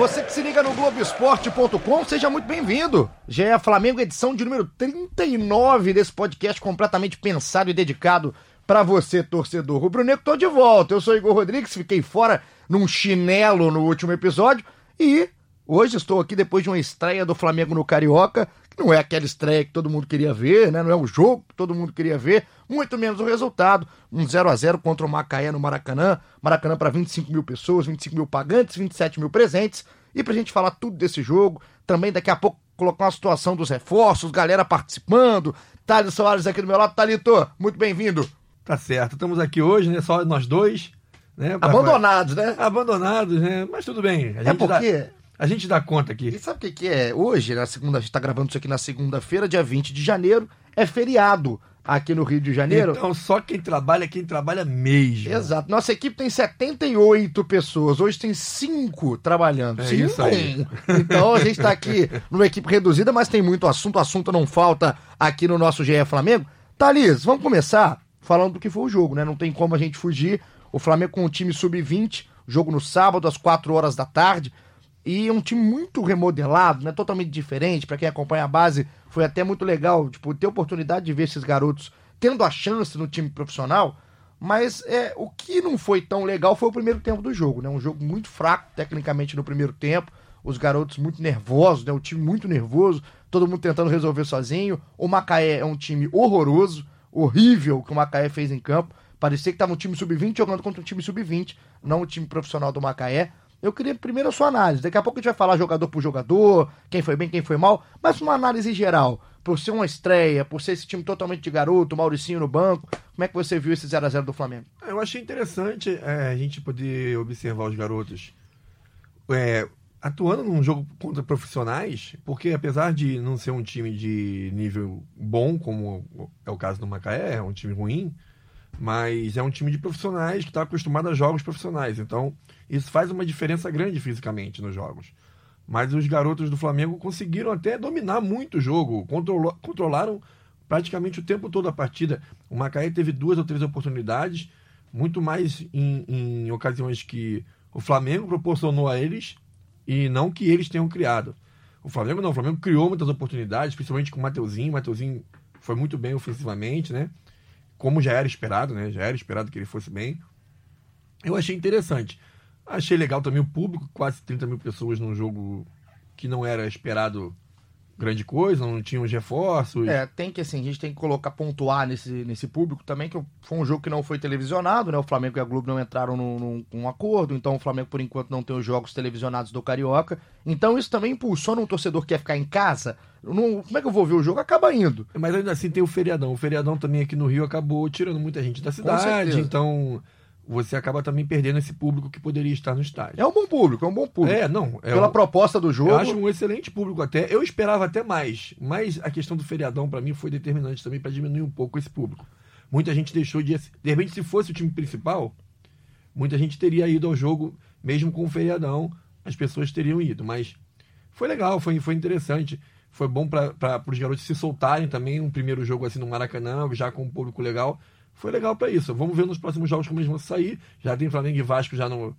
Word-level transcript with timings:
Você 0.00 0.22
que 0.22 0.32
se 0.32 0.40
liga 0.40 0.62
no 0.62 0.72
Globoesporte.com, 0.72 2.04
seja 2.06 2.30
muito 2.30 2.46
bem-vindo. 2.46 3.10
GE 3.28 3.42
Flamengo, 3.62 4.00
edição 4.00 4.34
de 4.34 4.46
número 4.46 4.64
39 4.64 5.92
desse 5.92 6.10
podcast 6.10 6.58
completamente 6.58 7.18
pensado 7.18 7.68
e 7.68 7.74
dedicado 7.74 8.34
para 8.66 8.82
você, 8.82 9.22
torcedor 9.22 9.78
rubro-negro. 9.78 10.22
Tô 10.24 10.38
de 10.38 10.46
volta, 10.46 10.94
eu 10.94 11.02
sou 11.02 11.14
Igor 11.14 11.34
Rodrigues, 11.34 11.74
fiquei 11.74 12.00
fora 12.00 12.42
num 12.66 12.88
chinelo 12.88 13.70
no 13.70 13.84
último 13.84 14.10
episódio 14.10 14.64
e 14.98 15.28
hoje 15.66 15.98
estou 15.98 16.18
aqui 16.18 16.34
depois 16.34 16.64
de 16.64 16.70
uma 16.70 16.78
estreia 16.78 17.26
do 17.26 17.34
Flamengo 17.34 17.74
no 17.74 17.84
Carioca, 17.84 18.48
não 18.80 18.92
é 18.92 18.98
aquela 18.98 19.26
estreia 19.26 19.64
que 19.64 19.72
todo 19.72 19.90
mundo 19.90 20.06
queria 20.06 20.32
ver, 20.32 20.72
né? 20.72 20.82
Não 20.82 20.90
é 20.90 20.94
o 20.96 21.06
jogo 21.06 21.44
que 21.48 21.54
todo 21.54 21.74
mundo 21.74 21.92
queria 21.92 22.16
ver, 22.16 22.46
muito 22.68 22.96
menos 22.96 23.20
o 23.20 23.24
resultado. 23.24 23.86
Um 24.10 24.26
0 24.26 24.48
a 24.48 24.56
0 24.56 24.78
contra 24.78 25.04
o 25.04 25.08
Macaé 25.08 25.52
no 25.52 25.60
Maracanã. 25.60 26.18
Maracanã 26.40 26.76
para 26.76 26.88
25 26.88 27.30
mil 27.30 27.42
pessoas, 27.42 27.86
25 27.86 28.16
mil 28.16 28.26
pagantes, 28.26 28.76
27 28.76 29.20
mil 29.20 29.28
presentes. 29.28 29.84
E 30.14 30.22
pra 30.24 30.34
gente 30.34 30.50
falar 30.50 30.72
tudo 30.72 30.96
desse 30.96 31.22
jogo, 31.22 31.60
também 31.86 32.10
daqui 32.10 32.30
a 32.30 32.36
pouco 32.36 32.58
colocar 32.76 33.04
uma 33.04 33.10
situação 33.10 33.54
dos 33.54 33.68
reforços, 33.68 34.30
galera 34.30 34.64
participando. 34.64 35.54
Thales 35.86 36.14
Soares 36.14 36.46
aqui 36.46 36.62
do 36.62 36.66
meu 36.66 36.78
lado. 36.78 36.94
Thalito, 36.94 37.46
muito 37.58 37.78
bem-vindo. 37.78 38.28
Tá 38.64 38.76
certo, 38.76 39.12
estamos 39.12 39.38
aqui 39.38 39.60
hoje, 39.60 39.90
né? 39.90 40.00
Só 40.00 40.24
nós 40.24 40.46
dois. 40.46 40.92
Né, 41.36 41.56
Abandonados, 41.60 42.34
né? 42.34 42.54
Abandonados, 42.58 43.40
né? 43.40 43.66
Mas 43.70 43.84
tudo 43.84 44.02
bem. 44.02 44.36
A 44.38 44.50
É 44.50 44.54
porque. 44.54 44.92
dá, 44.92 45.06
a 45.40 45.46
gente 45.46 45.66
dá 45.66 45.80
conta 45.80 46.12
E 46.12 46.28
aqui. 46.28 46.38
sabe 46.38 46.58
o 46.58 46.60
que, 46.60 46.70
que 46.70 46.86
é? 46.88 47.14
Hoje, 47.14 47.54
na 47.54 47.64
segunda, 47.64 47.96
a 47.96 48.00
gente 48.00 48.12
tá 48.12 48.20
gravando 48.20 48.50
isso 48.50 48.58
aqui 48.58 48.68
na 48.68 48.76
segunda-feira, 48.76 49.48
dia 49.48 49.62
20 49.62 49.92
de 49.94 50.04
janeiro, 50.04 50.46
é 50.76 50.84
feriado 50.84 51.58
aqui 51.82 52.14
no 52.14 52.24
Rio 52.24 52.42
de 52.42 52.52
Janeiro. 52.52 52.92
Então, 52.92 53.14
só 53.14 53.40
quem 53.40 53.58
trabalha 53.58 54.04
é 54.04 54.06
quem 54.06 54.22
trabalha 54.22 54.66
mesmo. 54.66 55.32
Exato. 55.32 55.70
Nossa 55.70 55.92
equipe 55.92 56.14
tem 56.14 56.28
78 56.28 57.42
pessoas. 57.44 58.00
Hoje 58.00 58.18
tem 58.18 58.34
5 58.34 59.16
trabalhando. 59.16 59.80
É 59.80 59.86
Cinco. 59.86 60.02
isso 60.06 60.22
aí. 60.22 60.66
Então 60.88 61.34
a 61.34 61.40
gente 61.42 61.58
tá 61.58 61.70
aqui 61.70 62.08
numa 62.30 62.44
equipe 62.46 62.68
reduzida, 62.70 63.10
mas 63.10 63.28
tem 63.28 63.40
muito 63.40 63.66
assunto. 63.66 63.98
Assunto 63.98 64.30
não 64.30 64.46
falta 64.46 64.96
aqui 65.18 65.48
no 65.48 65.56
nosso 65.56 65.82
GE 65.82 66.04
Flamengo. 66.04 66.44
Thalys, 66.76 67.24
vamos 67.24 67.42
começar 67.42 68.00
falando 68.20 68.52
do 68.54 68.60
que 68.60 68.68
foi 68.70 68.82
o 68.84 68.88
jogo, 68.88 69.14
né? 69.14 69.24
Não 69.24 69.34
tem 69.34 69.50
como 69.50 69.74
a 69.74 69.78
gente 69.78 69.96
fugir. 69.96 70.40
O 70.70 70.78
Flamengo 70.78 71.12
com 71.12 71.24
o 71.24 71.30
time 71.30 71.52
sub-20, 71.52 72.26
jogo 72.46 72.70
no 72.70 72.80
sábado 72.80 73.26
às 73.26 73.36
4 73.38 73.72
horas 73.72 73.96
da 73.96 74.04
tarde. 74.04 74.52
E 75.04 75.30
um 75.30 75.40
time 75.40 75.60
muito 75.60 76.02
remodelado, 76.02 76.84
né? 76.84 76.92
Totalmente 76.92 77.30
diferente. 77.30 77.86
Pra 77.86 77.96
quem 77.96 78.08
acompanha 78.08 78.44
a 78.44 78.48
base, 78.48 78.86
foi 79.08 79.24
até 79.24 79.42
muito 79.42 79.64
legal, 79.64 80.08
tipo, 80.10 80.34
ter 80.34 80.46
oportunidade 80.46 81.06
de 81.06 81.12
ver 81.12 81.24
esses 81.24 81.42
garotos 81.42 81.92
tendo 82.18 82.44
a 82.44 82.50
chance 82.50 82.96
no 82.98 83.08
time 83.08 83.30
profissional. 83.30 83.96
Mas 84.38 84.82
é, 84.86 85.12
o 85.16 85.28
que 85.30 85.60
não 85.60 85.76
foi 85.76 86.00
tão 86.00 86.24
legal 86.24 86.56
foi 86.56 86.68
o 86.68 86.72
primeiro 86.72 87.00
tempo 87.00 87.20
do 87.20 87.32
jogo, 87.32 87.60
né? 87.60 87.68
Um 87.68 87.80
jogo 87.80 88.02
muito 88.02 88.28
fraco 88.28 88.70
tecnicamente 88.74 89.36
no 89.36 89.44
primeiro 89.44 89.72
tempo. 89.72 90.10
Os 90.42 90.56
garotos 90.56 90.96
muito 90.96 91.20
nervosos, 91.20 91.84
né? 91.84 91.92
O 91.92 92.00
time 92.00 92.22
muito 92.22 92.48
nervoso, 92.48 93.02
todo 93.30 93.46
mundo 93.46 93.60
tentando 93.60 93.90
resolver 93.90 94.24
sozinho. 94.24 94.80
O 94.96 95.06
Macaé 95.06 95.58
é 95.58 95.64
um 95.64 95.76
time 95.76 96.08
horroroso, 96.12 96.86
horrível 97.12 97.82
que 97.82 97.92
o 97.92 97.94
Macaé 97.94 98.28
fez 98.30 98.50
em 98.50 98.58
campo. 98.58 98.94
Parecia 99.18 99.52
que 99.52 99.56
estava 99.56 99.74
um 99.74 99.76
time 99.76 99.94
sub-20 99.94 100.38
jogando 100.38 100.62
contra 100.62 100.80
um 100.80 100.84
time 100.84 101.02
sub-20, 101.02 101.54
não 101.82 102.00
o 102.00 102.06
time 102.06 102.26
profissional 102.26 102.72
do 102.72 102.80
Macaé. 102.80 103.32
Eu 103.62 103.72
queria 103.72 103.94
primeiro 103.94 104.28
a 104.28 104.32
sua 104.32 104.48
análise. 104.48 104.82
Daqui 104.82 104.96
a 104.96 105.02
pouco 105.02 105.18
a 105.18 105.20
gente 105.20 105.26
vai 105.26 105.34
falar 105.34 105.56
jogador 105.56 105.88
por 105.88 106.02
jogador, 106.02 106.72
quem 106.88 107.02
foi 107.02 107.16
bem, 107.16 107.28
quem 107.28 107.42
foi 107.42 107.56
mal, 107.56 107.84
mas 108.02 108.20
uma 108.20 108.34
análise 108.34 108.72
geral. 108.72 109.20
Por 109.44 109.58
ser 109.58 109.70
uma 109.70 109.86
estreia, 109.86 110.44
por 110.44 110.60
ser 110.60 110.72
esse 110.72 110.86
time 110.86 111.02
totalmente 111.02 111.40
de 111.40 111.50
garoto, 111.50 111.96
Mauricinho 111.96 112.40
no 112.40 112.48
banco, 112.48 112.88
como 113.14 113.24
é 113.24 113.28
que 113.28 113.34
você 113.34 113.58
viu 113.58 113.72
esse 113.72 113.86
0x0 113.86 114.22
do 114.22 114.32
Flamengo? 114.32 114.66
Eu 114.86 115.00
achei 115.00 115.20
interessante 115.20 115.98
é, 116.02 116.28
a 116.28 116.36
gente 116.36 116.60
poder 116.60 117.18
observar 117.18 117.64
os 117.68 117.74
garotos 117.74 118.34
é, 119.30 119.68
atuando 120.00 120.42
num 120.42 120.62
jogo 120.62 120.86
contra 120.98 121.22
profissionais, 121.22 122.16
porque 122.24 122.52
apesar 122.52 122.92
de 122.92 123.20
não 123.20 123.36
ser 123.36 123.50
um 123.50 123.62
time 123.62 123.94
de 123.94 124.50
nível 124.54 125.02
bom, 125.16 125.58
como 125.58 126.30
é 126.46 126.50
o 126.50 126.56
caso 126.56 126.80
do 126.80 126.86
Macaé, 126.86 127.34
é 127.34 127.42
um 127.42 127.52
time 127.52 127.74
ruim, 127.74 128.14
mas 128.78 129.36
é 129.36 129.42
um 129.42 129.50
time 129.50 129.70
de 129.70 129.78
profissionais 129.78 130.42
que 130.42 130.50
está 130.50 130.62
acostumado 130.62 131.08
a 131.08 131.14
jogos 131.14 131.42
profissionais. 131.42 131.98
Então, 131.98 132.34
isso 132.70 132.90
faz 132.90 133.10
uma 133.10 133.26
diferença 133.26 133.70
grande 133.70 133.98
fisicamente 133.98 134.62
nos 134.62 134.74
jogos. 134.74 135.12
Mas 135.66 135.92
os 135.92 136.06
garotos 136.06 136.48
do 136.48 136.56
Flamengo 136.56 136.96
conseguiram 136.96 137.50
até 137.52 137.76
dominar 137.76 138.20
muito 138.20 138.58
o 138.58 138.60
jogo, 138.60 139.04
controlou- 139.06 139.56
controlaram 139.60 140.22
praticamente 140.68 141.18
o 141.18 141.22
tempo 141.22 141.50
todo 141.50 141.68
a 141.68 141.72
partida. 141.72 142.22
O 142.48 142.56
Macaé 142.56 142.88
teve 142.90 143.10
duas 143.10 143.38
ou 143.38 143.44
três 143.44 143.60
oportunidades, 143.60 144.48
muito 144.92 145.20
mais 145.20 145.66
em, 145.72 146.04
em 146.08 146.50
ocasiões 146.52 147.02
que 147.02 147.44
o 147.72 147.80
Flamengo 147.80 148.26
proporcionou 148.26 148.88
a 148.88 148.98
eles 148.98 149.36
e 149.86 150.08
não 150.08 150.30
que 150.30 150.48
eles 150.48 150.68
tenham 150.68 150.88
criado. 150.88 151.34
O 151.82 151.88
Flamengo 151.88 152.20
não, 152.20 152.30
o 152.30 152.34
Flamengo 152.34 152.58
criou 152.58 152.88
muitas 152.88 153.08
oportunidades, 153.08 153.74
principalmente 153.74 154.10
com 154.10 154.20
o 154.20 154.22
Mateuzinho. 154.22 154.70
O 154.70 154.72
Mateuzinho 154.74 155.24
foi 155.60 155.74
muito 155.74 155.98
bem 155.98 156.14
ofensivamente, 156.14 156.92
né? 156.92 157.10
Como 157.78 158.00
já 158.00 158.12
era 158.12 158.26
esperado, 158.26 158.74
né? 158.74 158.90
Já 158.90 159.02
era 159.02 159.16
esperado 159.16 159.50
que 159.50 159.58
ele 159.58 159.66
fosse 159.66 159.90
bem. 159.90 160.20
Eu 161.24 161.36
achei 161.36 161.56
interessante. 161.56 162.18
Achei 162.76 162.96
legal 162.96 163.20
também 163.20 163.40
o 163.40 163.46
público, 163.46 163.88
quase 163.92 164.22
30 164.22 164.46
mil 164.46 164.58
pessoas 164.58 164.98
num 165.00 165.14
jogo 165.14 165.66
que 166.16 166.28
não 166.28 166.46
era 166.46 166.66
esperado 166.66 167.34
grande 167.98 168.24
coisa, 168.24 168.64
não 168.66 168.80
tinha 168.82 168.98
os 169.02 169.12
reforços. 169.12 169.86
É, 169.86 170.06
tem 170.06 170.30
que 170.32 170.40
assim, 170.40 170.60
a 170.60 170.62
gente 170.62 170.78
tem 170.80 170.88
que 170.90 170.96
colocar, 170.96 171.32
pontuar 171.32 171.86
nesse, 171.86 172.10
nesse 172.10 172.46
público 172.48 172.82
também, 172.82 173.10
que 173.10 173.20
foi 173.42 173.58
um 173.58 173.64
jogo 173.64 173.82
que 173.82 173.90
não 173.90 174.02
foi 174.02 174.18
televisionado, 174.18 174.90
né? 174.90 174.96
O 174.96 175.02
Flamengo 175.02 175.36
e 175.36 175.40
a 175.40 175.44
Globo 175.44 175.66
não 175.68 175.78
entraram 175.78 176.16
num, 176.16 176.64
num- 176.72 176.88
acordo, 176.88 177.34
então 177.34 177.56
o 177.56 177.58
Flamengo, 177.58 177.88
por 177.90 178.00
enquanto, 178.00 178.30
não 178.30 178.42
tem 178.42 178.56
os 178.56 178.64
jogos 178.64 178.94
televisionados 178.94 179.52
do 179.52 179.60
Carioca. 179.60 180.18
Então 180.46 180.78
isso 180.78 180.90
também 180.90 181.12
impulsiona 181.12 181.60
um 181.60 181.66
torcedor 181.66 182.00
que 182.02 182.08
quer 182.08 182.18
ficar 182.18 182.38
em 182.38 182.44
casa. 182.44 182.96
Não- 183.22 183.62
como 183.62 183.76
é 183.76 183.82
que 183.82 183.86
eu 183.86 183.92
vou 183.92 184.06
ver 184.06 184.14
o 184.14 184.22
jogo? 184.22 184.40
Acaba 184.40 184.72
indo. 184.72 185.06
Mas 185.18 185.34
ainda 185.34 185.52
assim 185.52 185.68
tem 185.70 185.82
o 185.82 185.86
feriadão. 185.86 186.32
O 186.32 186.36
feriadão 186.38 186.78
também 186.78 187.02
aqui 187.02 187.14
no 187.14 187.26
Rio 187.26 187.44
acabou 187.44 187.90
tirando 187.90 188.18
muita 188.18 188.42
gente 188.42 188.62
da 188.62 188.70
cidade, 188.72 189.32
então 189.40 190.02
você 190.52 190.74
acaba 190.74 191.00
também 191.00 191.24
perdendo 191.24 191.58
esse 191.60 191.72
público 191.72 192.10
que 192.10 192.18
poderia 192.18 192.52
estar 192.52 192.74
no 192.74 192.82
estádio. 192.82 193.14
É 193.20 193.24
um 193.24 193.32
bom 193.32 193.46
público, 193.46 193.84
é 193.84 193.88
um 193.88 193.94
bom 193.94 194.08
público. 194.08 194.36
É, 194.36 194.48
não. 194.48 194.80
É 194.82 194.92
Pela 194.92 195.06
um- 195.08 195.12
proposta 195.12 195.60
do 195.60 195.72
jogo. 195.72 195.90
Eu 195.90 195.98
acho 195.98 196.16
um 196.16 196.28
excelente 196.28 196.72
público 196.72 197.00
até. 197.00 197.32
Eu 197.32 197.40
esperava 197.40 197.84
até 197.84 198.02
mais, 198.02 198.52
mas 198.60 198.98
a 199.00 199.10
questão 199.12 199.36
do 199.36 199.44
feriadão 199.44 199.88
para 199.88 200.00
mim 200.00 200.12
foi 200.12 200.28
determinante 200.28 200.82
também 200.82 200.98
para 200.98 201.10
diminuir 201.12 201.42
um 201.42 201.50
pouco 201.50 201.78
esse 201.78 201.88
público. 201.88 202.26
Muita 202.68 202.92
gente 202.92 203.14
deixou 203.14 203.40
de 203.40 203.56
de 203.56 203.90
repente 203.90 204.10
se 204.12 204.24
fosse 204.24 204.50
o 204.50 204.54
time 204.54 204.70
principal, 204.70 205.32
muita 206.12 206.36
gente 206.36 206.58
teria 206.58 206.88
ido 206.88 207.06
ao 207.06 207.14
jogo 207.14 207.56
mesmo 207.82 208.10
com 208.10 208.24
o 208.24 208.28
feriadão, 208.28 208.90
as 209.24 209.36
pessoas 209.36 209.70
teriam 209.70 210.02
ido, 210.02 210.24
mas 210.24 210.56
foi 211.12 211.28
legal, 211.28 211.60
foi, 211.60 211.78
foi 211.78 211.94
interessante. 211.94 212.60
Foi 212.92 213.06
bom 213.06 213.28
para 213.28 213.54
os 213.86 213.98
garotos 214.00 214.24
se 214.24 214.34
soltarem 214.34 214.88
também, 214.88 215.20
um 215.20 215.30
primeiro 215.30 215.64
jogo 215.64 215.86
assim 215.86 216.00
no 216.00 216.08
Maracanã, 216.08 216.68
já 216.72 216.90
com 216.90 217.04
um 217.04 217.08
público 217.08 217.40
legal. 217.40 217.78
Foi 218.20 218.30
legal 218.30 218.54
para 218.54 218.68
isso. 218.68 218.94
Vamos 218.94 219.16
ver 219.16 219.26
nos 219.26 219.38
próximos 219.38 219.68
jogos 219.70 219.88
como 219.88 219.98
eles 219.98 220.08
vão 220.08 220.18
sair. 220.18 220.60
Já 220.84 220.94
tem 220.94 221.08
Flamengo 221.08 221.38
e 221.38 221.42
Vasco 221.42 221.74
já 221.74 221.88
no, 221.88 222.14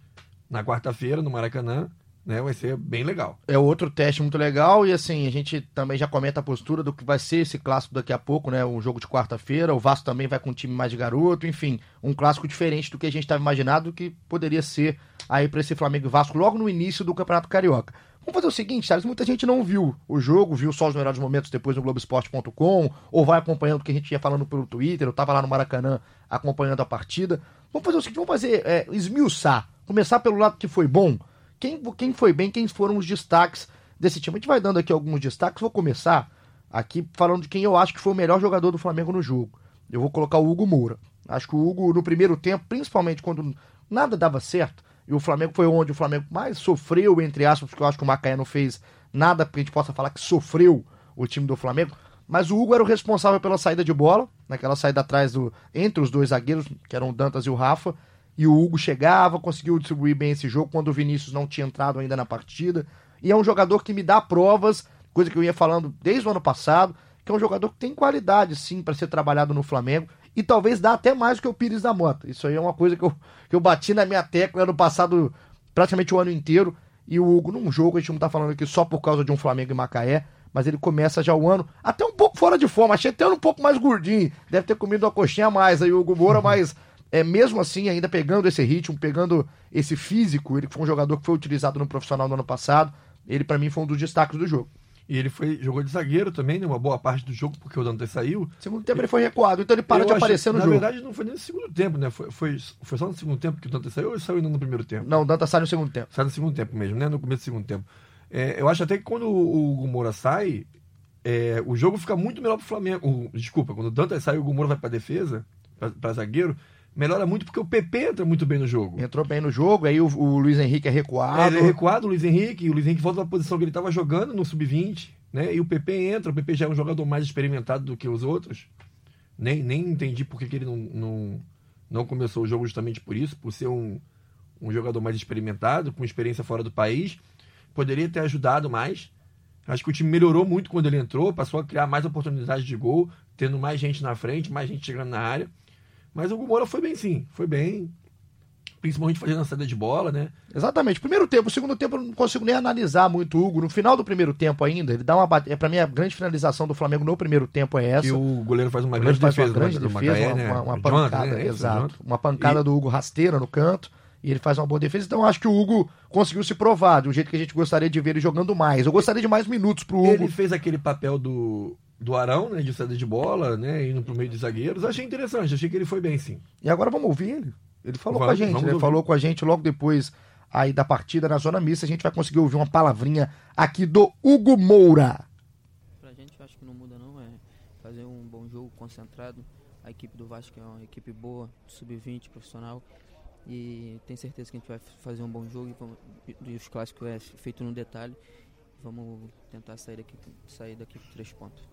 na 0.50 0.64
quarta-feira 0.64 1.22
no 1.22 1.30
Maracanã, 1.30 1.92
né? 2.26 2.42
Vai 2.42 2.56
ser 2.56 2.76
bem 2.76 3.04
legal. 3.04 3.38
É 3.48 3.56
outro 3.56 3.88
teste 3.88 4.20
muito 4.20 4.36
legal 4.36 4.86
e 4.86 4.92
assim, 4.92 5.28
a 5.28 5.32
gente 5.32 5.62
também 5.76 6.00
já 6.00 6.08
comenta 6.08 6.40
a 6.40 6.44
postura 6.44 6.82
do 6.82 6.92
que 6.92 7.04
vai 7.04 7.20
ser 7.20 7.38
esse 7.38 7.60
clássico 7.60 7.94
daqui 7.94 8.12
a 8.12 8.18
pouco, 8.18 8.50
né? 8.50 8.66
Um 8.66 8.82
jogo 8.82 9.00
de 9.00 9.08
quarta-feira, 9.08 9.76
o 9.76 9.80
Vasco 9.80 10.04
também 10.04 10.26
vai 10.26 10.40
com 10.40 10.50
um 10.50 10.54
time 10.54 10.74
mais 10.74 10.92
garoto, 10.92 11.46
enfim, 11.46 11.80
um 12.02 12.16
clássico 12.16 12.48
diferente 12.48 12.90
do 12.90 12.98
que 12.98 13.06
a 13.06 13.12
gente 13.12 13.24
estava 13.24 13.40
imaginando 13.40 13.94
que 13.94 14.10
poderia 14.28 14.64
ser 14.64 14.98
aí 15.30 15.48
para 15.48 15.60
esse 15.60 15.76
Flamengo 15.76 16.08
e 16.08 16.10
Vasco 16.10 16.36
logo 16.36 16.58
no 16.58 16.68
início 16.68 17.06
do 17.06 17.14
Campeonato 17.14 17.48
Carioca. 17.48 17.94
Vamos 18.22 18.36
fazer 18.36 18.48
o 18.48 18.52
seguinte, 18.52 18.86
Charles, 18.86 19.04
muita 19.04 19.26
gente 19.26 19.48
não 19.48 19.64
viu 19.64 19.96
o 20.08 20.20
jogo, 20.20 20.56
viu 20.56 20.72
só 20.72 20.88
os 20.88 20.96
melhores 20.96 21.20
momentos 21.20 21.50
depois 21.50 21.76
no 21.76 21.82
Globoesporte.com, 21.82 22.90
ou 23.12 23.26
vai 23.26 23.40
acompanhando 23.40 23.82
o 23.82 23.84
que 23.84 23.92
a 23.92 23.96
gente 23.96 24.12
ia 24.12 24.20
falando 24.20 24.46
pelo 24.46 24.68
Twitter, 24.68 25.08
eu 25.08 25.14
tava 25.14 25.34
lá 25.34 25.42
no 25.42 25.48
Maracanã 25.48 26.00
acompanhando 26.30 26.82
a 26.82 26.86
partida. 26.86 27.42
Vamos 27.74 27.84
fazer 27.84 27.98
o 27.98 28.02
seguinte, 28.02 28.18
vamos 28.18 28.30
fazer, 28.30 28.62
é, 28.64 28.88
esmiuçar, 28.92 29.68
começar 29.88 30.20
pelo 30.20 30.38
lado 30.38 30.58
que 30.58 30.68
foi 30.68 30.88
bom, 30.88 31.18
quem, 31.60 31.82
quem 31.98 32.14
foi 32.14 32.32
bem, 32.32 32.52
quem 32.52 32.68
foram 32.68 32.98
os 32.98 33.08
destaques 33.08 33.68
desse 34.00 34.22
time. 34.22 34.36
A 34.36 34.40
gente 34.40 34.48
vai 34.48 34.62
dando 34.62 34.78
aqui 34.78 34.94
alguns 34.94 35.20
destaques, 35.20 35.60
vou 35.60 35.72
começar 35.72 36.32
aqui 36.72 37.08
falando 37.14 37.44
de 37.44 37.50
quem 37.50 37.64
eu 37.64 37.76
acho 37.76 37.94
que 37.94 38.00
foi 38.00 38.14
o 38.14 38.16
melhor 38.16 38.40
jogador 38.40 38.72
do 38.72 38.78
Flamengo 38.78 39.12
no 39.12 39.22
jogo. 39.22 39.60
Eu 39.92 40.00
vou 40.00 40.12
colocar 40.12 40.38
o 40.38 40.50
Hugo 40.50 40.66
Moura. 40.68 40.98
Acho 41.28 41.48
que 41.48 41.56
o 41.56 41.68
Hugo, 41.68 41.94
no 41.94 42.04
primeiro 42.04 42.38
tempo, 42.38 42.66
principalmente 42.68 43.22
quando 43.22 43.56
nada 43.90 44.16
dava 44.16 44.40
certo, 44.40 44.84
e 45.12 45.14
o 45.14 45.20
Flamengo 45.20 45.52
foi 45.54 45.68
onde 45.68 45.92
o 45.92 45.94
Flamengo 45.94 46.26
mais 46.32 46.58
sofreu, 46.58 47.20
entre 47.20 47.46
aspas, 47.46 47.70
porque 47.70 47.84
eu 47.84 47.88
acho 47.88 47.98
que 47.98 48.04
o 48.06 48.08
Macaé 48.08 48.38
não 48.38 48.46
fez 48.46 48.82
nada 49.12 49.46
que 49.46 49.60
a 49.60 49.62
gente 49.62 49.72
possa 49.72 49.92
falar 49.92 50.10
que 50.10 50.22
sofreu 50.22 50.86
o 51.18 51.28
time 51.28 51.46
do 51.46 51.58
Flamengo. 51.58 51.92
Mas 52.26 52.50
o 52.50 52.58
Hugo 52.58 52.74
era 52.74 52.82
o 52.82 52.88
responsável 52.88 53.38
pela 53.38 53.58
saída 53.58 53.84
de 53.84 53.94
bola, 53.94 54.30
naquela 54.48 54.74
saída 54.74 55.02
atrás 55.02 55.34
do 55.34 55.52
entre 55.76 56.02
os 56.02 56.10
dois 56.10 56.30
zagueiros, 56.30 56.66
que 56.88 56.96
eram 56.96 57.10
o 57.10 57.14
Dantas 57.14 57.44
e 57.46 57.50
o 57.50 57.56
Rafa, 57.56 57.94
e 58.38 58.48
o 58.48 58.58
Hugo 58.58 58.78
chegava, 58.78 59.38
conseguiu 59.38 59.78
distribuir 59.78 60.16
bem 60.16 60.32
esse 60.32 60.48
jogo 60.48 60.70
quando 60.72 60.88
o 60.88 60.94
Vinícius 60.94 61.34
não 61.34 61.46
tinha 61.46 61.68
entrado 61.68 62.00
ainda 62.00 62.16
na 62.16 62.26
partida. 62.26 62.88
E 63.22 63.32
é 63.34 63.36
um 63.36 63.44
jogador 63.44 63.84
que 63.84 63.92
me 63.92 64.04
dá 64.04 64.22
provas, 64.22 64.88
coisa 65.14 65.30
que 65.30 65.38
eu 65.38 65.44
ia 65.44 65.54
falando 65.54 65.94
desde 66.02 66.26
o 66.26 66.32
ano 66.32 66.40
passado, 66.40 66.96
que 67.26 67.34
é 67.34 67.36
um 67.36 67.40
jogador 67.40 67.68
que 67.68 67.80
tem 67.80 67.94
qualidade 67.94 68.56
sim 68.56 68.82
para 68.82 68.94
ser 68.94 69.08
trabalhado 69.08 69.54
no 69.54 69.62
Flamengo 69.62 70.08
e 70.36 70.42
talvez 70.42 70.80
dá 70.80 70.94
até 70.94 71.14
mais 71.14 71.38
do 71.38 71.42
que 71.42 71.48
o 71.48 71.54
Pires 71.54 71.82
da 71.82 71.94
Mota. 71.94 72.30
Isso 72.30 72.48
aí 72.48 72.56
é 72.56 72.60
uma 72.60 72.74
coisa 72.74 72.96
que 72.96 73.04
eu, 73.04 73.14
que 73.50 73.56
eu 73.56 73.60
bati 73.60 73.94
na 73.94 74.06
minha 74.06 74.24
tecla 74.24 74.64
ano 74.64 74.74
passado, 74.74 75.34
praticamente 75.74 76.14
o 76.14 76.20
ano 76.20 76.32
inteiro. 76.32 76.76
E 77.08 77.20
o 77.20 77.38
Hugo, 77.38 77.52
num 77.52 77.72
jogo, 77.72 77.98
a 77.98 78.00
gente 78.00 78.12
não 78.12 78.20
tá 78.20 78.30
falando 78.30 78.52
aqui 78.52 78.66
só 78.66 78.86
por 78.86 79.02
causa 79.02 79.26
de 79.26 79.32
um 79.32 79.38
Flamengo 79.38 79.72
e 79.72 79.76
Macaé, 79.76 80.26
mas 80.54 80.68
ele 80.68 80.78
começa 80.78 81.22
já 81.22 81.36
o 81.36 81.50
ano 81.50 81.68
até 81.84 82.06
um 82.06 82.14
pouco 82.14 82.38
fora 82.38 82.58
de 82.58 82.68
forma. 82.68 82.94
Achei 82.94 83.12
até 83.12 83.28
um 83.28 83.38
pouco 83.38 83.62
mais 83.62 83.78
gordinho. 83.78 84.32
Deve 84.50 84.68
ter 84.68 84.76
comido 84.76 85.06
uma 85.06 85.12
coxinha 85.12 85.48
a 85.48 85.52
mais 85.52 85.82
aí, 85.82 85.92
o 85.92 86.00
Hugo 86.00 86.16
Moura, 86.16 86.40
mas 86.44 86.76
é 87.12 87.24
mesmo 87.24 87.60
assim, 87.60 87.90
ainda 87.90 88.08
pegando 88.08 88.48
esse 88.48 88.64
ritmo, 88.64 88.98
pegando 88.98 89.48
esse 89.72 89.98
físico, 89.98 90.58
ele 90.58 90.68
foi 90.70 90.84
um 90.84 90.86
jogador 90.86 91.18
que 91.18 91.26
foi 91.26 91.36
utilizado 91.36 91.78
no 91.78 91.86
profissional 91.86 92.28
no 92.28 92.36
ano 92.36 92.44
passado. 92.44 92.94
Ele, 93.28 93.44
para 93.44 93.58
mim, 93.58 93.70
foi 93.70 93.84
um 93.84 93.88
dos 93.88 93.98
destaques 93.98 94.40
do 94.40 94.48
jogo. 94.48 94.70
E 95.10 95.18
ele 95.18 95.30
foi, 95.30 95.58
jogou 95.62 95.84
de 95.84 95.92
zagueiro 95.92 96.32
também, 96.32 96.58
né? 96.60 96.66
Uma 96.66 96.80
boa 96.80 96.98
parte 96.98 97.26
do 97.26 97.34
jogo, 97.34 97.58
porque 97.60 97.78
o 97.80 97.84
Dante 97.84 98.08
saiu. 98.08 98.50
Segundo 98.60 98.84
tempo 98.84 99.02
ele 99.02 99.08
foi 99.08 99.22
recuado, 99.22 99.62
então 99.62 99.76
ele 99.76 99.82
para 99.82 100.04
Eu 100.04 100.08
de 100.08 100.14
aparecer 100.14 100.54
no 100.54 100.60
na 100.60 100.66
jogo. 100.66 100.80
verdade, 100.80 101.02
não 101.04 101.14
foi 101.14 101.26
nem 101.26 101.34
no 101.34 101.40
segundo 101.40 101.72
tempo, 101.74 101.98
né? 101.98 102.10
Foi, 102.10 102.32
foi, 102.32 102.58
foi 102.82 102.98
só 102.98 103.08
no 103.08 103.14
segundo 103.14 103.38
tempo 103.38 103.60
que 103.60 103.68
o 103.68 103.70
Dante 103.72 103.90
saiu 103.92 104.08
ou 104.10 104.14
ele 104.14 104.22
saiu 104.22 104.38
ainda 104.38 104.48
no 104.50 104.58
primeiro 104.60 104.86
tempo? 104.86 105.10
Não, 105.10 105.24
o 105.24 105.26
Danta 105.26 105.46
sai 105.48 105.60
no 105.60 105.68
segundo 105.68 105.92
tempo. 105.92 106.08
Sai 106.12 106.24
no 106.24 106.32
segundo 106.32 106.56
tempo 106.56 106.76
mesmo, 106.78 106.96
né? 106.98 107.10
No 107.10 107.20
começo 107.20 107.42
do 107.42 107.46
segundo 107.46 107.66
tempo. 107.66 107.84
É, 108.30 108.62
eu 108.62 108.70
acho 108.70 108.84
até 108.84 108.98
que 108.98 109.04
quando 109.04 109.28
o 109.28 109.32
o 109.56 109.74
Hugo 109.74 109.88
Moura 109.88 110.14
sai, 110.14 110.66
é, 111.24 111.62
o 111.66 111.76
jogo 111.76 111.98
fica 111.98 112.16
muito 112.16 112.42
melhor 112.42 112.58
pro 112.58 112.66
Flamengo. 112.66 113.06
O- 113.08 113.30
desculpa, 113.38 113.74
quando 113.74 113.88
o 113.88 113.92
Dante 113.92 114.20
sai 114.22 114.38
o 114.38 114.42
Hugo 114.42 114.54
Moura 114.54 114.70
vai 114.70 114.78
pra 114.78 114.90
defesa, 114.90 115.46
pra, 115.78 115.90
pra 115.90 116.14
zagueiro, 116.14 116.56
melhora 116.96 117.26
muito 117.26 117.46
porque 117.46 117.60
o 117.60 117.66
PP 117.66 118.10
entra 118.10 118.26
muito 118.26 118.46
bem 118.46 118.60
no 118.60 118.68
jogo. 118.68 119.02
Entrou 119.02 119.26
bem 119.26 119.40
no 119.42 119.52
jogo, 119.52 119.86
aí 119.86 120.00
o, 120.02 120.08
o 120.08 120.40
Luiz 120.40 120.60
Henrique 120.60 120.88
é 120.88 120.92
É, 120.92 120.94
recuado. 120.94 121.42
ele 121.56 121.60
é 121.60 121.62
recuado, 121.62 122.06
o 122.06 122.10
Luiz 122.10 122.24
Henrique, 122.24 122.70
o 122.70 122.74
Luiz 122.74 122.86
Henrique 122.86 123.02
volta 123.02 123.22
pra 123.22 123.30
posição 123.30 123.58
que 123.58 123.64
ele 123.64 123.70
estava 123.72 123.92
jogando 123.92 124.34
no 124.34 124.44
sub-20, 124.46 125.10
né? 125.32 125.54
E 125.56 125.60
o 125.62 125.66
PP 125.66 125.94
entra, 126.12 126.32
o 126.32 126.36
PP 126.36 126.56
já 126.56 126.66
é 126.66 126.70
um 126.70 126.76
jogador 126.76 127.06
mais 127.06 127.24
experimentado 127.24 127.86
do 127.86 127.96
que 127.98 128.08
os 128.08 128.24
outros. 128.24 128.68
Nem, 129.38 129.64
nem 129.64 129.82
entendi 129.90 130.24
por 130.26 130.38
que, 130.40 130.48
que 130.48 130.56
ele 130.58 130.66
não, 130.66 130.76
não, 130.76 131.42
não 131.90 132.06
começou 132.06 132.44
o 132.44 132.48
jogo 132.48 132.66
justamente 132.66 133.00
por 133.00 133.16
isso, 133.16 133.36
por 133.38 133.52
ser 133.52 133.68
um, 133.68 134.00
um 134.62 134.72
jogador 134.72 135.02
mais 135.02 135.16
experimentado, 135.16 135.92
com 135.92 136.04
experiência 136.04 136.44
fora 136.44 136.62
do 136.64 136.70
país. 136.72 137.18
Poderia 137.74 138.08
ter 138.10 138.20
ajudado 138.20 138.70
mais. 138.70 139.10
Acho 139.68 139.84
que 139.84 139.90
o 139.90 139.94
time 139.94 140.10
melhorou 140.10 140.46
muito 140.46 140.70
quando 140.70 140.88
ele 140.88 140.98
entrou, 140.98 141.32
passou 141.32 141.60
a 141.60 141.64
criar 141.64 141.88
mais 141.88 142.04
oportunidades 142.04 142.66
de 142.66 142.76
gol, 142.76 143.10
tendo 143.38 143.58
mais 143.58 143.80
gente 143.80 144.04
na 144.04 144.14
frente, 144.16 144.52
mais 144.52 144.68
gente 144.68 144.86
chegando 144.86 145.10
na 145.10 145.20
área. 145.20 145.50
Mas 146.14 146.32
o 146.32 146.36
Hugo 146.36 146.48
Moura 146.48 146.66
foi 146.66 146.82
bem 146.82 146.96
sim, 146.96 147.26
foi 147.32 147.48
bem. 147.48 147.90
Principalmente 148.82 149.20
fazendo 149.20 149.42
a 149.42 149.46
saída 149.46 149.66
de 149.68 149.76
bola, 149.76 150.12
né? 150.12 150.30
Exatamente. 150.56 151.00
Primeiro 151.00 151.28
tempo, 151.28 151.50
o 151.50 151.52
segundo 151.52 151.76
tempo 151.76 151.98
eu 151.98 152.02
não 152.02 152.14
consigo 152.14 152.44
nem 152.44 152.56
analisar 152.56 153.08
muito 153.08 153.38
o 153.38 153.46
Hugo. 153.46 153.62
No 153.62 153.70
final 153.70 153.96
do 153.96 154.04
primeiro 154.04 154.34
tempo 154.34 154.64
ainda, 154.64 154.92
ele 154.92 155.04
dá 155.04 155.16
uma 155.16 155.30
é 155.46 155.56
Pra 155.56 155.70
mim, 155.70 155.78
a 155.78 155.86
grande 155.86 156.16
finalização 156.16 156.68
do 156.68 156.74
Flamengo 156.74 157.04
no 157.06 157.16
primeiro 157.16 157.46
tempo 157.46 157.78
é 157.78 157.86
essa. 157.86 158.08
E 158.08 158.12
o 158.12 158.44
goleiro 158.44 158.72
faz 158.72 158.84
uma 158.84 158.98
grande 158.98 159.20
faz 159.20 159.36
defesa, 159.36 159.54
uma 159.54 159.60
grande 159.60 159.78
do 159.80 159.88
defesa, 159.88 160.06
Macaé, 160.12 160.28
uma, 160.28 160.36
né? 160.36 160.52
uma- 160.52 160.62
uma 160.64 160.78
Jonathan, 160.80 161.10
pancada, 161.12 161.26
né? 161.36 161.42
Isso, 161.42 161.52
o 161.52 161.56
exato. 161.56 161.78
Jonathan. 161.78 161.96
Uma 162.04 162.18
pancada 162.18 162.60
E- 162.60 162.64
do 162.64 162.76
Hugo 162.76 162.88
rasteira 162.90 163.40
no 163.40 163.46
canto, 163.46 163.92
e 164.24 164.32
ele 164.32 164.40
faz 164.40 164.58
uma 164.58 164.66
boa 164.66 164.80
defesa. 164.80 165.06
Então 165.06 165.20
eu 165.20 165.26
acho 165.26 165.40
que 165.40 165.48
o 165.48 165.54
Hugo 165.56 165.88
conseguiu 166.10 166.44
se 166.44 166.56
provar 166.56 167.02
de 167.04 167.10
um 167.10 167.14
jeito 167.14 167.30
que 167.30 167.36
a 167.36 167.40
gente 167.40 167.54
gostaria 167.54 167.90
de 167.90 168.02
ver 168.02 168.12
ele 168.12 168.20
jogando 168.20 168.56
mais. 168.56 168.88
Eu 168.88 168.92
gostaria 168.92 169.22
de 169.22 169.28
mais 169.28 169.46
minutos 169.46 169.84
pro 169.84 170.00
Hugo. 170.00 170.10
Ele 170.12 170.28
fez 170.28 170.52
aquele 170.52 170.80
papel 170.80 171.20
do, 171.20 171.78
do 172.02 172.16
Arão, 172.16 172.50
né? 172.50 172.62
De 172.62 172.74
saída 172.74 172.98
de 172.98 173.06
bola, 173.06 173.56
né? 173.56 173.88
Indo 173.88 174.02
pro 174.02 174.16
meio 174.16 174.30
de 174.30 174.36
zagueiros. 174.36 174.84
Achei 174.84 175.06
interessante, 175.06 175.54
achei 175.54 175.70
que 175.70 175.76
ele 175.76 175.86
foi 175.86 176.02
bem, 176.02 176.18
sim. 176.18 176.42
E 176.62 176.70
agora 176.70 176.90
vamos 176.90 177.08
ouvir 177.08 177.30
ele. 177.30 177.54
Ele 177.86 177.98
falou 177.98 178.20
Vamos, 178.20 178.38
com 178.38 178.44
a 178.44 178.48
gente, 178.48 178.66
né? 178.66 178.80
Falou 178.80 179.04
com 179.04 179.14
a 179.14 179.18
gente 179.20 179.46
logo 179.46 179.62
depois 179.62 180.12
aí 180.52 180.74
da 180.74 180.84
partida 180.84 181.30
na 181.30 181.38
zona 181.38 181.62
mista. 181.62 181.86
A 181.86 181.90
gente 181.90 182.02
vai 182.02 182.12
conseguir 182.12 182.40
ouvir 182.40 182.56
uma 182.56 182.66
palavrinha 182.66 183.32
aqui 183.56 183.86
do 183.86 184.12
Hugo 184.22 184.58
Moura. 184.58 185.24
Pra 186.00 186.12
gente, 186.14 186.34
eu 186.38 186.44
acho 186.44 186.58
que 186.58 186.66
não 186.66 186.74
muda 186.74 186.98
não, 186.98 187.22
é 187.22 187.28
fazer 187.84 188.04
um 188.04 188.28
bom 188.28 188.48
jogo 188.50 188.72
concentrado. 188.76 189.46
A 189.84 189.92
equipe 189.92 190.18
do 190.18 190.26
Vasco 190.26 190.60
é 190.60 190.64
uma 190.64 190.84
equipe 190.84 191.12
boa, 191.12 191.50
sub-20, 191.68 192.30
profissional. 192.30 192.82
E 193.48 194.00
tenho 194.06 194.18
certeza 194.18 194.50
que 194.52 194.58
a 194.58 194.60
gente 194.60 194.68
vai 194.68 194.80
fazer 195.00 195.22
um 195.24 195.30
bom 195.30 195.48
jogo 195.48 195.76
e, 196.28 196.36
e 196.52 196.56
os 196.56 196.68
clássicos 196.68 197.08
é 197.08 197.20
feito 197.20 197.64
no 197.64 197.72
detalhe. 197.72 198.16
Vamos 198.84 199.30
tentar 199.52 199.78
sair 199.78 199.98
daqui, 199.98 200.16
sair 200.48 200.76
daqui 200.76 200.98
com 200.98 201.12
três 201.14 201.32
pontos. 201.32 201.64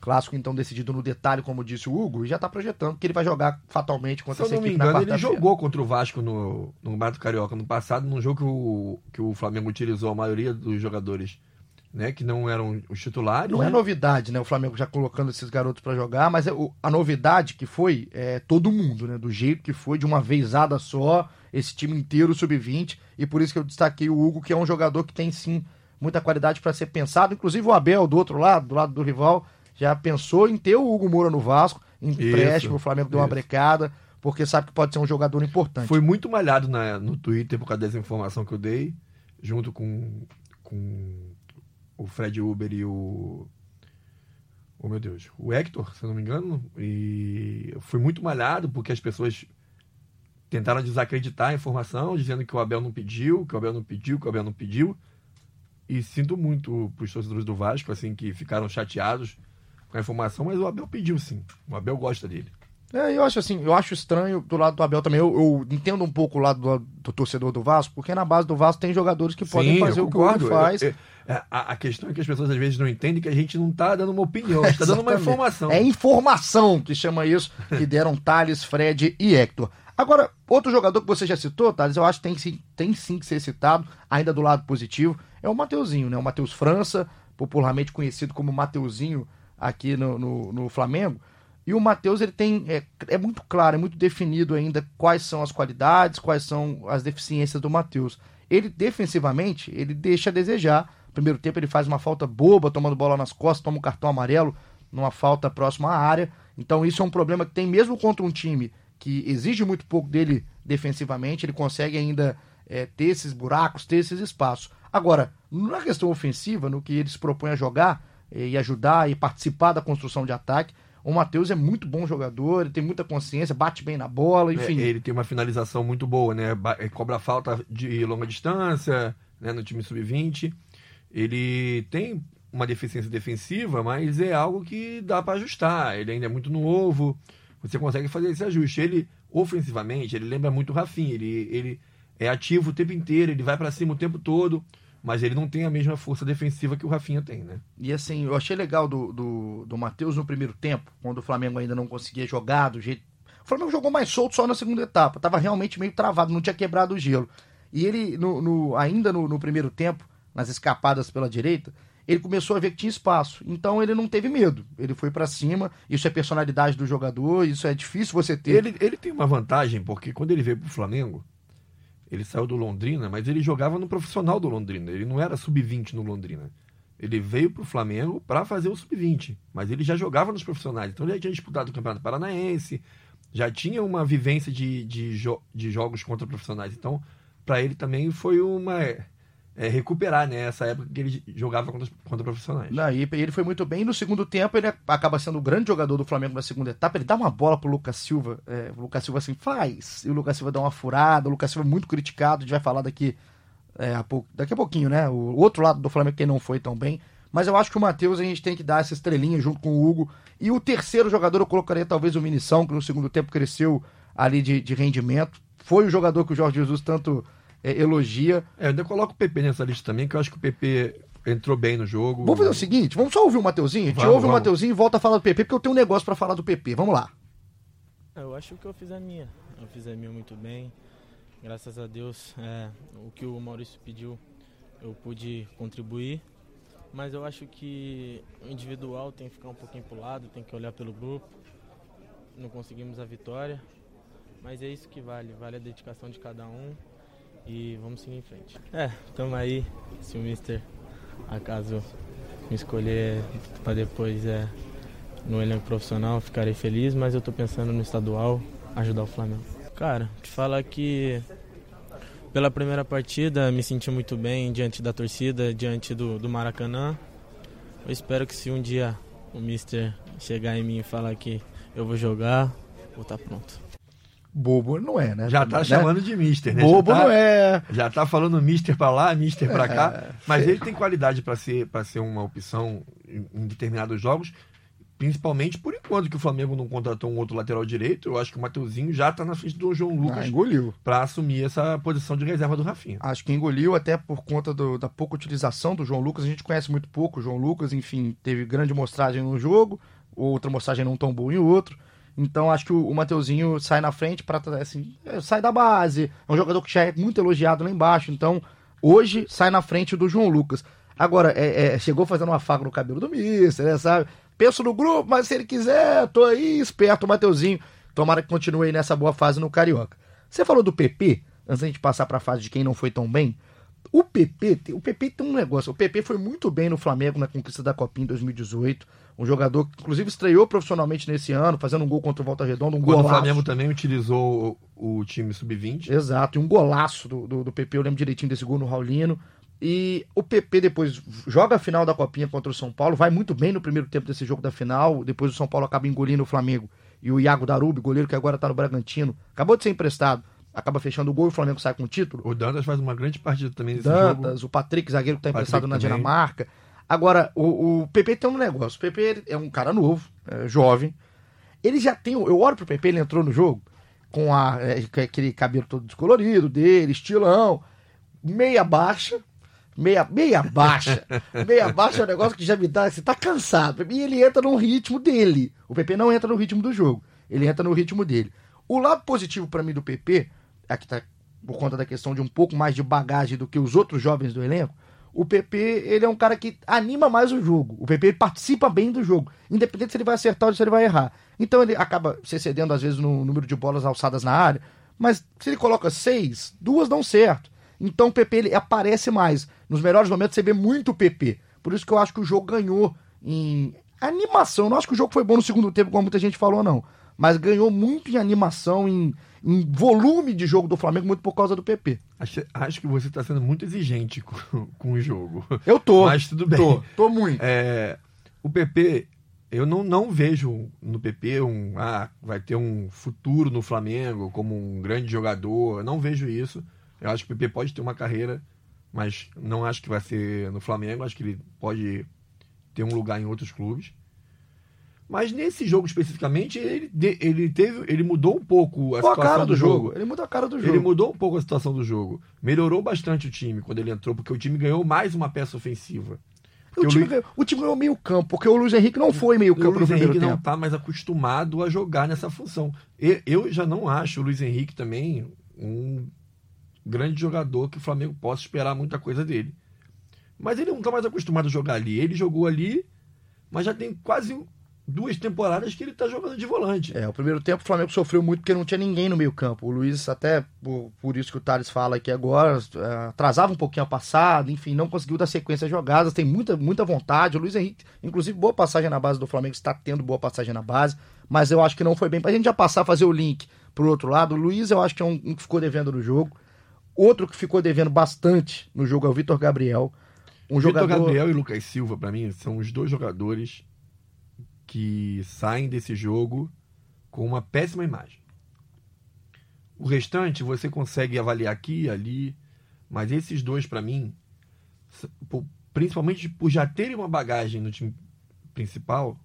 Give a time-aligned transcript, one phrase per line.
[0.00, 3.14] Clássico então decidido no detalhe, como disse o Hugo, e já tá projetando que ele
[3.14, 5.34] vai jogar fatalmente Se contra eu essa não me equipe na engano, ele quarta-feira.
[5.34, 9.22] jogou contra o Vasco no, no Bato Carioca no passado, num jogo que o, que
[9.22, 11.38] o Flamengo utilizou a maioria dos jogadores,
[11.92, 12.12] né?
[12.12, 13.50] Que não eram os titulares.
[13.50, 13.68] Não né?
[13.68, 14.38] é novidade, né?
[14.38, 16.50] O Flamengo já colocando esses garotos pra jogar, mas é
[16.82, 19.16] a novidade que foi é todo mundo, né?
[19.16, 23.52] Do jeito que foi, de uma vezada só, esse time inteiro sub-20, e por isso
[23.52, 25.64] que eu destaquei o Hugo, que é um jogador que tem sim
[26.00, 27.34] muita qualidade pra ser pensado.
[27.34, 30.94] Inclusive o Abel, do outro lado, do lado do rival, já pensou em ter o
[30.94, 33.34] Hugo Moura no Vasco, em empréstimo, o Flamengo deu uma isso.
[33.34, 35.88] brecada, porque sabe que pode ser um jogador importante.
[35.88, 38.94] Foi muito malhado na, no Twitter por causa dessa informação que eu dei,
[39.42, 40.22] junto com,
[40.62, 41.32] com
[41.96, 43.48] o Fred Uber e o.
[44.78, 46.62] Oh meu Deus, o Hector, se eu não me engano.
[46.76, 49.44] E foi muito malhado porque as pessoas
[50.50, 54.20] tentaram desacreditar a informação, dizendo que o Abel não pediu, que o Abel não pediu,
[54.20, 54.96] que o Abel não pediu.
[55.88, 59.38] E sinto muito para os torcedores do Vasco, assim, que ficaram chateados
[59.94, 61.40] com a informação, mas o Abel pediu sim.
[61.70, 62.50] O Abel gosta dele.
[62.92, 65.18] É, eu acho assim, eu acho estranho do lado do Abel também.
[65.20, 68.46] Eu, eu entendo um pouco o lado do, do torcedor do Vasco, porque na base
[68.46, 70.48] do Vasco tem jogadores que podem Sim, fazer o que o concordo.
[70.48, 70.82] faz.
[70.82, 70.94] Eu- eu-
[71.50, 73.70] a, a questão é que as pessoas às vezes não entendem que a gente não
[73.70, 75.70] está dando uma opinião, a gente está dando uma informação.
[75.70, 79.70] É informação que chama isso, que deram Thales, Fred e Hector.
[79.96, 83.18] Agora, outro jogador que você já citou, Thales, eu acho que tem, sim- tem sim
[83.18, 86.16] que ser citado, ainda do lado positivo, é o Mateuzinho, né?
[86.16, 89.26] O Matheus França, popularmente conhecido como Mateuzinho
[89.58, 91.20] aqui no, no, no Flamengo.
[91.66, 92.64] E o Matheus, ele tem.
[92.68, 97.02] É, é muito claro, é muito definido ainda quais são as qualidades, quais são as
[97.02, 98.18] deficiências do Matheus.
[98.50, 100.92] Ele, defensivamente, ele deixa a desejar.
[101.14, 104.54] Primeiro tempo, ele faz uma falta boba, tomando bola nas costas, toma um cartão amarelo
[104.92, 106.30] numa falta próxima à área.
[106.58, 110.08] Então, isso é um problema que tem mesmo contra um time que exige muito pouco
[110.08, 111.46] dele defensivamente.
[111.46, 114.70] Ele consegue ainda é, ter esses buracos, ter esses espaços.
[114.92, 119.72] Agora, na questão ofensiva, no que ele se propõe a jogar e ajudar e participar
[119.72, 120.74] da construção de ataque,
[121.04, 124.80] o Matheus é muito bom jogador, ele tem muita consciência, bate bem na bola, enfim.
[124.80, 126.56] É, ele tem uma finalização muito boa, né?
[126.78, 129.52] Ele Cobra falta de longa distância, né?
[129.52, 130.52] No time sub-20.
[131.10, 135.98] Ele tem uma deficiência defensiva, mas é algo que dá para ajustar.
[135.98, 137.18] Ele ainda é muito novo,
[137.62, 138.80] você consegue fazer esse ajuste.
[138.80, 141.12] Ele, ofensivamente, ele lembra muito o Rafinha.
[141.14, 141.80] Ele, ele
[142.18, 144.64] é ativo o tempo inteiro, ele vai para cima o tempo todo.
[145.04, 147.60] Mas ele não tem a mesma força defensiva que o Rafinha tem, né?
[147.78, 151.58] E assim, eu achei legal do, do, do Matheus no primeiro tempo, quando o Flamengo
[151.58, 153.02] ainda não conseguia jogar do jeito.
[153.44, 156.54] O Flamengo jogou mais solto só na segunda etapa, tava realmente meio travado, não tinha
[156.54, 157.28] quebrado o gelo.
[157.70, 161.70] E ele, no, no ainda no, no primeiro tempo, nas escapadas pela direita,
[162.08, 163.44] ele começou a ver que tinha espaço.
[163.46, 164.64] Então ele não teve medo.
[164.78, 165.70] Ele foi para cima.
[165.88, 168.52] Isso é personalidade do jogador, isso é difícil você ter.
[168.52, 171.22] Ele, ele tem uma vantagem, porque quando ele veio pro Flamengo,
[172.10, 174.90] ele saiu do Londrina, mas ele jogava no profissional do Londrina.
[174.90, 176.50] Ele não era sub-20 no Londrina.
[176.98, 180.92] Ele veio pro Flamengo para fazer o sub-20, mas ele já jogava nos profissionais.
[180.92, 182.80] Então ele já tinha disputado o Campeonato Paranaense,
[183.32, 186.72] já tinha uma vivência de, de, jo de jogos contra profissionais.
[186.72, 187.02] Então,
[187.44, 188.78] para ele também foi uma
[189.56, 192.70] é, recuperar né, essa época que ele jogava contra, contra profissionais.
[192.72, 193.84] Não, e ele foi muito bem.
[193.84, 196.98] No segundo tempo, ele acaba sendo o grande jogador do Flamengo na segunda etapa.
[196.98, 198.40] Ele dá uma bola pro Lucas Silva.
[198.46, 200.04] É, o Lucas Silva assim faz.
[200.04, 201.28] E o Lucas Silva dá uma furada.
[201.28, 202.42] O Lucas Silva é muito criticado.
[202.42, 203.16] A gente vai falar daqui,
[203.78, 205.08] é, a daqui a pouquinho, né?
[205.08, 207.00] O outro lado do Flamengo que não foi tão bem.
[207.30, 209.70] Mas eu acho que o Matheus a gente tem que dar essa estrelinha junto com
[209.70, 210.10] o Hugo.
[210.40, 213.82] E o terceiro jogador eu colocaria talvez o Minição, que no segundo tempo cresceu
[214.16, 215.40] ali de, de rendimento.
[215.58, 217.24] Foi o jogador que o Jorge Jesus tanto
[217.64, 218.44] é, elogia.
[218.58, 221.00] É, eu ainda coloco o PP nessa lista também, que eu acho que o PP
[221.26, 222.22] entrou bem no jogo.
[222.22, 223.86] Vamos fazer o seguinte, vamos só ouvir o Mateuzinho?
[223.86, 224.28] A gente ouve vamos.
[224.28, 226.34] o Mateuzinho e volta a falar do PP, porque eu tenho um negócio para falar
[226.34, 226.74] do PP.
[226.74, 227.10] Vamos lá.
[228.14, 229.28] Eu acho que eu fiz a minha.
[229.58, 230.70] Eu fiz a minha muito bem.
[231.42, 234.18] Graças a Deus, é, o que o Maurício pediu,
[234.82, 236.20] eu pude contribuir.
[236.92, 240.54] Mas eu acho que o individual tem que ficar um pouquinho pro lado, tem que
[240.54, 241.26] olhar pelo grupo.
[242.36, 243.60] Não conseguimos a vitória,
[244.42, 246.74] mas é isso que vale, vale a dedicação de cada um
[247.46, 248.56] e vamos seguir em frente.
[248.72, 249.64] É, estamos aí.
[250.00, 250.60] Se o Mister
[251.28, 251.82] acaso
[252.50, 253.22] me escolher
[253.62, 254.48] para depois é,
[255.26, 258.40] no elenco profissional, ficarei feliz, mas eu estou pensando no estadual,
[258.76, 259.44] ajudar o Flamengo.
[259.74, 261.22] Cara, te falar que
[262.32, 266.98] pela primeira partida me senti muito bem diante da torcida, diante do, do Maracanã.
[267.86, 268.98] Eu espero que se um dia
[269.32, 271.40] o Mister chegar em mim e falar que
[271.74, 272.54] eu vou jogar,
[272.94, 273.63] vou estar tá pronto.
[274.34, 275.30] Bobo não é, né?
[275.30, 275.64] Já tá né?
[275.64, 276.62] chamando de Mister, né?
[276.62, 277.62] Bobo tá, não é.
[277.70, 279.92] Já tá falando Mister pra lá, Mister pra cá.
[279.94, 280.54] É, mas sei.
[280.54, 284.32] ele tem qualidade para ser, pra ser uma opção em, determinados jogos.
[284.96, 288.38] Principalmente por enquanto que o Flamengo não contratou um outro lateral direito, eu acho que
[288.38, 290.72] o Mateuzinho já tá na frente do João Ah, Lucas engoliu.
[290.84, 292.98] para assumir essa posição de reserva do Rafinha.
[293.00, 296.24] Acho que engoliu até por conta do- da pouca utilização do João Lucas.
[296.24, 299.80] A gente conhece muito pouco o João Lucas, enfim, teve grande mostragem num jogo,
[300.14, 301.76] outra mostragem não tão boa em outro.
[302.16, 306.10] Então acho que o, o Mateuzinho sai na frente para assim, é, sai da base.
[306.28, 308.12] É um jogador que já é muito elogiado lá embaixo.
[308.12, 308.40] Então
[308.80, 310.64] hoje sai na frente do João Lucas.
[310.98, 314.08] Agora, é, é, chegou fazendo uma faca no cabelo do Mister, né, sabe?
[314.38, 317.58] Penso no grupo, mas se ele quiser, tô aí, esperto, o Mateuzinho.
[317.94, 319.96] Tomara que continue aí nessa boa fase no Carioca.
[320.28, 323.10] Você falou do PP, antes da gente passar pra fase de quem não foi tão
[323.10, 323.36] bem.
[323.92, 325.72] O PP, o PP tem um negócio.
[325.72, 328.86] O PP foi muito bem no Flamengo na conquista da Copinha em 2018.
[329.16, 332.76] Um jogador que, inclusive, estreou profissionalmente nesse ano, fazendo um gol contra o Volta Redonda,
[332.76, 333.08] um Quando o golaço.
[333.08, 335.90] Flamengo também utilizou o, time sub-20.
[335.90, 339.18] Exato, e um golaço do, do, do PP, eu lembro direitinho desse gol no Raulino.
[339.62, 343.34] E o PP depois joga a final da Copinha contra o São Paulo, vai muito
[343.34, 345.04] bem no primeiro tempo desse jogo da final.
[345.04, 346.68] Depois o São Paulo acaba engolindo o Flamengo.
[347.00, 350.24] E o Iago Darubi, goleiro que agora tá no Bragantino, acabou de ser emprestado,
[350.54, 352.22] acaba fechando o gol e o Flamengo sai com o título.
[352.24, 354.22] O Dantas faz uma grande partida também nesse jogo.
[354.22, 355.96] Dantas, o Patrick, zagueiro que tá Patrick emprestado na também.
[355.96, 356.46] Dinamarca.
[356.88, 358.76] Agora, o, o PP tem um negócio.
[358.76, 360.94] O PP é um cara novo, é, jovem.
[361.62, 362.14] Ele já tem.
[362.14, 363.62] Eu olho pro PP, ele entrou no jogo
[364.10, 367.62] com, a, é, aquele cabelo todo descolorido dele, estilão,
[368.22, 369.18] meia baixa.
[369.76, 371.04] Meia, meia baixa.
[371.48, 372.88] meia baixa é um negócio que já me dá.
[372.88, 373.84] Você tá cansado.
[373.90, 375.52] E ele entra no ritmo dele.
[375.68, 377.02] O PP não entra no ritmo do jogo.
[377.28, 378.32] Ele entra no ritmo dele.
[378.68, 380.30] O lado positivo pra mim do PP,
[380.74, 381.02] aqui tá
[381.46, 384.32] por conta da questão de um pouco mais de bagagem do que os outros jovens
[384.32, 384.74] do elenco,
[385.12, 387.76] o PP ele é um cara que anima mais o jogo.
[387.78, 390.84] O PP participa bem do jogo, independente se ele vai acertar ou se ele vai
[390.84, 391.12] errar.
[391.38, 394.60] Então ele acaba se excedendo às vezes no número de bolas alçadas na área,
[394.98, 397.50] mas se ele coloca seis, duas dão certo.
[397.80, 399.46] Então o PP ele aparece mais.
[399.68, 401.38] Nos melhores momentos você vê muito o PP.
[401.62, 404.66] Por isso que eu acho que o jogo ganhou em animação.
[404.66, 406.62] Eu não acho que o jogo foi bom no segundo tempo, como muita gente falou,
[406.62, 406.84] não.
[407.16, 411.54] Mas ganhou muito em animação, em, em volume de jogo do Flamengo, muito por causa
[411.54, 412.00] do PP.
[412.18, 415.44] Acho, acho que você está sendo muito exigente com, com o jogo.
[415.64, 416.06] Eu tô.
[416.06, 416.58] Mas tudo bem.
[416.58, 417.40] Tô, tô muito.
[417.40, 417.98] É,
[418.42, 419.06] o PP,
[419.50, 421.74] eu não, não vejo no PP um.
[421.78, 425.78] Ah, vai ter um futuro no Flamengo como um grande jogador.
[425.78, 426.64] Eu não vejo isso.
[427.00, 428.42] Eu acho que o PP pode ter uma carreira,
[428.92, 431.04] mas não acho que vai ser no Flamengo.
[431.04, 432.04] Acho que ele pode
[432.74, 433.92] ter um lugar em outros clubes.
[435.14, 436.90] Mas nesse jogo especificamente, ele,
[437.20, 437.84] ele teve.
[437.86, 439.92] Ele mudou um pouco a Pô, a situação cara do, jogo.
[439.94, 440.72] Ele muda a cara do jogo.
[440.72, 442.20] Ele mudou um pouco a situação do jogo.
[442.42, 446.18] Melhorou bastante o time quando ele entrou, porque o time ganhou mais uma peça ofensiva.
[446.76, 449.38] O time, Luiz- ganhou, o time ganhou meio campo, porque o Luiz Henrique não foi
[449.38, 452.74] meio o campo no Luiz primeiro Henrique não está mais acostumado a jogar nessa função.
[452.98, 456.08] E- Eu já não acho o Luiz Henrique também um
[456.84, 459.54] grande jogador que o Flamengo possa esperar muita coisa dele.
[460.36, 462.00] Mas ele não está mais acostumado a jogar ali.
[462.00, 462.84] Ele jogou ali,
[463.48, 464.36] mas já tem quase
[464.86, 466.96] duas temporadas que ele está jogando de volante.
[466.96, 469.66] É, o primeiro tempo o Flamengo sofreu muito porque não tinha ninguém no meio campo.
[469.66, 473.56] O Luiz, até por, por isso que o Thales fala aqui agora, é, atrasava um
[473.56, 477.36] pouquinho a passada, enfim, não conseguiu dar sequência às jogadas, tem muita, muita vontade.
[477.36, 480.62] O Luiz Henrique, inclusive, boa passagem na base do Flamengo, está tendo boa passagem na
[480.62, 480.96] base,
[481.28, 482.20] mas eu acho que não foi bem.
[482.20, 484.94] Pra gente já passar a fazer o link pro outro lado, o Luiz eu acho
[484.94, 486.36] que é um, um que ficou devendo no jogo.
[486.94, 489.92] Outro que ficou devendo bastante no jogo é o Vitor Gabriel.
[490.48, 490.88] Um Vitor jogador.
[490.88, 493.64] Gabriel e Lucas Silva, para mim, são os dois jogadores
[494.66, 496.50] que saem desse jogo
[497.10, 498.18] com uma péssima imagem.
[499.78, 502.36] O restante você consegue avaliar aqui e ali,
[502.88, 504.14] mas esses dois, para mim,
[505.72, 507.94] principalmente por já terem uma bagagem no time
[508.52, 509.18] principal,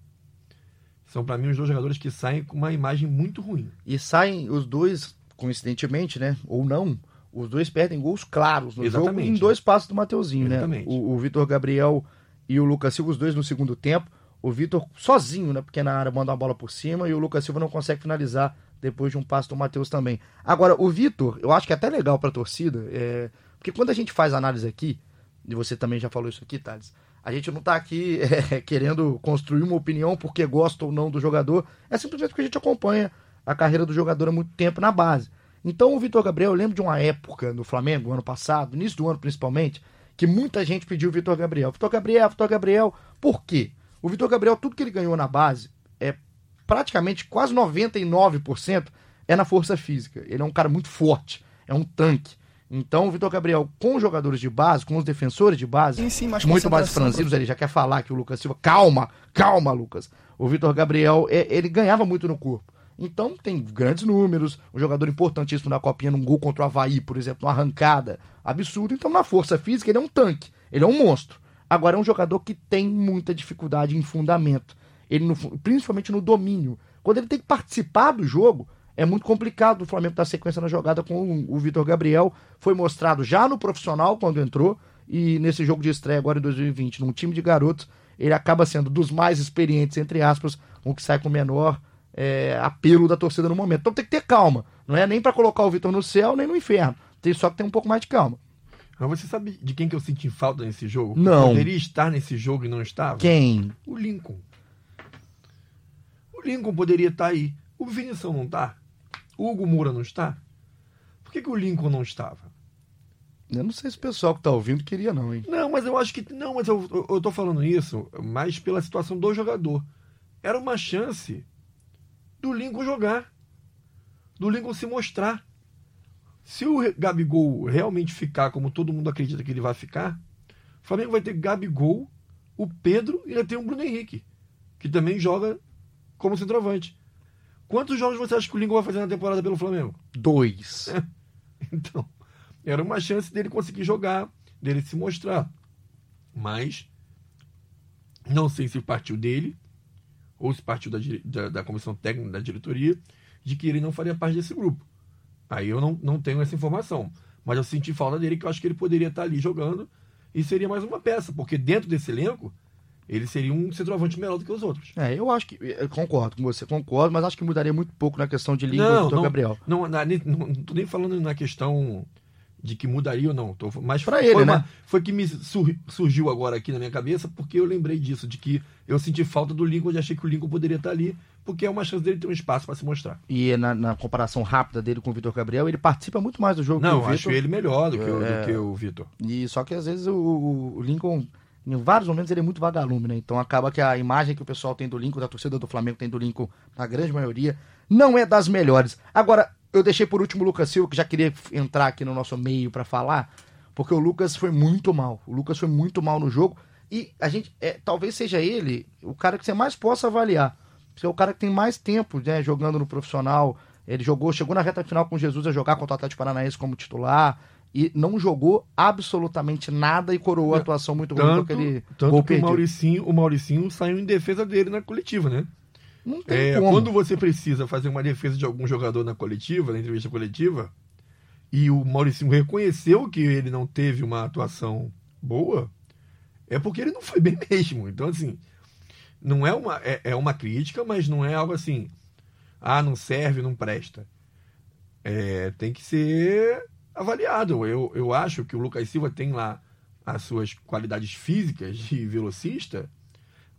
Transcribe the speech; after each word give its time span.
são 1.06 1.24
para 1.24 1.38
mim 1.38 1.48
os 1.48 1.56
dois 1.56 1.68
jogadores 1.68 1.98
que 1.98 2.10
saem 2.10 2.44
com 2.44 2.56
uma 2.56 2.72
imagem 2.72 3.08
muito 3.08 3.40
ruim. 3.40 3.70
E 3.86 3.98
saem 3.98 4.50
os 4.50 4.66
dois, 4.66 5.16
coincidentemente, 5.36 6.18
né? 6.18 6.36
Ou 6.46 6.64
não, 6.64 6.98
os 7.32 7.48
dois 7.48 7.70
perdem 7.70 8.00
gols 8.00 8.24
claros 8.24 8.76
no 8.76 8.84
jogo 8.84 9.04
Exatamente. 9.06 9.28
em 9.28 9.34
dois 9.34 9.60
passos 9.60 9.88
do 9.88 9.94
Mateuzinho, 9.94 10.46
Exatamente. 10.46 10.88
né? 10.88 10.92
O, 10.92 11.12
o 11.12 11.18
Vitor 11.18 11.46
Gabriel 11.46 12.04
e 12.48 12.58
o 12.58 12.64
Lucas 12.64 12.94
Silva, 12.94 13.10
os 13.10 13.18
dois 13.18 13.34
no 13.34 13.42
segundo 13.42 13.74
tempo. 13.76 14.10
O 14.42 14.50
Vitor 14.50 14.86
sozinho 14.96 15.52
na 15.52 15.62
pequena 15.62 15.92
área 15.92 16.10
manda 16.10 16.32
uma 16.32 16.36
bola 16.36 16.54
por 16.54 16.70
cima 16.70 17.08
e 17.08 17.14
o 17.14 17.18
Lucas 17.18 17.44
Silva 17.44 17.60
não 17.60 17.68
consegue 17.68 18.00
finalizar 18.00 18.56
depois 18.80 19.12
de 19.12 19.18
um 19.18 19.22
passo 19.22 19.48
do 19.48 19.56
Matheus 19.56 19.90
também. 19.90 20.18
Agora, 20.44 20.74
o 20.78 20.88
Vitor, 20.88 21.38
eu 21.42 21.52
acho 21.52 21.66
que 21.66 21.72
é 21.72 21.76
até 21.76 21.90
legal 21.90 22.18
pra 22.18 22.30
torcida, 22.30 22.86
é... 22.90 23.30
porque 23.58 23.70
quando 23.70 23.90
a 23.90 23.94
gente 23.94 24.12
faz 24.12 24.32
análise 24.32 24.66
aqui, 24.66 24.98
e 25.46 25.54
você 25.54 25.76
também 25.76 25.98
já 26.00 26.08
falou 26.08 26.28
isso 26.28 26.42
aqui, 26.42 26.58
Thales, 26.58 26.94
a 27.22 27.32
gente 27.32 27.50
não 27.50 27.60
tá 27.60 27.74
aqui 27.74 28.20
é, 28.50 28.60
querendo 28.60 29.18
construir 29.22 29.62
uma 29.62 29.76
opinião 29.76 30.16
porque 30.16 30.46
gosta 30.46 30.84
ou 30.84 30.92
não 30.92 31.10
do 31.10 31.20
jogador, 31.20 31.66
é 31.90 31.98
simplesmente 31.98 32.30
porque 32.30 32.42
a 32.42 32.44
gente 32.44 32.58
acompanha 32.58 33.10
a 33.44 33.54
carreira 33.54 33.84
do 33.84 33.92
jogador 33.92 34.28
há 34.28 34.32
muito 34.32 34.50
tempo 34.56 34.80
na 34.80 34.90
base. 34.90 35.30
Então 35.64 35.94
o 35.94 36.00
Vitor 36.00 36.22
Gabriel, 36.22 36.52
eu 36.52 36.56
lembro 36.56 36.74
de 36.74 36.80
uma 36.80 36.98
época 36.98 37.52
no 37.52 37.64
Flamengo, 37.64 38.12
ano 38.12 38.22
passado, 38.22 38.74
início 38.74 38.96
do 38.96 39.08
ano 39.08 39.18
principalmente, 39.18 39.82
que 40.16 40.26
muita 40.26 40.64
gente 40.64 40.86
pediu 40.86 41.10
o 41.10 41.12
Vitor 41.12 41.36
Gabriel. 41.36 41.70
Vitor 41.70 41.90
Gabriel, 41.90 42.28
Vitor 42.30 42.48
Gabriel, 42.48 42.94
por 43.20 43.42
quê? 43.44 43.72
O 44.02 44.08
Vitor 44.08 44.28
Gabriel, 44.28 44.56
tudo 44.56 44.74
que 44.74 44.82
ele 44.82 44.90
ganhou 44.90 45.16
na 45.16 45.26
base, 45.28 45.70
é 45.98 46.14
praticamente 46.66 47.26
quase 47.26 47.54
99% 47.54 48.86
é 49.28 49.36
na 49.36 49.44
força 49.44 49.76
física. 49.76 50.24
Ele 50.26 50.42
é 50.42 50.44
um 50.44 50.50
cara 50.50 50.68
muito 50.68 50.88
forte, 50.88 51.44
é 51.66 51.74
um 51.74 51.84
tanque. 51.84 52.34
Então 52.70 53.08
o 53.08 53.10
Vitor 53.10 53.28
Gabriel, 53.30 53.68
com 53.80 53.96
os 53.96 54.02
jogadores 54.02 54.38
de 54.38 54.48
base, 54.48 54.86
com 54.86 54.96
os 54.96 55.04
defensores 55.04 55.58
de 55.58 55.66
base, 55.66 56.00
Sim, 56.02 56.08
sim, 56.08 56.28
muito 56.46 56.70
mais 56.70 56.88
franzinos, 56.92 57.32
ele 57.32 57.44
já 57.44 57.54
quer 57.54 57.68
falar 57.68 58.02
que 58.02 58.12
o 58.12 58.16
Lucas 58.16 58.38
Silva. 58.40 58.56
Calma, 58.62 59.08
calma, 59.34 59.72
Lucas. 59.72 60.08
O 60.38 60.48
Vitor 60.48 60.72
Gabriel, 60.72 61.26
é- 61.28 61.46
ele 61.50 61.68
ganhava 61.68 62.04
muito 62.04 62.28
no 62.28 62.38
corpo. 62.38 62.72
Então 62.96 63.36
tem 63.36 63.58
grandes 63.60 64.04
números, 64.04 64.58
um 64.72 64.78
jogador 64.78 65.08
importantíssimo 65.08 65.70
na 65.70 65.80
copinha, 65.80 66.10
num 66.12 66.24
gol 66.24 66.38
contra 66.38 66.62
o 66.62 66.66
Havaí, 66.66 67.00
por 67.00 67.16
exemplo, 67.16 67.40
numa 67.42 67.50
arrancada 67.52 68.20
absurdo. 68.44 68.94
Então, 68.94 69.10
na 69.10 69.24
força 69.24 69.58
física, 69.58 69.90
ele 69.90 69.98
é 69.98 70.00
um 70.00 70.08
tanque, 70.08 70.50
ele 70.70 70.84
é 70.84 70.86
um 70.86 70.96
monstro. 70.96 71.39
Agora 71.70 71.96
é 71.96 72.00
um 72.00 72.04
jogador 72.04 72.40
que 72.40 72.52
tem 72.52 72.88
muita 72.88 73.32
dificuldade 73.32 73.96
em 73.96 74.02
fundamento, 74.02 74.76
ele 75.08 75.24
no 75.24 75.36
principalmente 75.58 76.10
no 76.10 76.20
domínio. 76.20 76.76
Quando 77.00 77.18
ele 77.18 77.28
tem 77.28 77.38
que 77.38 77.46
participar 77.46 78.10
do 78.10 78.24
jogo, 78.24 78.68
é 78.96 79.06
muito 79.06 79.24
complicado 79.24 79.82
o 79.82 79.86
Flamengo 79.86 80.16
dar 80.16 80.24
sequência 80.24 80.60
na 80.60 80.66
jogada 80.66 81.02
com 81.02 81.14
o, 81.14 81.54
o 81.54 81.58
Vitor 81.58 81.84
Gabriel. 81.84 82.32
Foi 82.58 82.74
mostrado 82.74 83.22
já 83.22 83.48
no 83.48 83.56
profissional 83.56 84.18
quando 84.18 84.40
entrou 84.40 84.76
e 85.08 85.38
nesse 85.38 85.64
jogo 85.64 85.82
de 85.82 85.88
estreia 85.88 86.18
agora 86.18 86.38
em 86.38 86.42
2020, 86.42 87.00
num 87.00 87.12
time 87.12 87.32
de 87.32 87.40
garotos, 87.40 87.88
ele 88.18 88.34
acaba 88.34 88.66
sendo 88.66 88.90
dos 88.90 89.10
mais 89.10 89.38
experientes, 89.38 89.96
entre 89.96 90.22
aspas, 90.22 90.58
o 90.84 90.94
que 90.94 91.02
sai 91.02 91.18
com 91.18 91.28
o 91.28 91.32
menor 91.32 91.80
é, 92.12 92.58
apelo 92.60 93.08
da 93.08 93.16
torcida 93.16 93.48
no 93.48 93.56
momento. 93.56 93.80
Então 93.80 93.94
tem 93.94 94.04
que 94.04 94.10
ter 94.10 94.22
calma. 94.22 94.64
Não 94.86 94.96
é 94.96 95.06
nem 95.06 95.20
pra 95.20 95.32
colocar 95.32 95.62
o 95.64 95.70
Vitor 95.70 95.90
no 95.90 96.02
céu 96.02 96.36
nem 96.36 96.46
no 96.46 96.56
inferno. 96.56 96.94
Tem 97.22 97.32
só 97.32 97.48
que 97.48 97.56
ter 97.56 97.62
um 97.62 97.70
pouco 97.70 97.88
mais 97.88 98.00
de 98.00 98.08
calma. 98.08 98.38
Mas 99.00 99.20
você 99.20 99.26
sabe 99.26 99.52
de 99.62 99.72
quem 99.72 99.88
que 99.88 99.96
eu 99.96 100.00
senti 100.00 100.28
falta 100.28 100.62
nesse 100.64 100.86
jogo? 100.86 101.18
Não. 101.18 101.48
Poderia 101.48 101.76
estar 101.76 102.10
nesse 102.10 102.36
jogo 102.36 102.66
e 102.66 102.68
não 102.68 102.82
estava? 102.82 103.18
Quem? 103.18 103.72
O 103.86 103.96
Lincoln. 103.96 104.38
O 106.34 106.42
Lincoln 106.42 106.74
poderia 106.74 107.08
estar 107.08 107.28
aí. 107.28 107.54
O 107.78 107.86
Vinição 107.86 108.32
não 108.32 108.44
está? 108.44 108.76
O 109.38 109.50
Hugo 109.50 109.66
Moura 109.66 109.90
não 109.90 110.02
está? 110.02 110.36
Por 111.24 111.32
que, 111.32 111.40
que 111.40 111.48
o 111.48 111.56
Lincoln 111.56 111.88
não 111.88 112.02
estava? 112.02 112.50
Eu 113.50 113.64
não 113.64 113.72
sei 113.72 113.90
se 113.90 113.96
o 113.96 114.00
pessoal 114.00 114.34
que 114.34 114.42
tá 114.42 114.50
ouvindo 114.50 114.84
queria, 114.84 115.12
não, 115.12 115.34
hein? 115.34 115.44
Não, 115.48 115.70
mas 115.70 115.84
eu 115.84 115.96
acho 115.96 116.12
que. 116.12 116.32
Não, 116.32 116.54
mas 116.54 116.68
eu, 116.68 116.86
eu, 116.90 117.06
eu 117.08 117.20
tô 117.20 117.30
falando 117.30 117.64
isso 117.64 118.08
mais 118.22 118.58
pela 118.58 118.82
situação 118.82 119.18
do 119.18 119.32
jogador. 119.32 119.84
Era 120.42 120.58
uma 120.58 120.76
chance 120.76 121.44
do 122.38 122.52
Lincoln 122.52 122.84
jogar. 122.84 123.32
Do 124.38 124.50
Lincoln 124.50 124.74
se 124.74 124.86
mostrar. 124.86 125.44
Se 126.50 126.66
o 126.66 126.78
Gabigol 126.98 127.66
realmente 127.66 128.12
ficar 128.12 128.50
como 128.50 128.72
todo 128.72 128.92
mundo 128.92 129.08
acredita 129.08 129.44
que 129.44 129.52
ele 129.52 129.60
vai 129.60 129.72
ficar, 129.72 130.20
o 130.82 130.84
Flamengo 130.84 131.12
vai 131.12 131.20
ter 131.20 131.32
Gabigol, 131.32 132.10
o 132.56 132.66
Pedro 132.66 133.22
e 133.24 133.28
ainda 133.28 133.44
tem 133.44 133.56
o 133.56 133.62
Bruno 133.62 133.84
Henrique, 133.84 134.24
que 134.76 134.88
também 134.88 135.16
joga 135.16 135.60
como 136.18 136.36
centroavante. 136.36 136.98
Quantos 137.68 137.96
jogos 137.96 138.18
você 138.18 138.34
acha 138.34 138.50
que 138.50 138.56
o 138.56 138.58
Lincoln 138.58 138.74
vai 138.74 138.82
fazer 138.82 138.98
na 138.98 139.06
temporada 139.06 139.40
pelo 139.40 139.56
Flamengo? 139.56 139.94
Dois. 140.12 140.88
Então, 141.70 142.08
era 142.64 142.82
uma 142.82 142.98
chance 142.98 143.32
dele 143.32 143.48
conseguir 143.48 143.84
jogar, 143.84 144.28
dele 144.60 144.82
se 144.82 144.96
mostrar. 144.96 145.48
Mas, 146.34 146.90
não 148.28 148.48
sei 148.48 148.66
se 148.66 148.80
partiu 148.80 149.16
dele, 149.16 149.56
ou 150.36 150.52
se 150.52 150.60
partiu 150.60 150.90
da, 150.90 150.98
da, 151.24 151.48
da 151.48 151.62
comissão 151.62 151.94
técnica 151.94 152.30
da 152.30 152.40
diretoria, 152.40 152.98
de 153.44 153.54
que 153.54 153.68
ele 153.68 153.80
não 153.80 153.92
faria 153.92 154.16
parte 154.16 154.34
desse 154.34 154.52
grupo. 154.52 154.89
Aí 155.50 155.68
eu 155.68 155.80
não, 155.80 155.98
não 156.00 156.20
tenho 156.20 156.40
essa 156.40 156.54
informação. 156.54 157.10
Mas 157.44 157.58
eu 157.58 157.64
senti 157.64 157.92
falta 157.92 158.18
dele, 158.18 158.36
que 158.36 158.46
eu 158.46 158.50
acho 158.50 158.60
que 158.60 158.66
ele 158.68 158.74
poderia 158.74 159.08
estar 159.08 159.22
ali 159.22 159.38
jogando 159.40 159.90
e 160.32 160.44
seria 160.44 160.68
mais 160.68 160.84
uma 160.84 161.00
peça, 161.00 161.32
porque 161.32 161.58
dentro 161.58 161.88
desse 161.88 162.10
elenco, 162.12 162.54
ele 163.08 163.26
seria 163.26 163.52
um 163.52 163.72
centroavante 163.72 164.20
melhor 164.20 164.38
do 164.38 164.44
que 164.44 164.52
os 164.52 164.62
outros. 164.62 164.92
É, 164.96 165.12
eu 165.18 165.28
acho 165.30 165.46
que. 165.48 165.58
Eu 165.60 165.88
concordo 165.88 166.36
com 166.36 166.42
você, 166.44 166.64
concordo, 166.64 167.12
mas 167.12 167.24
acho 167.24 167.36
que 167.36 167.42
mudaria 167.42 167.72
muito 167.72 167.92
pouco 167.94 168.16
na 168.18 168.28
questão 168.28 168.56
de 168.56 168.66
língua 168.66 168.86
do 168.86 169.04
Vitor 169.04 169.22
Gabriel. 169.22 169.58
Não, 169.66 169.88
nem- 169.88 170.22
não, 170.24 170.38
não 170.46 170.54
tô 170.54 170.74
nem 170.74 170.86
falando 170.86 171.20
na 171.20 171.34
questão 171.34 172.06
de 172.62 172.76
que 172.76 172.86
mudaria 172.86 173.28
ou 173.28 173.34
não. 173.34 173.54
Tô, 173.54 173.70
mas 173.82 174.02
Pra 174.04 174.18
foi, 174.18 174.26
ele, 174.26 174.42
uma- 174.42 174.58
né? 174.58 174.64
foi 174.86 175.00
que 175.00 175.12
me 175.12 175.26
sur- 175.26 175.74
surgiu 175.88 176.28
agora 176.30 176.56
aqui 176.56 176.72
na 176.72 176.78
minha 176.78 176.90
cabeça, 176.90 177.28
porque 177.34 177.58
eu 177.58 177.64
lembrei 177.64 177.98
disso, 177.98 178.26
de 178.26 178.36
que 178.38 178.62
eu 178.86 178.98
senti 178.98 179.24
falta 179.24 179.52
do 179.54 179.64
Lincoln 179.64 179.92
e 179.92 179.98
achei 179.98 180.14
que 180.16 180.24
o 180.24 180.28
Lincoln 180.28 180.48
poderia 180.48 180.76
estar 180.76 180.90
ali, 180.90 181.16
porque 181.44 181.64
é 181.64 181.70
uma 181.70 181.84
chance 181.84 182.04
dele 182.04 182.18
ter 182.18 182.26
um 182.26 182.32
espaço 182.32 182.66
para 182.66 182.74
se 182.74 182.84
mostrar. 182.84 183.18
E 183.28 183.56
na, 183.56 183.74
na 183.74 183.94
comparação 183.96 184.42
rápida 184.42 184.82
dele 184.82 185.00
com 185.00 185.10
o 185.10 185.12
Vitor 185.12 185.32
Gabriel, 185.32 185.68
ele 185.68 185.78
participa 185.78 186.20
muito 186.20 186.40
mais 186.42 186.56
do 186.56 186.62
jogo 186.62 186.80
Não, 186.82 187.00
que 187.00 187.06
o 187.06 187.08
acho 187.08 187.16
Vitor. 187.28 187.32
ele 187.32 187.48
melhor 187.48 187.90
do 187.90 187.98
que, 187.98 188.04
o- 188.10 188.22
É. 188.22 188.40
do 188.40 188.46
que 188.46 188.56
o 188.56 188.74
Vitor. 188.74 189.06
E 189.26 189.48
só 189.48 189.64
que 189.64 189.74
às 189.74 189.86
vezes 189.86 190.06
o, 190.06 190.14
o- 190.14 190.76
o 190.78 190.82
Lincoln, 190.82 191.26
em 191.66 191.76
vários 191.76 192.08
momentos, 192.08 192.30
ele 192.30 192.40
é 192.40 192.42
muito 192.42 192.60
vagalume, 192.60 193.08
né? 193.08 193.16
Então 193.16 193.38
acaba 193.38 193.70
que 193.70 193.80
a 193.80 193.96
imagem 193.96 194.34
que 194.34 194.42
o 194.42 194.46
pessoal 194.46 194.74
tem 194.74 194.88
do 194.88 194.98
Lincoln, 194.98 195.20
da 195.20 195.28
torcida 195.28 195.58
do 195.58 195.66
Flamengo 195.66 195.96
tem 195.98 196.08
do 196.08 196.18
Lincoln, 196.18 196.48
na 196.76 196.86
grande 196.86 197.12
maioria, 197.12 197.56
não 197.88 198.16
é 198.18 198.24
das 198.26 198.46
melhores. 198.48 198.98
Agora, 199.14 199.50
eu 199.72 199.82
deixei 199.82 200.06
por 200.06 200.20
último 200.20 200.42
o 200.42 200.46
Lucas 200.46 200.68
Silva, 200.68 200.88
que 200.90 200.96
já 200.96 201.04
queria 201.04 201.32
entrar 201.52 201.86
aqui 201.86 202.04
no 202.04 202.14
nosso 202.14 202.36
meio 202.36 202.70
pra 202.70 202.84
falar, 202.84 203.32
porque 203.74 203.94
o 203.94 203.98
Lucas 203.98 204.36
foi 204.36 204.50
muito 204.50 204.92
mal. 204.92 205.22
O 205.26 205.32
Lucas 205.32 205.58
foi 205.58 205.68
muito 205.68 206.02
mal 206.02 206.18
no 206.18 206.28
jogo. 206.28 206.56
E 206.90 207.12
a 207.20 207.28
gente, 207.28 207.54
é, 207.60 207.78
talvez 207.84 208.14
seja 208.14 208.40
ele 208.40 208.86
o 209.02 209.14
cara 209.14 209.38
que 209.38 209.44
você 209.44 209.54
mais 209.54 209.76
possa 209.76 210.08
avaliar. 210.08 210.56
Porque 210.92 211.06
é 211.06 211.08
o 211.08 211.14
cara 211.14 211.32
que 211.32 211.38
tem 211.38 211.50
mais 211.50 211.78
tempo 211.78 212.20
né, 212.20 212.42
jogando 212.42 212.78
no 212.78 212.86
profissional. 212.86 213.56
Ele 213.86 214.02
jogou, 214.02 214.32
chegou 214.32 214.54
na 214.54 214.60
reta 214.60 214.82
final 214.82 215.06
com 215.06 215.16
Jesus 215.16 215.46
a 215.46 215.52
jogar 215.52 215.76
contra 215.76 215.94
o 215.94 215.96
Atlético 215.96 216.18
Paranaense 216.18 216.58
como 216.58 216.74
titular. 216.74 217.40
E 217.72 217.92
não 217.94 218.18
jogou 218.18 218.66
absolutamente 218.76 219.70
nada 219.70 220.12
e 220.12 220.18
coroou 220.18 220.56
a 220.56 220.58
atuação 220.58 220.96
muito 220.96 221.14
ruim 221.14 221.22
com 221.22 221.46
Tanto, 221.80 221.86
tanto 221.96 222.10
gol 222.10 222.22
que 222.22 222.24
o 222.24 222.26
perdido. 222.26 222.46
Mauricinho, 222.46 223.04
o 223.04 223.12
Mauricinho 223.12 223.70
saiu 223.70 223.96
em 223.96 224.04
defesa 224.04 224.44
dele 224.44 224.68
na 224.68 224.82
coletiva, 224.82 225.30
né? 225.30 225.46
Não 226.04 226.22
tem 226.22 226.52
É, 226.52 226.54
como. 226.54 226.70
quando 226.70 226.92
você 226.92 227.16
precisa 227.16 227.66
fazer 227.66 227.88
uma 227.88 228.02
defesa 228.02 228.36
de 228.36 228.44
algum 228.44 228.66
jogador 228.66 229.04
na 229.04 229.14
coletiva, 229.14 229.72
na 229.72 229.78
entrevista 229.78 230.08
coletiva, 230.08 230.72
e 231.52 231.70
o 231.70 231.84
Mauricinho 231.84 232.30
reconheceu 232.30 233.08
que 233.10 233.20
ele 233.20 233.50
não 233.50 233.66
teve 233.66 234.02
uma 234.04 234.24
atuação 234.24 234.92
boa, 235.20 235.70
é 236.48 236.58
porque 236.58 236.80
ele 236.80 236.92
não 236.92 237.02
foi 237.02 237.20
bem 237.20 237.38
mesmo. 237.50 237.88
Então, 237.88 238.08
assim, 238.08 238.38
não 239.20 239.46
é 239.46 239.52
uma, 239.54 239.76
é, 239.84 240.00
é 240.04 240.16
uma 240.16 240.34
crítica, 240.34 240.84
mas 240.84 241.08
não 241.08 241.24
é 241.24 241.34
algo 241.34 241.52
assim, 241.52 241.88
ah, 242.60 242.82
não 242.82 242.96
serve, 242.96 243.42
não 243.42 243.54
presta. 243.54 244.06
É, 245.02 245.50
tem 245.52 245.72
que 245.72 245.82
ser 245.82 246.62
avaliado. 246.94 247.66
Eu, 247.66 247.92
eu 247.94 248.12
acho 248.12 248.44
que 248.44 248.56
o 248.56 248.58
Lucas 248.60 248.88
Silva 248.88 249.10
tem 249.10 249.32
lá 249.32 249.62
as 250.04 250.22
suas 250.22 250.54
qualidades 250.54 251.14
físicas 251.14 251.76
de 251.78 252.06
velocista, 252.06 252.90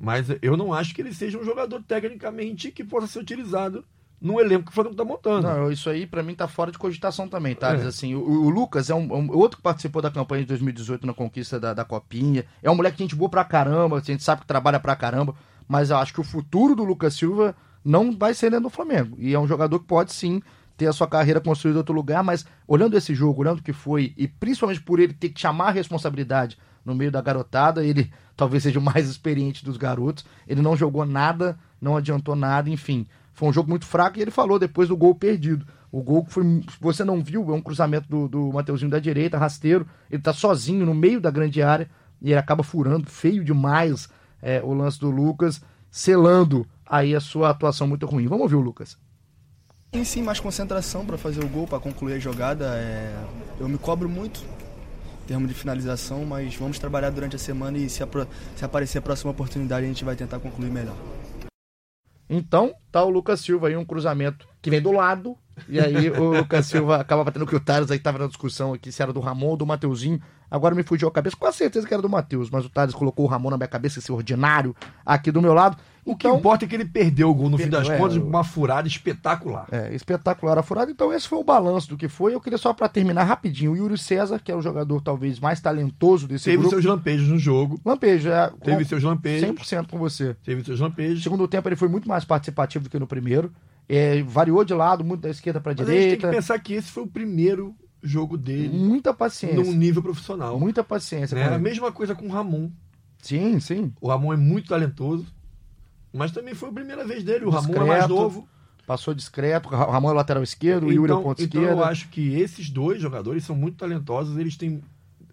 mas 0.02 0.28
eu 0.42 0.58
não 0.58 0.74
acho 0.74 0.94
que 0.96 1.02
ele 1.02 1.14
seja 1.14 1.38
um 1.38 1.44
jogador 1.46 1.82
tecnicamente 1.84 2.72
que 2.72 2.84
possa 2.84 3.08
ser 3.08 3.20
utilizado 3.20 3.86
no 4.20 4.40
elenco 4.40 4.66
que 4.66 4.72
o 4.72 4.74
Flamengo 4.74 4.94
está 4.94 5.04
montando. 5.06 5.48
Não, 5.48 5.72
isso 5.72 5.90
aí 5.90 6.06
pra 6.06 6.22
mim 6.22 6.36
tá 6.36 6.48
fora 6.48 6.72
de 6.72 6.78
cogitação 6.78 7.28
também, 7.28 7.56
tá? 7.56 7.74
É. 7.76 7.88
Assim, 7.88 8.14
o, 8.14 8.20
o 8.22 8.50
Lucas 8.50 8.90
é 8.90 8.94
um, 8.96 9.12
um- 9.14 9.32
outro 9.36 9.58
que 9.58 9.64
participou 9.64 10.02
da 10.02 10.12
campanha 10.12 10.44
de 10.44 10.48
2018 10.50 11.08
na 11.08 11.14
conquista 11.14 11.60
da, 11.60 11.74
da 11.74 11.84
Copinha. 11.86 12.46
É 12.62 12.70
um 12.70 12.76
moleque 12.76 12.98
que 12.98 13.04
gente 13.04 13.16
boa 13.16 13.30
pra 13.30 13.44
caramba, 13.44 13.98
a 13.98 14.00
gente 14.02 14.24
sabe 14.24 14.42
que 14.42 14.48
trabalha 14.48 14.80
pra 14.80 14.96
caramba, 14.96 15.34
mas 15.68 15.90
eu 15.90 15.98
acho 15.98 16.14
que 16.14 16.22
o 16.22 16.24
futuro 16.24 16.76
do 16.76 16.84
Lucas 16.84 17.16
Silva 17.16 17.56
não 17.84 18.16
vai 18.16 18.34
ser 18.36 18.50
dentro 18.52 18.66
do 18.66 18.70
Flamengo. 18.70 19.16
E 19.20 19.34
é 19.34 19.40
um 19.40 19.48
jogador 19.48 19.80
que 19.80 19.86
pode 19.88 20.14
sim 20.14 20.40
ter 20.78 20.86
a 20.86 20.94
sua 20.94 21.08
carreira 21.08 21.42
construída 21.42 21.78
em 21.78 21.80
outro 21.80 21.94
lugar, 21.96 22.24
mas 22.24 22.46
olhando 22.68 22.96
esse 22.96 23.14
jogo, 23.16 23.42
olhando 23.42 23.60
o 23.60 23.64
que 23.64 23.74
foi, 23.74 24.14
e 24.18 24.28
principalmente 24.28 24.82
por 24.82 25.00
ele 25.00 25.14
ter 25.14 25.30
que 25.30 25.40
chamar 25.40 25.70
a 25.70 25.72
responsabilidade 25.72 26.58
no 26.86 26.96
meio 26.96 27.12
da 27.12 27.22
garotada, 27.22 27.84
ele 27.86 28.12
talvez 28.36 28.64
seja 28.64 28.80
o 28.80 28.82
mais 28.82 29.08
experiente 29.08 29.64
dos 29.64 29.78
garotos. 29.78 30.26
Ele 30.48 30.62
não 30.62 30.76
jogou 30.76 31.06
nada, 31.06 31.58
não 31.80 31.98
adiantou 31.98 32.36
nada, 32.36 32.70
enfim. 32.70 33.08
Foi 33.34 33.50
um 33.50 33.54
jogo 33.54 33.70
muito 33.70 33.86
fraco 33.86 34.18
e 34.18 34.22
ele 34.22 34.32
falou 34.32 34.60
depois 34.60 34.90
do 34.90 34.98
gol 34.98 35.16
perdido. 35.16 35.66
O 35.92 36.02
gol 36.02 36.24
que 36.24 36.32
foi, 36.32 36.44
você 36.80 37.04
não 37.04 37.22
viu, 37.22 37.50
é 37.52 37.54
um 37.54 37.62
cruzamento 37.62 38.08
do, 38.08 38.28
do 38.28 38.54
Mateuzinho 38.54 38.90
da 38.90 39.00
direita, 39.00 39.38
rasteiro. 39.38 39.86
Ele 40.10 40.22
tá 40.22 40.34
sozinho 40.34 40.86
no 40.86 40.94
meio 40.94 41.20
da 41.20 41.30
grande 41.30 41.62
área 41.62 41.90
e 42.22 42.30
ele 42.32 42.40
acaba 42.40 42.64
furando, 42.64 43.10
feio 43.10 43.44
demais 43.44 44.10
é, 44.42 44.62
o 44.64 44.74
lance 44.74 45.00
do 45.00 45.10
Lucas, 45.10 45.62
selando 45.90 46.66
aí 46.86 47.16
a 47.16 47.20
sua 47.20 47.50
atuação 47.50 47.88
muito 47.88 48.06
ruim. 48.06 48.28
Vamos 48.28 48.44
ouvir 48.44 48.56
o 48.56 48.62
Lucas. 48.62 48.98
Tem 49.92 50.06
sim 50.06 50.24
mais 50.24 50.40
concentração 50.40 51.06
para 51.06 51.18
fazer 51.18 51.44
o 51.44 51.50
gol, 51.50 51.68
para 51.68 51.80
concluir 51.80 52.14
a 52.14 52.20
jogada. 52.20 52.66
É, 52.76 53.14
Eu 53.60 53.68
me 53.68 53.78
cobro 53.78 54.08
muito 54.08 54.42
em 55.32 55.34
termos 55.34 55.48
de 55.48 55.54
finalização, 55.54 56.26
mas 56.26 56.54
vamos 56.58 56.78
trabalhar 56.78 57.10
durante 57.10 57.38
a 57.38 57.40
semana 57.40 57.78
e 57.78 57.90
se, 57.90 58.04
se 58.56 58.66
aparecer 58.66 58.98
a 58.98 59.02
próxima 59.02 59.32
oportunidade 59.32 59.86
a 59.86 59.88
gente 59.88 60.04
vai 60.04 60.14
tentar 60.14 60.40
concluir 60.40 60.70
melhor. 60.70 60.96
Então, 62.30 62.74
tá 62.92 63.02
o 63.02 63.10
Lucas 63.10 63.40
Silva 63.40 63.70
aí, 63.70 63.78
um 63.78 63.86
cruzamento 63.86 64.46
que 64.62 64.70
vem 64.70 64.82
do 64.82 64.92
lado. 64.92 65.38
E 65.70 65.80
aí 65.80 66.10
o 66.10 66.34
Lucas 66.36 66.66
Silva 66.66 66.98
acaba 66.98 67.24
batendo 67.24 67.46
que 67.46 67.56
o 67.56 67.62
Thales 67.62 67.90
aí 67.90 68.00
tava 68.00 68.20
na 68.20 68.28
discussão 68.28 68.74
aqui 68.74 68.92
se 68.92 69.02
era 69.02 69.14
do 69.14 69.22
Ramon 69.22 69.48
ou 69.48 69.58
do 69.58 69.66
Mateuzinho. 69.66 70.22
Agora 70.52 70.76
me 70.76 70.84
fugiu 70.84 71.08
a 71.08 71.12
cabeça, 71.12 71.36
com 71.38 71.48
a 71.48 71.52
certeza 71.54 71.88
que 71.88 71.94
era 71.94 72.04
do 72.04 72.10
Matheus, 72.10 72.50
mas 72.50 72.66
o 72.66 72.70
Thales 72.70 72.94
colocou 72.94 73.26
o 73.26 73.28
Ramon 73.30 73.50
na 73.52 73.58
minha 73.58 73.68
cabeça, 73.70 74.00
esse 74.00 74.12
ordinário, 74.12 74.76
aqui 75.06 75.32
do 75.32 75.42
meu 75.42 75.54
lado. 75.54 75.78
O 76.04 76.16
que 76.16 76.28
Então, 76.28 76.40
importa 76.40 76.66
é 76.66 76.68
que 76.68 76.74
ele 76.76 76.84
perdeu 76.84 77.30
o 77.30 77.34
gol 77.34 77.48
no 77.50 77.58
fim 77.58 77.66
Perdeu, 77.70 77.80
das 77.80 77.90
é, 77.90 77.98
contas, 77.98 78.18
uma 78.18 78.44
furada 78.44 78.88
espetacular. 78.88 79.68
É, 79.72 79.94
espetacular 79.94 80.58
a 80.58 80.64
furada. 80.64 80.90
Então, 80.92 81.14
esse 81.14 81.28
foi 81.28 81.38
o 81.38 81.44
balanço 81.44 81.88
do 81.88 81.96
que 81.96 82.08
foi. 82.10 82.34
Eu 82.34 82.42
queria 82.42 82.58
só 82.58 82.74
para 82.74 82.90
terminar 82.90 83.24
rapidinho. 83.24 83.74
O 83.74 83.78
Yuri 83.78 83.98
César, 84.00 84.40
que 84.44 84.52
é 84.52 84.56
o 84.56 84.62
jogador 84.64 85.00
talvez 85.00 85.40
mais 85.40 85.62
talentoso 85.62 86.28
desse 86.28 86.46
Teve 86.46 86.58
grupo. 86.58 86.72
seus 86.72 86.86
lampejos 86.86 87.28
no 87.28 87.38
jogo, 87.38 87.80
Lampejo, 87.86 88.30
é, 88.30 88.52
teve 88.64 88.84
com- 88.84 88.90
seus 88.90 89.04
lampejos, 89.04 89.48
100% 89.48 89.88
com 89.92 90.00
você. 90.00 90.36
teve 90.44 90.64
seus 90.64 90.80
lampejos. 90.80 91.22
segundo 91.24 91.48
tempo, 91.48 91.70
ele 91.70 91.76
foi 91.76 91.88
muito 91.88 92.10
mais 92.10 92.26
participativo 92.26 92.86
do 92.86 92.90
que 92.90 92.98
no 93.00 93.06
primeiro. 93.08 93.52
É, 93.88 94.24
variou 94.24 94.64
de 94.64 94.74
lado, 94.74 95.04
muito 95.04 95.22
da 95.22 95.30
esquerda 95.30 95.62
para 95.62 95.74
Mas 95.74 95.82
a 95.82 95.84
gente 95.84 95.94
tem 96.00 96.02
direita. 96.02 96.28
que 96.30 96.34
pensar 96.36 96.58
que 96.60 96.74
esse 96.74 96.90
foi 96.90 97.04
o 97.04 97.08
primeiro 97.08 97.76
jogo 98.04 98.38
dele 98.38 98.70
Muita 98.78 99.14
paciência. 99.14 99.58
num 99.64 99.72
nível 99.74 100.02
profissional. 100.02 100.60
Muita 100.60 100.84
paciência. 100.84 101.36
né? 101.38 101.48
com 101.50 101.56
A 101.56 101.60
mesma 101.60 101.92
coisa 101.92 102.16
com 102.16 102.26
o 102.28 102.30
Ramon. 102.32 102.70
Sim, 103.22 103.60
sim. 103.60 103.94
O 104.02 104.08
Ramon 104.08 104.34
é 104.34 104.38
muito 104.38 104.68
talentoso, 104.70 105.26
mas 106.14 106.32
também 106.32 106.54
foi 106.56 106.70
a 106.70 106.74
primeira 106.74 107.06
vez 107.06 107.24
dele. 107.24 107.46
O 107.46 107.50
Ramon 107.50 107.74
é 107.76 107.80
mais 107.80 107.90
Discreto. 108.00 108.16
novo. 108.22 108.48
Passou 108.88 109.14
discreto. 109.14 109.70
Ra- 109.70 109.86
Ramon 109.92 110.10
é 110.10 110.12
o 110.12 110.16
lateral 110.16 110.42
esquerdo, 110.44 110.88
o 110.88 110.92
Yuri 110.92 111.12
é 111.12 111.16
o 111.16 111.20
Então, 111.20 111.24
ponto 111.24 111.44
então 111.44 111.62
eu 111.62 111.84
acho 111.84 112.10
que 112.10 112.34
esses 112.40 112.70
dois 112.70 113.00
jogadores 113.02 113.46
são 113.46 113.56
muito 113.56 113.78
talentosos. 113.78 114.38
Eles 114.38 114.58
têm. 114.58 114.82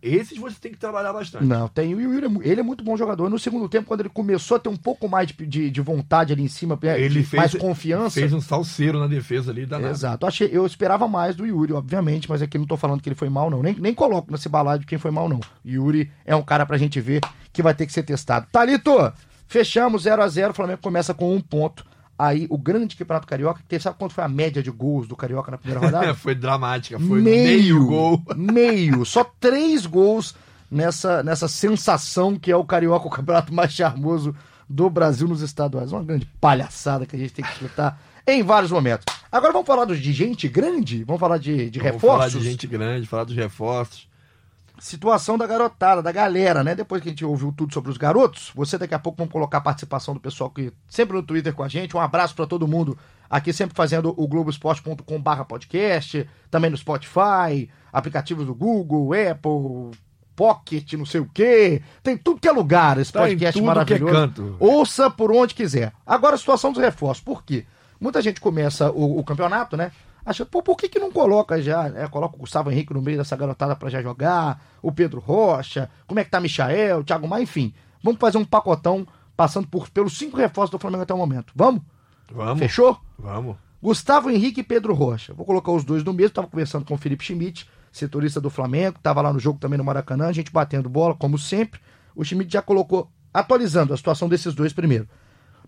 Esses 0.02 0.38
você 0.38 0.56
tem 0.60 0.72
que 0.72 0.78
trabalhar 0.78 1.12
bastante. 1.12 1.44
Não, 1.44 1.68
tem. 1.68 1.94
O 1.94 2.00
Yuri, 2.00 2.26
é 2.26 2.50
ele 2.50 2.60
é 2.60 2.64
muito 2.64 2.84
bom 2.84 2.96
jogador. 2.96 3.28
No 3.28 3.38
segundo 3.38 3.68
tempo, 3.68 3.86
quando 3.86 4.00
ele 4.00 4.08
começou 4.08 4.56
a 4.56 4.60
ter 4.60 4.68
um 4.68 4.76
pouco 4.76 5.08
mais 5.08 5.28
de, 5.28 5.46
de, 5.46 5.70
de 5.70 5.80
vontade 5.80 6.32
ali 6.32 6.42
em 6.42 6.48
cima, 6.48 6.78
é, 6.82 7.00
Ele 7.00 7.22
fez, 7.22 7.40
mais 7.40 7.54
confiança. 7.54 8.20
fez 8.20 8.32
um 8.32 8.40
salseiro 8.40 8.98
na 8.98 9.06
defesa 9.06 9.50
ali 9.50 9.66
danado. 9.66 9.92
Exato. 9.92 10.26
Achei, 10.26 10.48
eu 10.52 10.66
esperava 10.66 11.06
mais 11.08 11.36
do 11.36 11.46
Yuri, 11.46 11.72
obviamente, 11.72 12.28
mas 12.28 12.42
aqui 12.42 12.58
não 12.58 12.66
tô 12.66 12.76
falando 12.76 13.00
que 13.00 13.08
ele 13.08 13.16
foi 13.16 13.28
mal, 13.28 13.50
não. 13.50 13.62
Nem, 13.62 13.74
nem 13.74 13.94
coloco 13.94 14.30
nesse 14.30 14.48
balaio 14.48 14.80
de 14.80 14.86
quem 14.86 14.98
foi 14.98 15.10
mal, 15.10 15.28
não. 15.28 15.40
Yuri 15.64 16.10
é 16.24 16.34
um 16.34 16.42
cara 16.42 16.64
pra 16.64 16.78
gente 16.78 17.00
ver 17.00 17.20
que 17.52 17.62
vai 17.62 17.74
ter 17.74 17.86
que 17.86 17.92
ser 17.92 18.02
testado. 18.02 18.46
Talito, 18.52 19.12
fechamos 19.46 20.02
0 20.02 20.22
a 20.22 20.28
0 20.28 20.50
O 20.50 20.54
Flamengo 20.54 20.80
começa 20.80 21.12
com 21.12 21.34
um 21.34 21.40
ponto. 21.40 21.84
Aí 22.18 22.46
o 22.50 22.58
grande 22.58 22.96
campeonato 22.96 23.28
carioca, 23.28 23.62
que 23.68 23.78
sabe 23.78 23.96
quanto 23.96 24.12
foi 24.12 24.24
a 24.24 24.28
média 24.28 24.60
de 24.60 24.70
gols 24.72 25.06
do 25.06 25.14
carioca 25.14 25.52
na 25.52 25.58
primeira 25.58 25.80
rodada? 25.84 26.14
foi 26.16 26.34
dramática, 26.34 26.98
foi 26.98 27.20
meio, 27.20 27.86
gol. 27.86 28.22
Meio. 28.36 29.04
Só 29.04 29.22
três 29.38 29.86
gols 29.86 30.34
nessa, 30.68 31.22
nessa 31.22 31.46
sensação 31.46 32.36
que 32.36 32.50
é 32.50 32.56
o 32.56 32.64
carioca, 32.64 33.06
o 33.06 33.10
campeonato 33.10 33.54
mais 33.54 33.72
charmoso 33.72 34.34
do 34.68 34.90
Brasil 34.90 35.28
nos 35.28 35.42
estaduais. 35.42 35.92
Uma 35.92 36.02
grande 36.02 36.26
palhaçada 36.40 37.06
que 37.06 37.14
a 37.14 37.18
gente 37.18 37.32
tem 37.32 37.44
que 37.44 37.52
disputar 37.52 38.00
em 38.26 38.42
vários 38.42 38.72
momentos. 38.72 39.04
Agora 39.30 39.52
vamos 39.52 39.66
falar 39.66 39.84
de 39.84 40.12
gente 40.12 40.48
grande? 40.48 41.04
Vamos 41.04 41.20
falar 41.20 41.38
de, 41.38 41.70
de 41.70 41.78
Vamos 41.78 42.00
falar 42.00 42.14
reforços? 42.14 42.42
de 42.42 42.50
gente 42.50 42.66
grande, 42.66 43.06
falar 43.06 43.24
dos 43.24 43.36
reforços. 43.36 44.08
Situação 44.80 45.36
da 45.36 45.46
garotada, 45.46 46.00
da 46.02 46.12
galera, 46.12 46.62
né? 46.62 46.74
Depois 46.74 47.02
que 47.02 47.08
a 47.08 47.12
gente 47.12 47.24
ouviu 47.24 47.52
tudo 47.56 47.72
sobre 47.74 47.90
os 47.90 47.96
garotos, 47.96 48.52
você 48.54 48.78
daqui 48.78 48.94
a 48.94 48.98
pouco 48.98 49.18
vamos 49.18 49.32
colocar 49.32 49.58
a 49.58 49.60
participação 49.60 50.14
do 50.14 50.20
pessoal 50.20 50.50
que 50.50 50.72
sempre 50.88 51.16
no 51.16 51.22
Twitter 51.22 51.52
com 51.52 51.62
a 51.62 51.68
gente. 51.68 51.96
Um 51.96 52.00
abraço 52.00 52.34
pra 52.34 52.46
todo 52.46 52.68
mundo 52.68 52.96
aqui, 53.28 53.52
sempre 53.52 53.74
fazendo 53.74 54.14
o 54.16 54.28
globoesporte.com/barra 54.28 55.44
podcast, 55.44 56.28
também 56.50 56.70
no 56.70 56.76
Spotify, 56.76 57.68
aplicativos 57.92 58.46
do 58.46 58.54
Google, 58.54 59.10
Apple, 59.14 59.98
Pocket, 60.36 60.92
não 60.92 61.04
sei 61.04 61.20
o 61.20 61.28
quê. 61.34 61.82
Tem 62.02 62.16
tudo 62.16 62.40
que 62.40 62.46
é 62.48 62.52
lugar 62.52 62.98
esse 62.98 63.12
Tá 63.12 63.20
podcast 63.20 63.58
é 63.58 63.62
maravilhoso. 63.62 64.12
canto. 64.12 64.56
Ouça 64.60 65.10
por 65.10 65.32
onde 65.32 65.54
quiser. 65.54 65.92
Agora 66.06 66.36
a 66.36 66.38
situação 66.38 66.72
dos 66.72 66.80
reforços. 66.80 67.22
Por 67.24 67.42
quê? 67.42 67.66
Muita 68.00 68.22
gente 68.22 68.40
começa 68.40 68.92
o, 68.92 69.18
o 69.18 69.24
campeonato, 69.24 69.76
né? 69.76 69.90
Acha, 70.28 70.44
pô, 70.44 70.62
por 70.62 70.76
que, 70.76 70.90
que 70.90 70.98
não 70.98 71.10
coloca 71.10 71.58
já? 71.62 71.88
né? 71.88 72.06
Coloca 72.06 72.36
o 72.36 72.40
Gustavo 72.40 72.70
Henrique 72.70 72.92
no 72.92 73.00
meio 73.00 73.16
dessa 73.16 73.34
garotada 73.34 73.74
pra 73.74 73.88
já 73.88 74.02
jogar, 74.02 74.62
o 74.82 74.92
Pedro 74.92 75.20
Rocha, 75.20 75.88
como 76.06 76.20
é 76.20 76.24
que 76.24 76.30
tá 76.30 76.38
Michael, 76.38 77.02
Thiago 77.02 77.26
Maia, 77.26 77.44
enfim. 77.44 77.72
Vamos 78.04 78.20
fazer 78.20 78.36
um 78.36 78.44
pacotão 78.44 79.06
passando 79.34 79.66
por, 79.66 79.88
pelos 79.88 80.18
cinco 80.18 80.36
reforços 80.36 80.70
do 80.70 80.78
Flamengo 80.78 81.04
até 81.04 81.14
o 81.14 81.16
momento. 81.16 81.50
Vamos? 81.56 81.80
Vamos. 82.30 82.58
Fechou? 82.58 83.00
Vamos. 83.18 83.56
Gustavo 83.82 84.28
Henrique 84.28 84.60
e 84.60 84.62
Pedro 84.62 84.92
Rocha. 84.92 85.32
Vou 85.32 85.46
colocar 85.46 85.72
os 85.72 85.82
dois 85.82 86.04
no 86.04 86.12
mesmo. 86.12 86.34
Tava 86.34 86.46
conversando 86.46 86.84
com 86.84 86.92
o 86.92 86.98
Felipe 86.98 87.24
Schmidt, 87.24 87.66
setorista 87.90 88.38
do 88.38 88.50
Flamengo, 88.50 88.98
tava 89.02 89.22
lá 89.22 89.32
no 89.32 89.40
jogo 89.40 89.58
também 89.58 89.78
no 89.78 89.84
Maracanã, 89.84 90.26
a 90.26 90.32
gente 90.32 90.52
batendo 90.52 90.90
bola, 90.90 91.14
como 91.14 91.38
sempre. 91.38 91.80
O 92.14 92.22
Schmidt 92.22 92.52
já 92.52 92.60
colocou, 92.60 93.10
atualizando 93.32 93.94
a 93.94 93.96
situação 93.96 94.28
desses 94.28 94.54
dois 94.54 94.74
primeiro. 94.74 95.08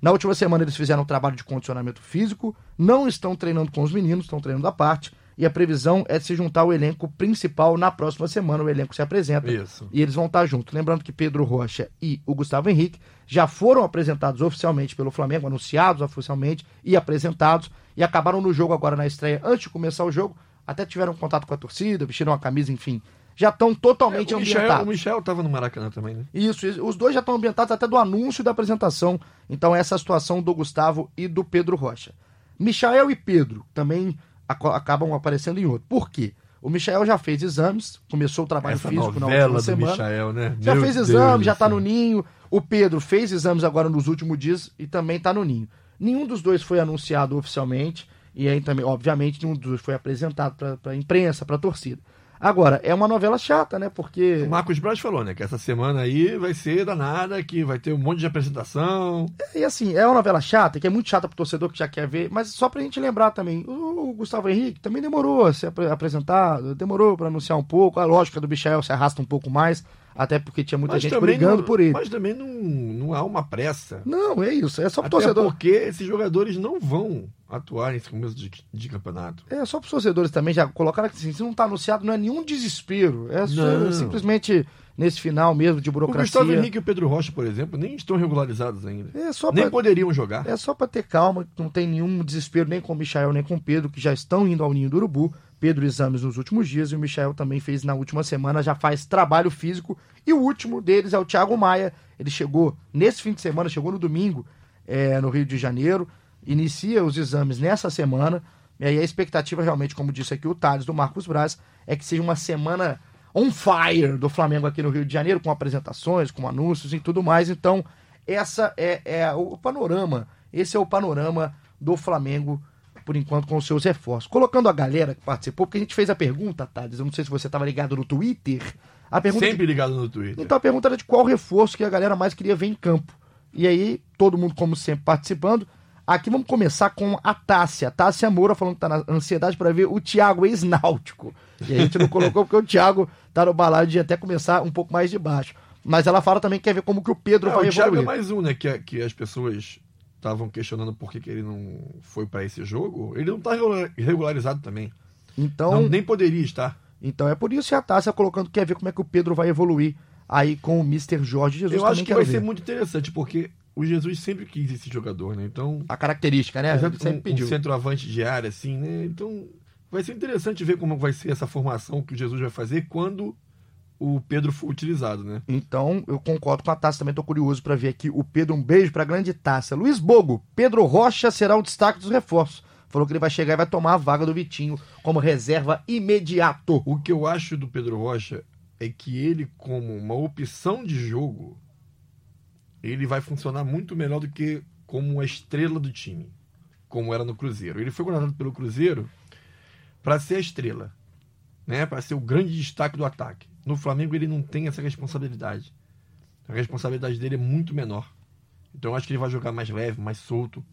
Na 0.01 0.11
última 0.11 0.35
semana 0.35 0.65
eles 0.65 0.77
fizeram 0.77 1.03
um 1.03 1.07
trabalho 1.07 1.37
de 1.37 1.45
condicionamento 1.45 2.01
físico, 2.01 2.57
não 2.79 3.07
estão 3.07 3.37
treinando 3.37 3.71
com 3.71 3.83
os 3.83 3.93
meninos, 3.93 4.25
estão 4.25 4.41
treinando 4.41 4.67
à 4.67 4.73
parte, 4.73 5.13
e 5.37 5.47
a 5.47 5.51
previsão 5.51 6.05
é 6.07 6.19
de 6.19 6.25
se 6.27 6.35
juntar 6.35 6.61
ao 6.61 6.73
elenco 6.73 7.09
principal 7.09 7.79
na 7.79 7.91
próxima 7.91 8.29
semana. 8.29 8.63
O 8.63 8.69
elenco 8.69 8.95
se 8.95 9.01
apresenta 9.01 9.51
Isso. 9.51 9.89
e 9.91 10.03
eles 10.03 10.15
vão 10.15 10.27
estar 10.27 10.45
juntos. 10.45 10.75
Lembrando 10.75 11.03
que 11.03 11.13
Pedro 11.13 11.45
Rocha 11.45 11.89
e 12.01 12.21
o 12.27 12.35
Gustavo 12.35 12.69
Henrique 12.69 13.01
já 13.27 13.47
foram 13.47 13.83
apresentados 13.83 14.43
oficialmente 14.43 14.95
pelo 14.95 15.11
Flamengo, 15.11 15.47
anunciados 15.47 16.03
oficialmente 16.03 16.67
e 16.85 16.95
apresentados, 16.95 17.71
e 17.97 18.03
acabaram 18.03 18.41
no 18.41 18.53
jogo 18.53 18.75
agora 18.75 18.97
na 18.97 19.07
estreia, 19.07 19.41
antes 19.43 19.63
de 19.63 19.71
começar 19.71 20.05
o 20.05 20.13
jogo, 20.13 20.37
até 20.67 20.85
tiveram 20.85 21.15
contato 21.15 21.47
com 21.47 21.55
a 21.55 21.57
torcida, 21.57 22.05
vestiram 22.05 22.33
uma 22.33 22.39
camisa, 22.39 22.71
enfim. 22.71 23.01
Já 23.41 23.49
estão 23.49 23.75
totalmente 23.75 24.35
É, 24.35 24.37
o, 24.37 24.41
Michel, 24.41 24.59
ambientados. 24.59 24.87
o 24.87 24.91
Michel 24.91 25.23
tava 25.23 25.43
no 25.43 25.49
Maracanã 25.49 25.89
também, 25.89 26.15
né? 26.15 26.25
Isso, 26.35 26.67
isso. 26.67 26.85
os 26.87 26.95
dois 26.95 27.15
já 27.15 27.21
estão 27.21 27.35
ambientados 27.37 27.73
até 27.73 27.89
do 27.89 27.97
anúncio 27.97 28.45
da 28.45 28.51
apresentação. 28.51 29.19
Então, 29.49 29.75
essa 29.75 29.95
é 29.95 29.97
a 29.97 29.99
situação 29.99 30.43
do 30.43 30.55
Gustavo 30.55 31.11
e 31.17 31.27
do 31.27 31.43
Pedro 31.43 31.75
Rocha. 31.75 32.13
Michael 32.59 33.11
e 33.11 33.17
Pedro 33.17 33.65
também 33.73 34.15
acabam 34.47 35.15
aparecendo 35.15 35.59
em 35.59 35.65
outro. 35.65 35.87
Por 35.89 36.11
quê? 36.11 36.35
O 36.61 36.69
Michael 36.69 37.07
já 37.07 37.17
fez 37.17 37.43
exames, 37.43 37.99
começou 38.11 38.45
o 38.45 38.47
trabalho 38.47 38.75
Essa 38.75 38.91
físico 38.91 39.19
na 39.19 39.27
última 39.27 39.61
semana. 39.63 39.93
Michael, 39.93 40.33
né? 40.35 40.57
Já 40.61 40.75
Meu 40.75 40.83
fez 40.83 40.95
Deus 40.97 41.09
exame, 41.09 41.39
do 41.39 41.45
já 41.45 41.55
tá 41.55 41.67
céu. 41.67 41.75
no 41.77 41.81
ninho. 41.81 42.23
O 42.51 42.61
Pedro 42.61 43.01
fez 43.01 43.33
exames 43.33 43.65
agora 43.65 43.89
nos 43.89 44.07
últimos 44.07 44.39
dias 44.39 44.71
e 44.79 44.87
também 44.87 45.19
tá 45.19 45.33
no 45.33 45.43
ninho. 45.47 45.67
Nenhum 45.99 46.27
dos 46.27 46.43
dois 46.43 46.61
foi 46.63 46.79
anunciado 46.79 47.39
oficialmente 47.39 48.07
e 48.35 48.47
aí 48.49 48.61
também, 48.61 48.85
obviamente, 48.85 49.43
nenhum 49.43 49.55
dos 49.55 49.71
dois 49.71 49.81
foi 49.81 49.95
apresentado 49.95 50.57
para 50.57 50.93
a 50.93 50.95
imprensa, 50.95 51.47
para 51.47 51.57
a 51.57 51.59
torcida. 51.59 52.03
Agora, 52.41 52.81
é 52.83 52.95
uma 52.95 53.07
novela 53.07 53.37
chata, 53.37 53.79
né? 53.79 53.91
Porque. 53.91 54.45
O 54.47 54.49
Marcos 54.51 54.79
Braz 54.79 54.99
falou, 54.99 55.23
né? 55.23 55.35
Que 55.35 55.43
essa 55.43 55.59
semana 55.59 56.01
aí 56.01 56.39
vai 56.39 56.55
ser 56.55 56.85
danada, 56.87 57.43
que 57.43 57.63
vai 57.63 57.79
ter 57.79 57.93
um 57.93 57.99
monte 57.99 58.21
de 58.21 58.27
apresentação. 58.27 59.27
E 59.55 59.63
assim, 59.63 59.95
é 59.95 60.07
uma 60.07 60.15
novela 60.15 60.41
chata, 60.41 60.81
que 60.81 60.87
é 60.87 60.91
muito 60.91 61.09
chata 61.11 61.29
pro 61.29 61.37
torcedor 61.37 61.71
que 61.71 61.79
já 61.79 61.87
quer 61.87 62.09
ver, 62.09 62.29
mas 62.31 62.49
só 62.49 62.69
pra 62.69 62.81
gente 62.81 62.99
lembrar 62.99 63.31
também, 63.33 63.63
o 63.69 64.15
Gustavo 64.17 64.49
Henrique 64.49 64.81
também 64.81 65.03
demorou 65.03 65.45
a 65.47 65.53
se 65.53 65.67
ap- 65.67 65.79
apresentar, 65.91 66.61
demorou 66.75 67.17
pra 67.17 67.27
anunciar 67.27 67.59
um 67.59 67.63
pouco, 67.65 68.01
a 68.01 68.05
lógica 68.07 68.41
do 68.41 68.49
Michael 68.49 68.83
se 68.83 68.93
arrasta 68.93 69.21
um 69.21 69.25
pouco 69.27 69.51
mais, 69.51 69.85
até 70.21 70.39
porque 70.39 70.63
tinha 70.63 70.77
muita 70.77 71.01
gente 71.01 71.19
brigando 71.19 71.57
não, 71.57 71.65
por 71.65 71.81
ele. 71.81 71.93
Mas 71.95 72.11
também 72.11 72.35
não, 72.35 72.47
não 72.47 73.15
há 73.15 73.25
uma 73.25 73.43
pressa. 73.43 74.03
Não, 74.05 74.43
é 74.43 74.53
isso, 74.53 74.83
é 74.83 74.89
só 74.91 75.01
pro 75.01 75.07
Até 75.07 75.27
torcedor. 75.29 75.45
porque 75.45 75.69
esses 75.69 76.07
jogadores 76.07 76.59
não 76.59 76.79
vão 76.79 77.25
atuar 77.49 77.95
nesse 77.95 78.11
começo 78.11 78.35
de, 78.35 78.51
de 78.71 78.89
campeonato. 78.91 79.43
É, 79.49 79.65
só 79.65 79.81
para 79.81 79.87
os 79.87 79.91
torcedores 79.91 80.31
também 80.31 80.53
já 80.53 80.67
colocaram 80.67 81.09
que 81.09 81.17
assim, 81.17 81.33
se 81.33 81.43
não 81.43 81.53
está 81.53 81.65
anunciado, 81.65 82.05
não 82.05 82.13
é 82.13 82.19
nenhum 82.19 82.45
desespero. 82.45 83.29
É 83.33 83.47
só- 83.47 83.93
simplesmente 83.93 84.67
nesse 85.01 85.19
final 85.19 85.55
mesmo 85.55 85.81
de 85.81 85.89
O 85.89 85.93
burocracia. 85.93 86.25
Gustavo 86.25 86.53
Henrique 86.53 86.77
e 86.77 86.79
o 86.79 86.83
Pedro 86.83 87.09
Rocha, 87.09 87.33
por 87.33 87.47
exemplo, 87.47 87.79
nem 87.79 87.95
estão 87.95 88.19
regularizados 88.19 88.85
ainda. 88.85 89.19
É 89.19 89.33
só 89.33 89.51
Nem 89.51 89.65
pra, 89.65 89.71
poderiam 89.71 90.13
jogar. 90.13 90.47
é 90.47 90.55
só 90.59 90.75
para 90.75 90.87
ter 90.87 91.05
calma, 91.05 91.49
não 91.59 91.71
tem 91.71 91.89
nenhum 91.89 92.23
desespero 92.23 92.69
nem 92.69 92.83
com 92.83 92.93
o 92.93 92.97
Michael 92.97 93.33
nem 93.33 93.43
com 93.43 93.55
o 93.55 93.61
Pedro, 93.61 93.89
que 93.89 93.99
já 93.99 94.13
estão 94.13 94.47
indo 94.47 94.63
ao 94.63 94.75
ninho 94.75 94.91
do 94.91 94.99
Urubu. 94.99 95.33
Pedro 95.59 95.87
exames 95.87 96.23
nos 96.23 96.37
últimos 96.37 96.69
dias 96.69 96.93
e 96.93 96.97
o 96.97 96.99
Michael 96.99 97.33
também 97.33 97.61
fez 97.61 97.83
na 97.83 97.95
última 97.95 98.23
semana, 98.23 98.63
já 98.63 98.75
faz 98.75 99.07
trabalho 99.07 99.51
físico. 99.51 99.97
E 100.27 100.35
o 100.35 100.39
último 100.39 100.83
deles 100.83 101.15
é 101.15 101.19
o 101.19 101.25
Thiago 101.25 101.57
Maia. 101.57 101.95
Ele 102.19 102.31
chegou 102.31 102.77
nesse 102.93 103.23
fim 103.23 103.33
de 103.33 103.41
semana, 103.41 103.71
chegou 103.71 103.93
no 103.93 103.99
domingo, 103.99 104.45
é, 104.87 105.19
no 105.19 105.31
Rio 105.31 105.47
de 105.47 105.57
Janeiro, 105.57 106.07
inicia 106.47 107.03
os 107.03 107.17
exames 107.17 107.59
nessa 107.59 107.89
semana. 107.89 108.43
E 108.79 108.85
aí 108.85 108.99
a 108.99 109.03
expectativa 109.03 109.63
realmente, 109.63 109.95
como 109.95 110.13
disse 110.13 110.35
aqui 110.35 110.47
o 110.47 110.55
Thales 110.55 110.85
do 110.85 110.93
Marcos 110.93 111.27
Braz, 111.27 111.59
é 111.87 111.97
que 111.97 112.05
seja 112.05 112.23
uma 112.23 112.37
semana 112.37 113.01
on 113.35 113.51
fire 113.51 114.17
do 114.17 114.29
Flamengo 114.29 114.67
aqui 114.67 114.83
no 114.83 114.91
Rio 114.91 115.05
de 115.05 115.13
Janeiro, 115.13 115.41
com 115.41 115.51
apresentações, 115.51 116.31
com 116.31 116.49
anúncios 116.49 116.93
e 116.93 117.01
tudo 117.01 117.23
mais. 117.23 117.49
Então, 117.51 117.85
essa 118.27 118.73
é, 118.77 119.01
é 119.05 119.33
o 119.33 119.57
panorama. 119.57 120.29
Esse 120.53 120.77
é 120.77 120.81
o 120.81 120.87
panorama 120.87 121.55
do 121.81 121.97
Flamengo, 121.97 122.61
por 123.05 123.17
enquanto, 123.17 123.47
com 123.47 123.57
os 123.57 123.67
seus 123.67 123.85
reforços. 123.85 124.29
Colocando 124.29 124.69
a 124.69 124.73
galera 124.73 125.15
que 125.15 125.21
participou, 125.21 125.67
porque 125.67 125.79
a 125.79 125.81
gente 125.81 125.95
fez 125.95 126.11
a 126.11 126.15
pergunta, 126.15 126.67
Thales, 126.67 126.99
eu 126.99 127.05
não 127.05 127.13
sei 127.13 127.25
se 127.25 127.31
você 127.31 127.47
estava 127.47 127.65
ligado 127.65 127.97
no 127.97 128.05
Twitter. 128.05 128.63
A 129.11 129.21
pergunta 129.21 129.47
Sempre 129.47 129.67
ligado 129.67 129.95
no 129.95 130.09
Twitter. 130.09 130.45
então 130.45 130.57
a 130.57 130.61
pergunta 130.61 130.89
era 130.89 130.97
de 130.97 131.05
qual 131.05 131.25
reforço 131.25 131.77
que 131.77 131.83
a 131.83 131.91
galera 131.91 132.15
mais 132.15 132.35
queria 132.35 132.55
ver 132.55 132.67
em 132.67 132.75
campo. 132.75 133.13
E 133.53 133.67
aí, 133.67 134.01
todo 134.17 134.39
mundo, 134.39 134.55
como 134.55 134.77
sempre, 134.77 135.05
participando. 135.05 135.67
Aqui 136.07 136.31
vamos 136.31 136.47
começar 136.47 136.91
com 136.91 137.19
a 137.23 137.35
Tássia. 137.35 137.89
A 137.89 137.91
Tássia 137.91 138.31
Moura 138.31 138.55
falando 138.55 138.75
que 138.75 138.81
tá 138.81 138.89
na 138.89 139.05
ansiedade 139.09 139.57
para 139.57 139.73
ver 139.73 139.87
o 139.87 140.01
Thiago 140.01 140.47
ex-náutico. 140.47 141.35
E 141.69 141.75
a 141.75 141.79
gente 141.81 141.99
não 141.99 142.09
colocou 142.09 142.45
porque 142.45 142.57
o 142.57 142.63
Thiago 142.63 143.09
tá 143.35 143.45
no 143.45 143.53
balaio 143.55 143.87
de 143.87 143.99
até 143.99 144.17
começar 144.17 144.63
um 144.63 144.71
pouco 144.71 144.93
mais 144.93 145.11
de 145.11 145.19
baixo. 145.19 145.55
Mas 145.85 146.07
ela 146.07 146.21
fala 146.21 146.41
também 146.41 146.59
que 146.59 146.65
quer 146.65 146.75
ver 146.75 146.83
como 146.83 147.03
que 147.03 147.11
o 147.11 147.15
Pedro 147.17 147.51
É, 147.51 147.55
vai 147.55 147.69
o 147.69 147.71
Thiago 147.71 147.97
é 147.97 147.99
evoluir. 148.01 148.07
mais 148.07 148.31
um, 148.31 148.41
né? 148.41 148.55
Que, 148.55 148.79
que 148.81 149.03
as 149.03 149.13
pessoas 149.13 149.79
estavam 150.17 150.49
questionando 150.49 150.93
por 150.93 151.11
que, 151.11 151.21
que 151.21 151.31
ele 151.31 151.43
não 151.43 151.79
foi 152.03 152.27
pra 152.27 152.45
esse 152.45 152.65
jogo. 152.65 153.15
Ele 153.17 153.31
não 153.31 153.41
tá 153.41 153.53
regular- 153.53 153.91
regularizado 153.97 154.61
também. 154.61 154.93
Então, 155.39 155.71
Não, 155.83 155.89
nem 155.89 156.03
poderia 156.03 156.43
estar. 156.43 156.79
então 157.01 157.27
é 157.29 157.35
por 157.35 157.53
isso 157.53 157.69
que 157.69 157.75
a 157.75 157.81
Tássia 157.81 158.13
colocando 158.13 158.47
que 158.47 158.53
quer 158.53 158.67
ver 158.67 158.75
como 158.75 158.89
é 158.89 158.93
que 158.93 159.01
o 159.01 159.05
Pedro 159.05 159.35
vai 159.35 159.49
evoluir 159.49 159.95
aí 160.29 160.57
com 160.57 160.79
o 160.81 160.83
Mr. 160.85 161.23
Jorge 161.25 161.59
Jesus. 161.61 161.81
Eu 161.81 161.87
acho 161.87 162.05
que 162.05 162.13
vai 162.13 162.25
ver. 162.25 162.33
ser 162.33 162.41
muito 162.41 162.61
interessante, 162.61 163.11
porque 163.11 163.51
o 163.75 163.85
Jesus 163.87 164.19
sempre 164.21 164.45
quis 164.45 164.71
esse 164.73 164.91
jogador, 164.93 165.35
né? 165.37 165.45
Então, 165.47 165.83
A 165.89 165.97
característica, 165.97 166.61
né? 166.61 166.71
Ele 166.71 166.79
Exemplo, 166.79 166.99
sempre 167.01 167.19
um, 167.19 167.23
pediu. 167.23 167.47
um 167.47 167.49
centroavante 167.49 168.07
de 168.07 168.23
área, 168.23 168.49
assim, 168.51 168.77
né? 168.77 169.05
Então, 169.07 169.47
vai 169.91 170.03
ser 170.03 170.15
interessante 170.15 170.65
ver 170.65 170.77
como 170.79 170.97
vai 170.97 171.13
ser 171.13 171.31
essa 171.31 171.47
formação 171.47 172.03
que 172.03 172.15
o 172.15 172.17
Jesus 172.17 172.41
vai 172.41 172.51
fazer 172.51 172.87
quando 172.89 173.37
o 173.99 174.21
Pedro 174.21 174.51
for 174.51 174.71
utilizado, 174.71 175.23
né? 175.23 175.43
Então, 175.47 176.03
eu 176.07 176.19
concordo 176.19 176.65
com 176.65 176.71
a 176.71 176.77
Tássia, 176.77 177.01
também 177.01 177.15
tô 177.15 177.23
curioso 177.23 177.63
para 177.63 177.77
ver 177.77 177.89
aqui 177.89 178.09
o 178.09 178.25
Pedro. 178.25 178.55
Um 178.55 178.63
beijo 178.63 178.91
pra 178.93 179.05
grande 179.05 179.35
Tássia. 179.35 179.77
Luiz 179.77 179.99
Bogo, 179.99 180.43
Pedro 180.57 180.85
Rocha 180.87 181.31
será 181.31 181.55
o 181.55 181.63
destaque 181.63 182.01
dos 182.01 182.11
reforços. 182.11 182.65
Falou 182.89 183.07
que 183.07 183.13
ele 183.13 183.21
vai 183.21 183.31
chegar 183.31 183.53
e 183.53 183.57
vai 183.59 183.67
tomar 183.67 183.95
a 183.95 183.99
vaga 183.99 184.25
do 184.25 184.33
Vitinho 184.33 184.81
como 185.03 185.21
reserva 185.21 185.85
imediato. 185.87 186.83
O 186.87 186.99
que 186.99 187.13
eu 187.13 187.27
acho 187.27 187.57
do 187.57 187.69
Pedro 187.69 187.99
Rocha 187.99 188.43
é 188.81 188.89
que 188.89 189.19
ele, 189.19 189.47
como 189.59 189.95
uma 189.95 190.15
opção 190.15 190.83
de 190.83 190.99
jogo, 190.99 191.59
ele 192.83 193.07
vai 193.07 193.21
funcionar 193.21 193.65
muito 193.65 193.95
melhor 193.95 194.21
do 194.21 194.31
que 194.31 194.63
como 194.87 195.13
uma 195.13 195.25
estrela 195.25 195.79
do 195.79 195.93
time, 195.93 196.33
como 196.89 197.13
era 197.13 197.23
no 197.23 197.37
Cruzeiro. 197.37 197.81
Ele 197.81 197.91
foi 197.91 198.05
contratado 198.05 198.33
pelo 198.33 198.51
Cruzeiro 198.51 199.09
para 200.03 200.19
ser 200.19 200.37
a 200.37 200.41
estrela, 200.41 200.95
né? 201.67 201.87
Para 201.87 202.03
ser 202.03 202.15
o 202.15 202.21
grande 202.21 202.57
destaque 202.57 202.97
do 202.97 203.05
ataque. 203.05 203.49
No 203.65 203.77
Flamengo 203.77 204.15
ele 204.15 204.27
não 204.27 204.43
tem 204.43 204.67
essa 204.67 204.83
responsabilidade. 204.83 205.73
A 206.49 206.53
responsabilidade 206.53 207.19
dele 207.19 207.35
é 207.35 207.39
muito 207.39 207.75
menor. 207.75 208.13
Então 208.75 208.93
eu 208.93 208.97
acho 208.97 209.07
que 209.07 209.13
ele 209.13 209.19
vai 209.19 209.31
jogar 209.31 209.53
mais 209.53 209.69
leve, 209.69 210.01
mais 210.01 210.19
solto, 210.19 210.65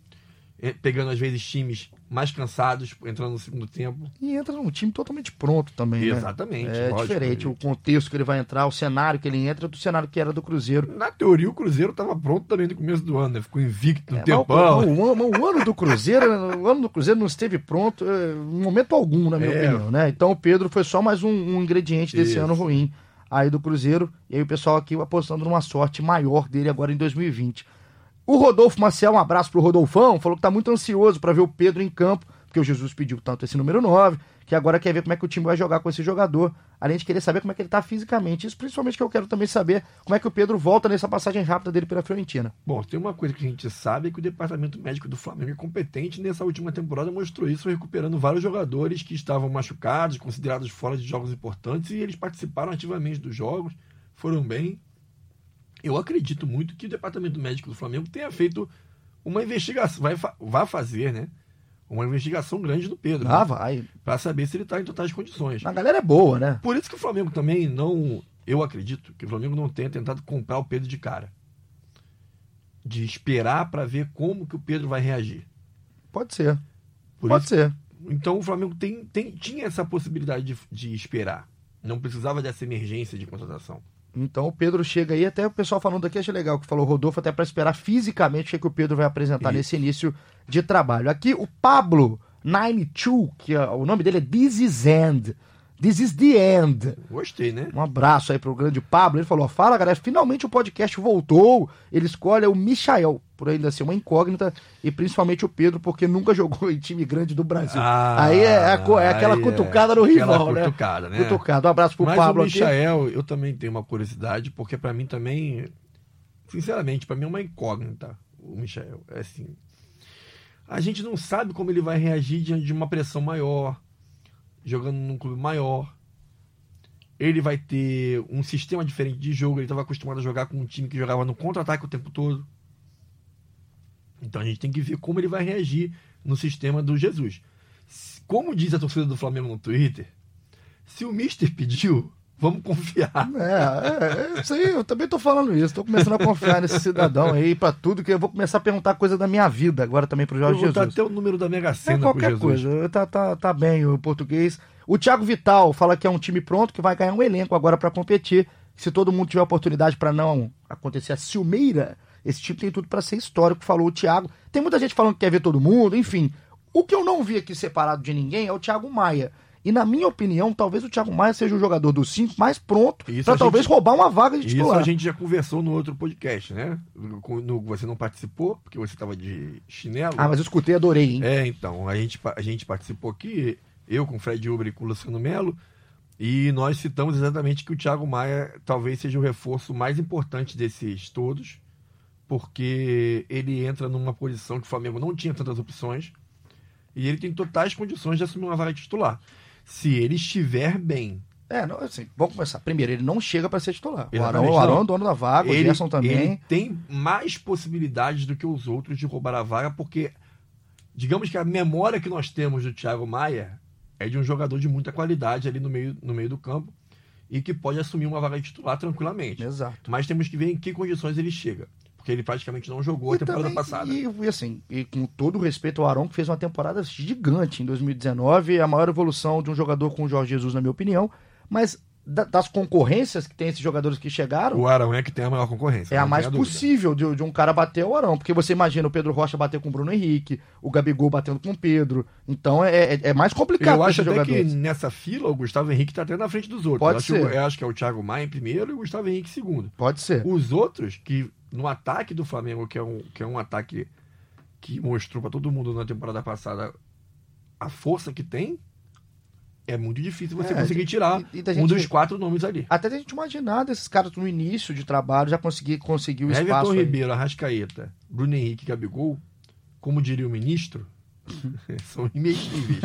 pegando 0.81 1.11
às 1.11 1.19
vezes 1.19 1.43
times 1.45 1.89
mais 2.09 2.31
cansados, 2.31 2.95
entrando 3.05 3.33
no 3.33 3.39
segundo 3.39 3.67
tempo. 3.67 4.09
E 4.21 4.35
entra 4.35 4.53
num 4.55 4.71
time 4.71 4.91
totalmente 4.91 5.31
pronto 5.31 5.71
também, 5.73 6.01
né? 6.01 6.07
Exatamente. 6.17 6.69
É 6.69 6.89
lógico. 6.89 7.01
diferente 7.07 7.47
o 7.47 7.53
contexto 7.55 8.09
que 8.09 8.15
ele 8.17 8.23
vai 8.23 8.39
entrar, 8.39 8.65
o 8.65 8.71
cenário 8.71 9.19
que 9.19 9.27
ele 9.27 9.45
entra 9.45 9.67
do 9.67 9.75
cenário 9.77 10.07
que 10.07 10.19
era 10.19 10.31
do 10.33 10.41
Cruzeiro. 10.41 10.91
Na 10.97 11.11
teoria, 11.11 11.49
o 11.49 11.53
Cruzeiro 11.53 11.91
estava 11.91 12.15
pronto 12.15 12.45
também 12.47 12.67
no 12.67 12.75
começo 12.75 13.03
do 13.03 13.17
ano, 13.17 13.35
né? 13.35 13.41
Ficou 13.41 13.61
invicto 13.61 14.13
no 14.13 14.19
É, 14.19 14.21
o- 14.21 14.25
tempão. 14.25 14.79
o, 14.95 15.11
ano- 15.11 15.39
o 15.39 15.45
ano 15.47 15.65
do 15.65 15.75
Cruzeiro, 15.75 16.25
o 16.57 16.67
ano 16.67 16.81
do 16.81 16.89
Cruzeiro 16.89 17.19
não 17.19 17.27
esteve 17.27 17.57
pronto 17.59 18.05
eh, 18.07 18.31
em 18.33 18.61
momento 18.63 18.95
algum, 18.95 19.29
na 19.29 19.37
minha 19.37 19.51
É. 19.51 19.69
opinião, 19.69 19.91
né? 19.91 20.09
Então 20.09 20.31
o 20.31 20.35
Pedro 20.35 20.69
foi 20.69 20.83
só 20.83 21.01
mais 21.01 21.21
um, 21.23 21.29
um 21.29 21.61
ingrediente 21.61 22.15
desse 22.15 22.31
Isso. 22.31 22.39
ano 22.39 22.53
ruim 22.53 22.91
aí 23.29 23.49
do 23.49 23.59
Cruzeiro. 23.59 24.09
E 24.29 24.37
aí 24.37 24.41
o 24.41 24.47
pessoal 24.47 24.77
aqui 24.77 24.95
apostando 24.95 25.43
numa 25.43 25.59
sorte 25.61 26.01
maior 26.01 26.47
dele 26.47 26.69
agora 26.69 26.91
em 26.93 26.97
2020. 26.97 27.65
O 28.27 28.35
Rodolfo 28.35 28.77
Maciel, 28.81 29.13
um 29.13 29.17
abraço 29.17 29.49
pro 29.49 29.61
Rodolfão, 29.61 30.19
falou 30.19 30.35
que 30.35 30.41
tá 30.41 30.51
muito 30.51 30.69
ansioso 30.69 31.17
para 31.17 31.31
ver 31.31 31.39
o 31.39 31.47
Pedro 31.47 31.81
em 31.81 31.89
campo, 31.89 32.25
porque 32.45 32.59
o 32.59 32.63
Jesus 32.63 32.93
pediu 32.93 33.21
tanto 33.21 33.45
esse 33.45 33.55
número 33.55 33.81
9, 33.81 34.17
que 34.45 34.53
agora 34.53 34.81
quer 34.81 34.93
ver 34.93 35.01
como 35.01 35.13
é 35.13 35.15
que 35.15 35.23
o 35.23 35.29
time 35.29 35.45
vai 35.45 35.55
jogar 35.55 35.79
com 35.79 35.89
esse 35.89 36.03
jogador, 36.03 36.53
além 36.77 36.97
de 36.97 37.05
querer 37.05 37.21
saber 37.21 37.39
como 37.39 37.53
é 37.53 37.55
que 37.55 37.61
ele 37.61 37.69
tá 37.69 37.81
fisicamente. 37.81 38.45
Isso 38.45 38.57
principalmente 38.57 38.97
que 38.97 39.03
eu 39.03 39.09
quero 39.09 39.27
também 39.27 39.47
saber 39.47 39.81
como 40.03 40.13
é 40.13 40.19
que 40.19 40.27
o 40.27 40.31
Pedro 40.31 40.57
volta 40.57 40.89
nessa 40.89 41.07
passagem 41.07 41.41
rápida 41.41 41.71
dele 41.71 41.85
pela 41.85 42.01
Fiorentina. 42.01 42.53
Bom, 42.65 42.83
tem 42.83 42.99
uma 42.99 43.13
coisa 43.13 43.33
que 43.33 43.45
a 43.45 43.49
gente 43.49 43.69
sabe 43.69 44.09
é 44.09 44.11
que 44.11 44.19
o 44.19 44.21
departamento 44.21 44.77
médico 44.77 45.07
do 45.07 45.15
Flamengo 45.15 45.51
é 45.51 45.55
competente. 45.55 46.19
Nessa 46.19 46.43
última 46.43 46.69
temporada 46.69 47.09
mostrou 47.09 47.47
isso, 47.47 47.69
recuperando 47.69 48.19
vários 48.19 48.43
jogadores 48.43 49.03
que 49.03 49.15
estavam 49.15 49.47
machucados, 49.47 50.17
considerados 50.17 50.69
fora 50.69 50.97
de 50.97 51.07
jogos 51.07 51.31
importantes, 51.31 51.91
e 51.91 51.95
eles 51.99 52.17
participaram 52.17 52.73
ativamente 52.73 53.21
dos 53.21 53.33
jogos, 53.33 53.73
foram 54.15 54.41
bem. 54.41 54.81
Eu 55.87 55.97
acredito 55.97 56.45
muito 56.45 56.75
que 56.75 56.85
o 56.85 56.89
departamento 56.89 57.39
médico 57.39 57.69
do 57.69 57.75
Flamengo 57.75 58.09
tenha 58.09 58.31
feito 58.31 58.69
uma 59.23 59.43
investigação, 59.43 60.01
vai, 60.01 60.15
vai 60.39 60.65
fazer, 60.65 61.13
né? 61.13 61.27
Uma 61.89 62.05
investigação 62.05 62.61
grande 62.61 62.87
do 62.89 62.97
Pedro, 62.97 63.27
Ah, 63.29 63.39
né? 63.39 63.45
vai. 63.45 63.85
para 64.03 64.17
saber 64.17 64.45
se 64.47 64.57
ele 64.57 64.63
está 64.63 64.79
em 64.81 64.83
totais 64.83 65.13
condições. 65.13 65.65
A 65.65 65.71
galera 65.71 65.99
é 65.99 66.01
boa, 66.01 66.37
né? 66.37 66.59
Por 66.61 66.75
isso 66.75 66.89
que 66.89 66.95
o 66.95 66.99
Flamengo 66.99 67.31
também 67.31 67.67
não. 67.67 68.21
Eu 68.45 68.61
acredito 68.61 69.13
que 69.13 69.25
o 69.25 69.29
Flamengo 69.29 69.55
não 69.55 69.69
tenha 69.69 69.89
tentado 69.89 70.21
comprar 70.23 70.57
o 70.57 70.65
Pedro 70.65 70.87
de 70.87 70.97
cara. 70.97 71.31
De 72.85 73.03
esperar 73.03 73.69
para 73.71 73.85
ver 73.85 74.09
como 74.13 74.45
que 74.47 74.55
o 74.55 74.59
Pedro 74.59 74.87
vai 74.87 75.01
reagir. 75.01 75.45
Pode 76.11 76.33
ser. 76.35 76.57
Por 77.19 77.29
Pode 77.29 77.45
isso, 77.45 77.55
ser. 77.55 77.73
então 78.09 78.37
o 78.37 78.41
Flamengo 78.43 78.75
tem, 78.75 79.05
tem- 79.05 79.31
tinha 79.31 79.65
essa 79.65 79.83
possibilidade 79.85 80.43
de, 80.45 80.57
de 80.71 80.93
esperar. 80.93 81.49
Não 81.83 81.99
precisava 81.99 82.41
dessa 82.41 82.63
emergência 82.65 83.17
de 83.17 83.25
contratação. 83.25 83.81
Então 84.19 84.47
o 84.47 84.51
Pedro 84.51 84.83
chega 84.83 85.13
aí, 85.13 85.25
até 85.25 85.45
o 85.45 85.51
pessoal 85.51 85.79
falando 85.79 86.05
aqui, 86.07 86.17
achei 86.17 86.33
legal 86.33 86.59
que 86.59 86.65
falou 86.65 86.85
o 86.85 86.87
Rodolfo, 86.89 87.19
até 87.19 87.31
para 87.31 87.43
esperar 87.43 87.73
fisicamente 87.73 88.47
o 88.47 88.51
que, 88.51 88.59
que 88.59 88.67
o 88.67 88.71
Pedro 88.71 88.97
vai 88.97 89.05
apresentar 89.05 89.49
Isso. 89.49 89.57
nesse 89.57 89.75
início 89.75 90.15
de 90.47 90.63
trabalho. 90.63 91.09
Aqui 91.09 91.33
o 91.33 91.47
Pablo 91.61 92.19
92, 92.43 93.29
que 93.37 93.53
é- 93.53 93.67
o 93.69 93.85
nome 93.85 94.03
dele 94.03 94.17
é 94.17 94.21
This 94.21 94.59
is 94.59 94.85
End. 94.85 95.35
This 95.79 95.99
is 95.99 96.13
the 96.15 96.35
End. 96.59 96.95
Gostei, 97.09 97.51
né? 97.51 97.69
Um 97.73 97.81
abraço 97.81 98.31
aí 98.31 98.39
pro 98.39 98.55
grande 98.55 98.81
Pablo. 98.81 99.19
Ele 99.19 99.27
falou: 99.27 99.47
Fala 99.47 99.77
galera, 99.77 99.95
finalmente 100.01 100.43
o 100.45 100.49
podcast 100.49 100.99
voltou. 100.99 101.69
Ele 101.91 102.07
escolhe 102.07 102.47
o 102.47 102.55
Michael, 102.55 103.21
por 103.37 103.47
ainda 103.47 103.71
ser 103.71 103.83
uma 103.83 103.93
incógnita, 103.93 104.53
e 104.83 104.91
principalmente 104.91 105.45
o 105.45 105.49
Pedro, 105.49 105.79
porque 105.79 106.07
nunca 106.07 106.33
jogou 106.35 106.69
em 106.69 106.79
time 106.79 107.05
grande 107.05 107.33
do 107.33 107.43
Brasil. 107.43 107.79
Ah, 107.79 108.25
aí 108.25 108.39
é, 108.39 108.57
a 108.57 108.71
é 108.71 109.09
aquela 109.09 109.35
aí 109.35 109.39
é. 109.39 109.43
cutucada 109.43 109.95
no 109.95 110.03
Aquela 110.03 110.25
rival, 110.25 110.53
né? 110.53 110.63
cutucada, 110.65 111.09
né? 111.09 111.23
Cutucada. 111.23 111.67
Um 111.67 111.71
abraço 111.71 111.95
pro 111.95 112.05
Mas 112.07 112.15
Pablo 112.17 112.41
o 112.41 112.45
aqui. 112.45 112.55
Michael, 112.55 113.09
eu 113.09 113.23
também 113.23 113.55
tenho 113.55 113.71
uma 113.71 113.83
curiosidade, 113.83 114.51
porque 114.51 114.77
para 114.77 114.91
mim 114.91 115.05
também, 115.05 115.69
sinceramente, 116.49 117.05
para 117.05 117.15
mim 117.15 117.23
é 117.25 117.27
uma 117.27 117.41
incógnita 117.41 118.17
o 118.47 118.55
Michael. 118.55 119.03
É 119.09 119.19
assim, 119.19 119.55
a 120.67 120.79
gente 120.79 121.03
não 121.03 121.17
sabe 121.17 121.53
como 121.53 121.71
ele 121.71 121.81
vai 121.81 121.97
reagir 121.97 122.41
diante 122.41 122.65
de 122.65 122.73
uma 122.73 122.87
pressão 122.87 123.21
maior, 123.21 123.79
jogando 124.63 124.97
num 124.97 125.17
clube 125.17 125.39
maior. 125.39 125.93
Ele 127.19 127.41
vai 127.41 127.57
ter 127.57 128.23
um 128.29 128.43
sistema 128.43 128.85
diferente 128.85 129.17
de 129.17 129.33
jogo. 129.33 129.57
Ele 129.57 129.65
estava 129.65 129.81
acostumado 129.81 130.19
a 130.19 130.23
jogar 130.23 130.45
com 130.45 130.59
um 130.59 130.65
time 130.65 130.87
que 130.87 130.97
jogava 130.97 131.25
no 131.25 131.35
contra-ataque 131.35 131.85
o 131.85 131.89
tempo 131.89 132.11
todo. 132.11 132.45
Então 134.21 134.41
a 134.41 134.45
gente 134.45 134.59
tem 134.59 134.71
que 134.71 134.81
ver 134.81 134.97
como 134.97 135.19
ele 135.19 135.27
vai 135.27 135.43
reagir 135.43 135.91
no 136.23 136.35
sistema 136.35 136.81
do 136.81 136.97
Jesus. 136.97 137.41
Como 138.25 138.55
diz 138.55 138.73
a 138.73 138.79
torcida 138.79 139.05
do 139.05 139.15
Flamengo 139.15 139.47
no 139.47 139.57
Twitter, 139.57 140.07
Se 140.85 141.05
o 141.05 141.11
Mister 141.13 141.53
pediu, 141.53 142.11
vamos 142.37 142.61
confiar. 142.61 143.11
É, 143.37 144.37
é, 144.37 144.41
isso 144.41 144.53
aí, 144.53 144.69
eu 144.69 144.83
também 144.83 145.07
tô 145.07 145.17
falando 145.19 145.55
isso. 145.55 145.73
Tô 145.73 145.83
começando 145.83 146.13
a 146.13 146.17
confiar 146.25 146.61
nesse 146.61 146.79
cidadão 146.79 147.33
aí 147.33 147.55
pra 147.55 147.71
tudo, 147.71 148.03
que 148.03 148.11
eu 148.11 148.19
vou 148.19 148.29
começar 148.29 148.57
a 148.57 148.61
perguntar 148.61 148.95
coisa 148.95 149.17
da 149.17 149.27
minha 149.27 149.47
vida 149.47 149.83
agora 149.83 150.07
também 150.07 150.25
pro 150.25 150.37
Eu 150.37 150.41
Jorge 150.41 150.61
vou 150.61 150.71
dar 150.71 150.81
Jesus. 150.81 150.93
até 150.93 151.03
o 151.03 151.09
número 151.09 151.37
da 151.37 151.47
Mega 151.49 151.69
É 151.69 151.73
Sena 151.73 151.99
pro 151.99 152.07
qualquer 152.07 152.37
coisa, 152.37 152.89
tá, 152.89 153.05
tá, 153.05 153.35
tá 153.35 153.53
bem 153.53 153.85
o 153.85 153.97
português. 153.97 154.59
O 154.85 154.97
Thiago 154.97 155.25
Vital 155.25 155.73
fala 155.73 155.97
que 155.97 156.07
é 156.07 156.09
um 156.09 156.19
time 156.19 156.39
pronto, 156.39 156.73
que 156.73 156.81
vai 156.81 156.95
ganhar 156.95 157.13
um 157.13 157.21
elenco 157.21 157.53
agora 157.55 157.77
pra 157.77 157.91
competir. 157.91 158.47
Se 158.75 158.91
todo 158.91 159.11
mundo 159.11 159.29
tiver 159.29 159.41
oportunidade 159.41 159.97
pra 159.97 160.13
não 160.13 160.51
acontecer 160.69 161.11
a 161.11 161.17
ciumeira, 161.17 161.97
esse 162.27 162.41
time 162.41 162.59
tem 162.59 162.69
tudo 162.71 162.87
pra 162.87 163.01
ser 163.01 163.15
histórico, 163.15 163.63
falou 163.65 163.87
o 163.87 163.91
Thiago. 163.91 164.29
Tem 164.51 164.61
muita 164.61 164.77
gente 164.77 164.93
falando 164.93 165.13
que 165.13 165.21
quer 165.21 165.31
ver 165.31 165.39
todo 165.39 165.59
mundo, 165.59 165.95
enfim. 165.95 166.31
O 166.73 166.83
que 166.83 166.93
eu 166.93 167.03
não 167.03 167.23
vi 167.23 167.37
aqui 167.37 167.55
separado 167.55 168.03
de 168.03 168.13
ninguém 168.13 168.45
é 168.47 168.51
o 168.53 168.59
Thiago 168.59 168.91
Maia. 168.91 169.31
E 169.65 169.71
na 169.71 169.85
minha 169.85 170.07
opinião, 170.07 170.53
talvez 170.53 170.83
o 170.83 170.89
Thiago 170.89 171.13
Maia 171.13 171.33
seja 171.33 171.53
o 171.55 171.59
jogador 171.59 171.91
dos 171.91 172.11
cinco 172.13 172.35
mais 172.37 172.57
pronto 172.57 173.09
Isso 173.11 173.25
pra 173.25 173.33
a 173.33 173.37
talvez 173.37 173.63
gente- 173.65 173.73
roubar 173.73 173.95
uma 173.95 174.09
vaga 174.09 174.37
de 174.39 174.45
Isso 174.47 174.55
titular. 174.55 174.79
a 174.79 174.83
gente 174.83 175.03
já 175.03 175.11
conversou 175.11 175.61
no 175.61 175.71
outro 175.71 175.93
podcast, 175.95 176.53
né? 176.53 176.79
No- 176.95 177.41
no- 177.41 177.59
você 177.61 177.85
não 177.85 177.95
participou, 177.95 178.57
porque 178.63 178.77
você 178.77 178.93
estava 178.93 179.15
de 179.15 179.61
chinelo. 179.67 180.13
Ah, 180.17 180.27
mas 180.29 180.37
eu 180.37 180.43
escutei, 180.43 180.75
adorei, 180.75 181.15
hein? 181.15 181.23
É, 181.23 181.45
então, 181.47 181.87
a 181.89 181.95
gente, 181.97 182.17
a 182.23 182.41
gente 182.41 182.65
participou 182.65 183.11
aqui, 183.11 183.57
eu 183.87 184.05
com 184.05 184.15
o 184.15 184.19
Fred 184.19 184.49
Uber 184.49 184.67
e 184.67 184.71
com 184.71 184.85
o 184.85 184.87
Luciano 184.87 185.19
Melo, 185.19 185.57
e 186.19 186.51
nós 186.53 186.77
citamos 186.77 187.17
exatamente 187.17 187.65
que 187.65 187.73
o 187.73 187.77
Thiago 187.77 188.07
Maia 188.07 188.53
talvez 188.65 188.99
seja 188.99 189.19
o 189.19 189.21
reforço 189.21 189.73
mais 189.73 189.99
importante 189.99 190.57
desses 190.57 191.09
todos, 191.09 191.59
porque 192.27 193.25
ele 193.29 193.65
entra 193.65 193.87
numa 193.87 194.13
posição 194.13 194.59
que 194.59 194.67
o 194.67 194.69
Flamengo 194.69 194.99
não 194.99 195.15
tinha 195.15 195.33
tantas 195.33 195.57
opções, 195.57 196.11
e 196.95 197.07
ele 197.07 197.17
tem 197.17 197.31
totais 197.33 197.73
condições 197.73 198.17
de 198.17 198.23
assumir 198.23 198.45
uma 198.45 198.55
vaga 198.55 198.73
titular. 198.73 199.19
Se 199.63 199.93
ele 199.93 200.15
estiver 200.15 200.77
bem. 200.77 201.21
É, 201.49 201.65
não, 201.65 201.77
assim, 201.77 202.07
vamos 202.17 202.35
começar. 202.35 202.59
Primeiro, 202.59 202.91
ele 202.91 203.03
não 203.03 203.21
chega 203.21 203.47
pra 203.47 203.59
ser 203.59 203.73
titular. 203.73 204.09
O 204.11 204.23
Arão, 204.23 204.49
o 204.49 204.57
Arão 204.57 204.81
é 204.81 204.85
dono 204.85 205.05
da 205.05 205.13
vaga, 205.13 205.49
o 205.49 205.53
ele, 205.53 205.63
Gerson 205.63 205.87
também. 205.87 206.11
ele 206.11 206.41
tem 206.47 206.77
mais 206.89 207.37
possibilidades 207.37 208.25
do 208.25 208.35
que 208.35 208.45
os 208.45 208.67
outros 208.67 208.97
de 208.97 209.05
roubar 209.05 209.33
a 209.35 209.43
vaga, 209.43 209.71
porque 209.71 210.11
digamos 210.93 211.29
que 211.29 211.37
a 211.37 211.45
memória 211.45 212.01
que 212.01 212.09
nós 212.09 212.29
temos 212.29 212.63
do 212.63 212.73
Thiago 212.73 213.07
Maia 213.07 213.59
é 213.99 214.09
de 214.09 214.17
um 214.17 214.23
jogador 214.23 214.59
de 214.59 214.67
muita 214.67 214.91
qualidade 214.91 215.47
ali 215.47 215.59
no 215.59 215.69
meio, 215.69 215.95
no 216.01 216.13
meio 216.13 216.27
do 216.27 216.37
campo 216.37 216.73
e 217.29 217.41
que 217.41 217.53
pode 217.53 217.79
assumir 217.79 218.05
uma 218.05 218.19
vaga 218.21 218.37
de 218.37 218.43
titular 218.43 218.77
tranquilamente. 218.77 219.43
Exato. 219.43 219.89
Mas 219.91 220.07
temos 220.07 220.27
que 220.27 220.37
ver 220.37 220.51
em 220.51 220.57
que 220.57 220.73
condições 220.73 221.17
ele 221.17 221.31
chega, 221.31 221.67
porque 222.07 222.11
ele 222.13 222.23
praticamente 222.23 222.69
não 222.69 222.81
jogou 222.81 223.11
a 223.11 223.15
E 223.17 223.19
temporada 223.19 223.43
também- 223.43 223.55
passada. 223.55 223.91
E, 223.93 224.07
e 224.21 224.27
assim, 224.27 224.61
e 224.69 224.85
com 224.85 225.05
todo 225.05 225.37
o 225.37 225.41
respeito 225.41 225.81
ao 225.81 225.89
Arão, 225.89 226.07
que 226.07 226.15
fez 226.15 226.29
uma 226.29 226.37
temporada 226.37 226.81
gigante 226.81 227.61
em 227.61 227.65
2019, 227.65 228.61
a 228.61 228.67
maior 228.67 228.87
evolução 228.87 229.43
de 229.43 229.51
um 229.51 229.55
jogador 229.55 229.89
com 229.93 230.03
o 230.03 230.07
Jorge 230.07 230.29
Jesus, 230.29 230.53
na 230.53 230.61
minha 230.61 230.71
opinião. 230.71 231.11
Mas 231.49 231.77
da- 232.09 232.23
das 232.23 232.47
concorrências 232.47 233.27
que 233.27 233.35
tem 233.35 233.49
esses 233.49 233.59
jogadores 233.59 233.97
que 233.97 234.09
chegaram, 234.09 234.57
O 234.61 234.65
Arão 234.65 234.93
é 234.93 235.03
que 235.03 235.11
tem 235.11 235.25
a 235.25 235.29
maior 235.29 235.45
concorrência. 235.45 235.93
é 235.93 235.97
a 235.97 236.05
mais 236.05 236.23
dúvida. 236.27 236.41
possível 236.41 236.95
de, 236.95 237.13
de 237.17 237.21
um 237.21 237.29
cara 237.33 237.51
bater 237.51 237.83
o 237.83 237.93
Arão. 237.97 238.17
Porque 238.17 238.31
você 238.31 238.53
imagina 238.53 238.87
o 238.87 238.91
Pedro 238.91 239.11
Rocha 239.11 239.35
bater 239.35 239.59
com 239.59 239.67
o 239.67 239.71
Bruno 239.73 239.91
Henrique, 239.91 240.39
o 240.61 240.71
Gabigol 240.71 241.09
batendo 241.09 241.37
com 241.41 241.49
o 241.51 241.57
Pedro. 241.57 242.05
Então 242.25 242.63
é, 242.63 242.93
é, 242.93 242.99
é 243.09 243.13
mais 243.13 243.33
complicado 243.33 243.79
Eu 243.79 243.83
acho 243.83 243.99
até 244.03 244.23
que 244.23 244.43
nessa 244.45 244.89
fila 244.89 245.27
o 245.27 245.35
Gustavo 245.35 245.69
Henrique 245.69 245.91
está 245.91 246.03
até 246.03 246.15
na 246.15 246.29
frente 246.29 246.47
dos 246.47 246.65
outros. 246.65 246.79
Pode 246.79 246.93
eu 246.93 246.97
acho, 247.17 247.27
ser. 247.29 247.35
eu 247.35 247.45
acho 247.45 247.57
que 247.57 247.63
é 247.65 247.67
o 247.67 247.73
Thiago 247.73 248.01
Maia 248.01 248.23
em 248.23 248.29
primeiro 248.29 248.71
e 248.71 248.73
o 248.73 248.77
Gustavo 248.77 249.09
Henrique 249.09 249.29
em 249.29 249.33
segundo. 249.33 249.69
Pode 249.75 249.99
ser. 249.99 250.25
Os 250.25 250.53
outros, 250.53 250.97
que 251.03 251.29
no 251.51 251.67
ataque 251.67 252.13
do 252.13 252.25
Flamengo, 252.25 252.67
que 252.67 252.77
é 252.77 252.83
um, 252.83 252.99
que 253.13 253.23
é 253.23 253.25
um 253.27 253.37
ataque 253.37 253.87
que 254.59 254.79
mostrou 254.79 255.21
para 255.21 255.31
todo 255.31 255.51
mundo 255.51 255.73
na 255.73 255.85
temporada 255.85 256.21
passada 256.21 256.73
a 257.59 257.69
força 257.69 258.11
que 258.13 258.23
tem, 258.23 258.59
é 259.65 259.77
muito 259.77 260.01
difícil 260.01 260.37
você 260.37 260.53
É, 260.53 260.61
conseguir 260.61 260.85
tirar 260.85 261.21
e- 261.33 261.39
e 261.39 261.41
um 261.41 261.53
gente- 261.53 261.67
dos 261.67 261.85
quatro 261.85 262.17
nomes 262.17 262.43
ali. 262.43 262.65
Até 262.69 262.87
a 262.87 262.91
gente 262.91 263.11
imaginar 263.11 263.63
desses 263.65 263.87
caras 263.87 264.11
no 264.13 264.27
início 264.27 264.73
de 264.73 264.83
trabalho 264.85 265.29
já 265.29 265.37
conseguir 265.37 265.77
conseguir 265.77 266.25
o 266.25 266.31
espaço. 266.31 266.49
Everton 266.49 266.71
aí. 266.71 266.77
Ribeiro, 266.79 267.11
Arrascaeta, 267.11 267.93
Bruno 268.09 268.35
Henrique 268.35 268.63
e 268.63 268.67
Gabigol, 268.67 269.17
como 269.81 270.01
diria 270.01 270.25
o 270.27 270.29
ministro, 270.29 270.87
são 271.83 272.09
imexíveis. 272.15 272.79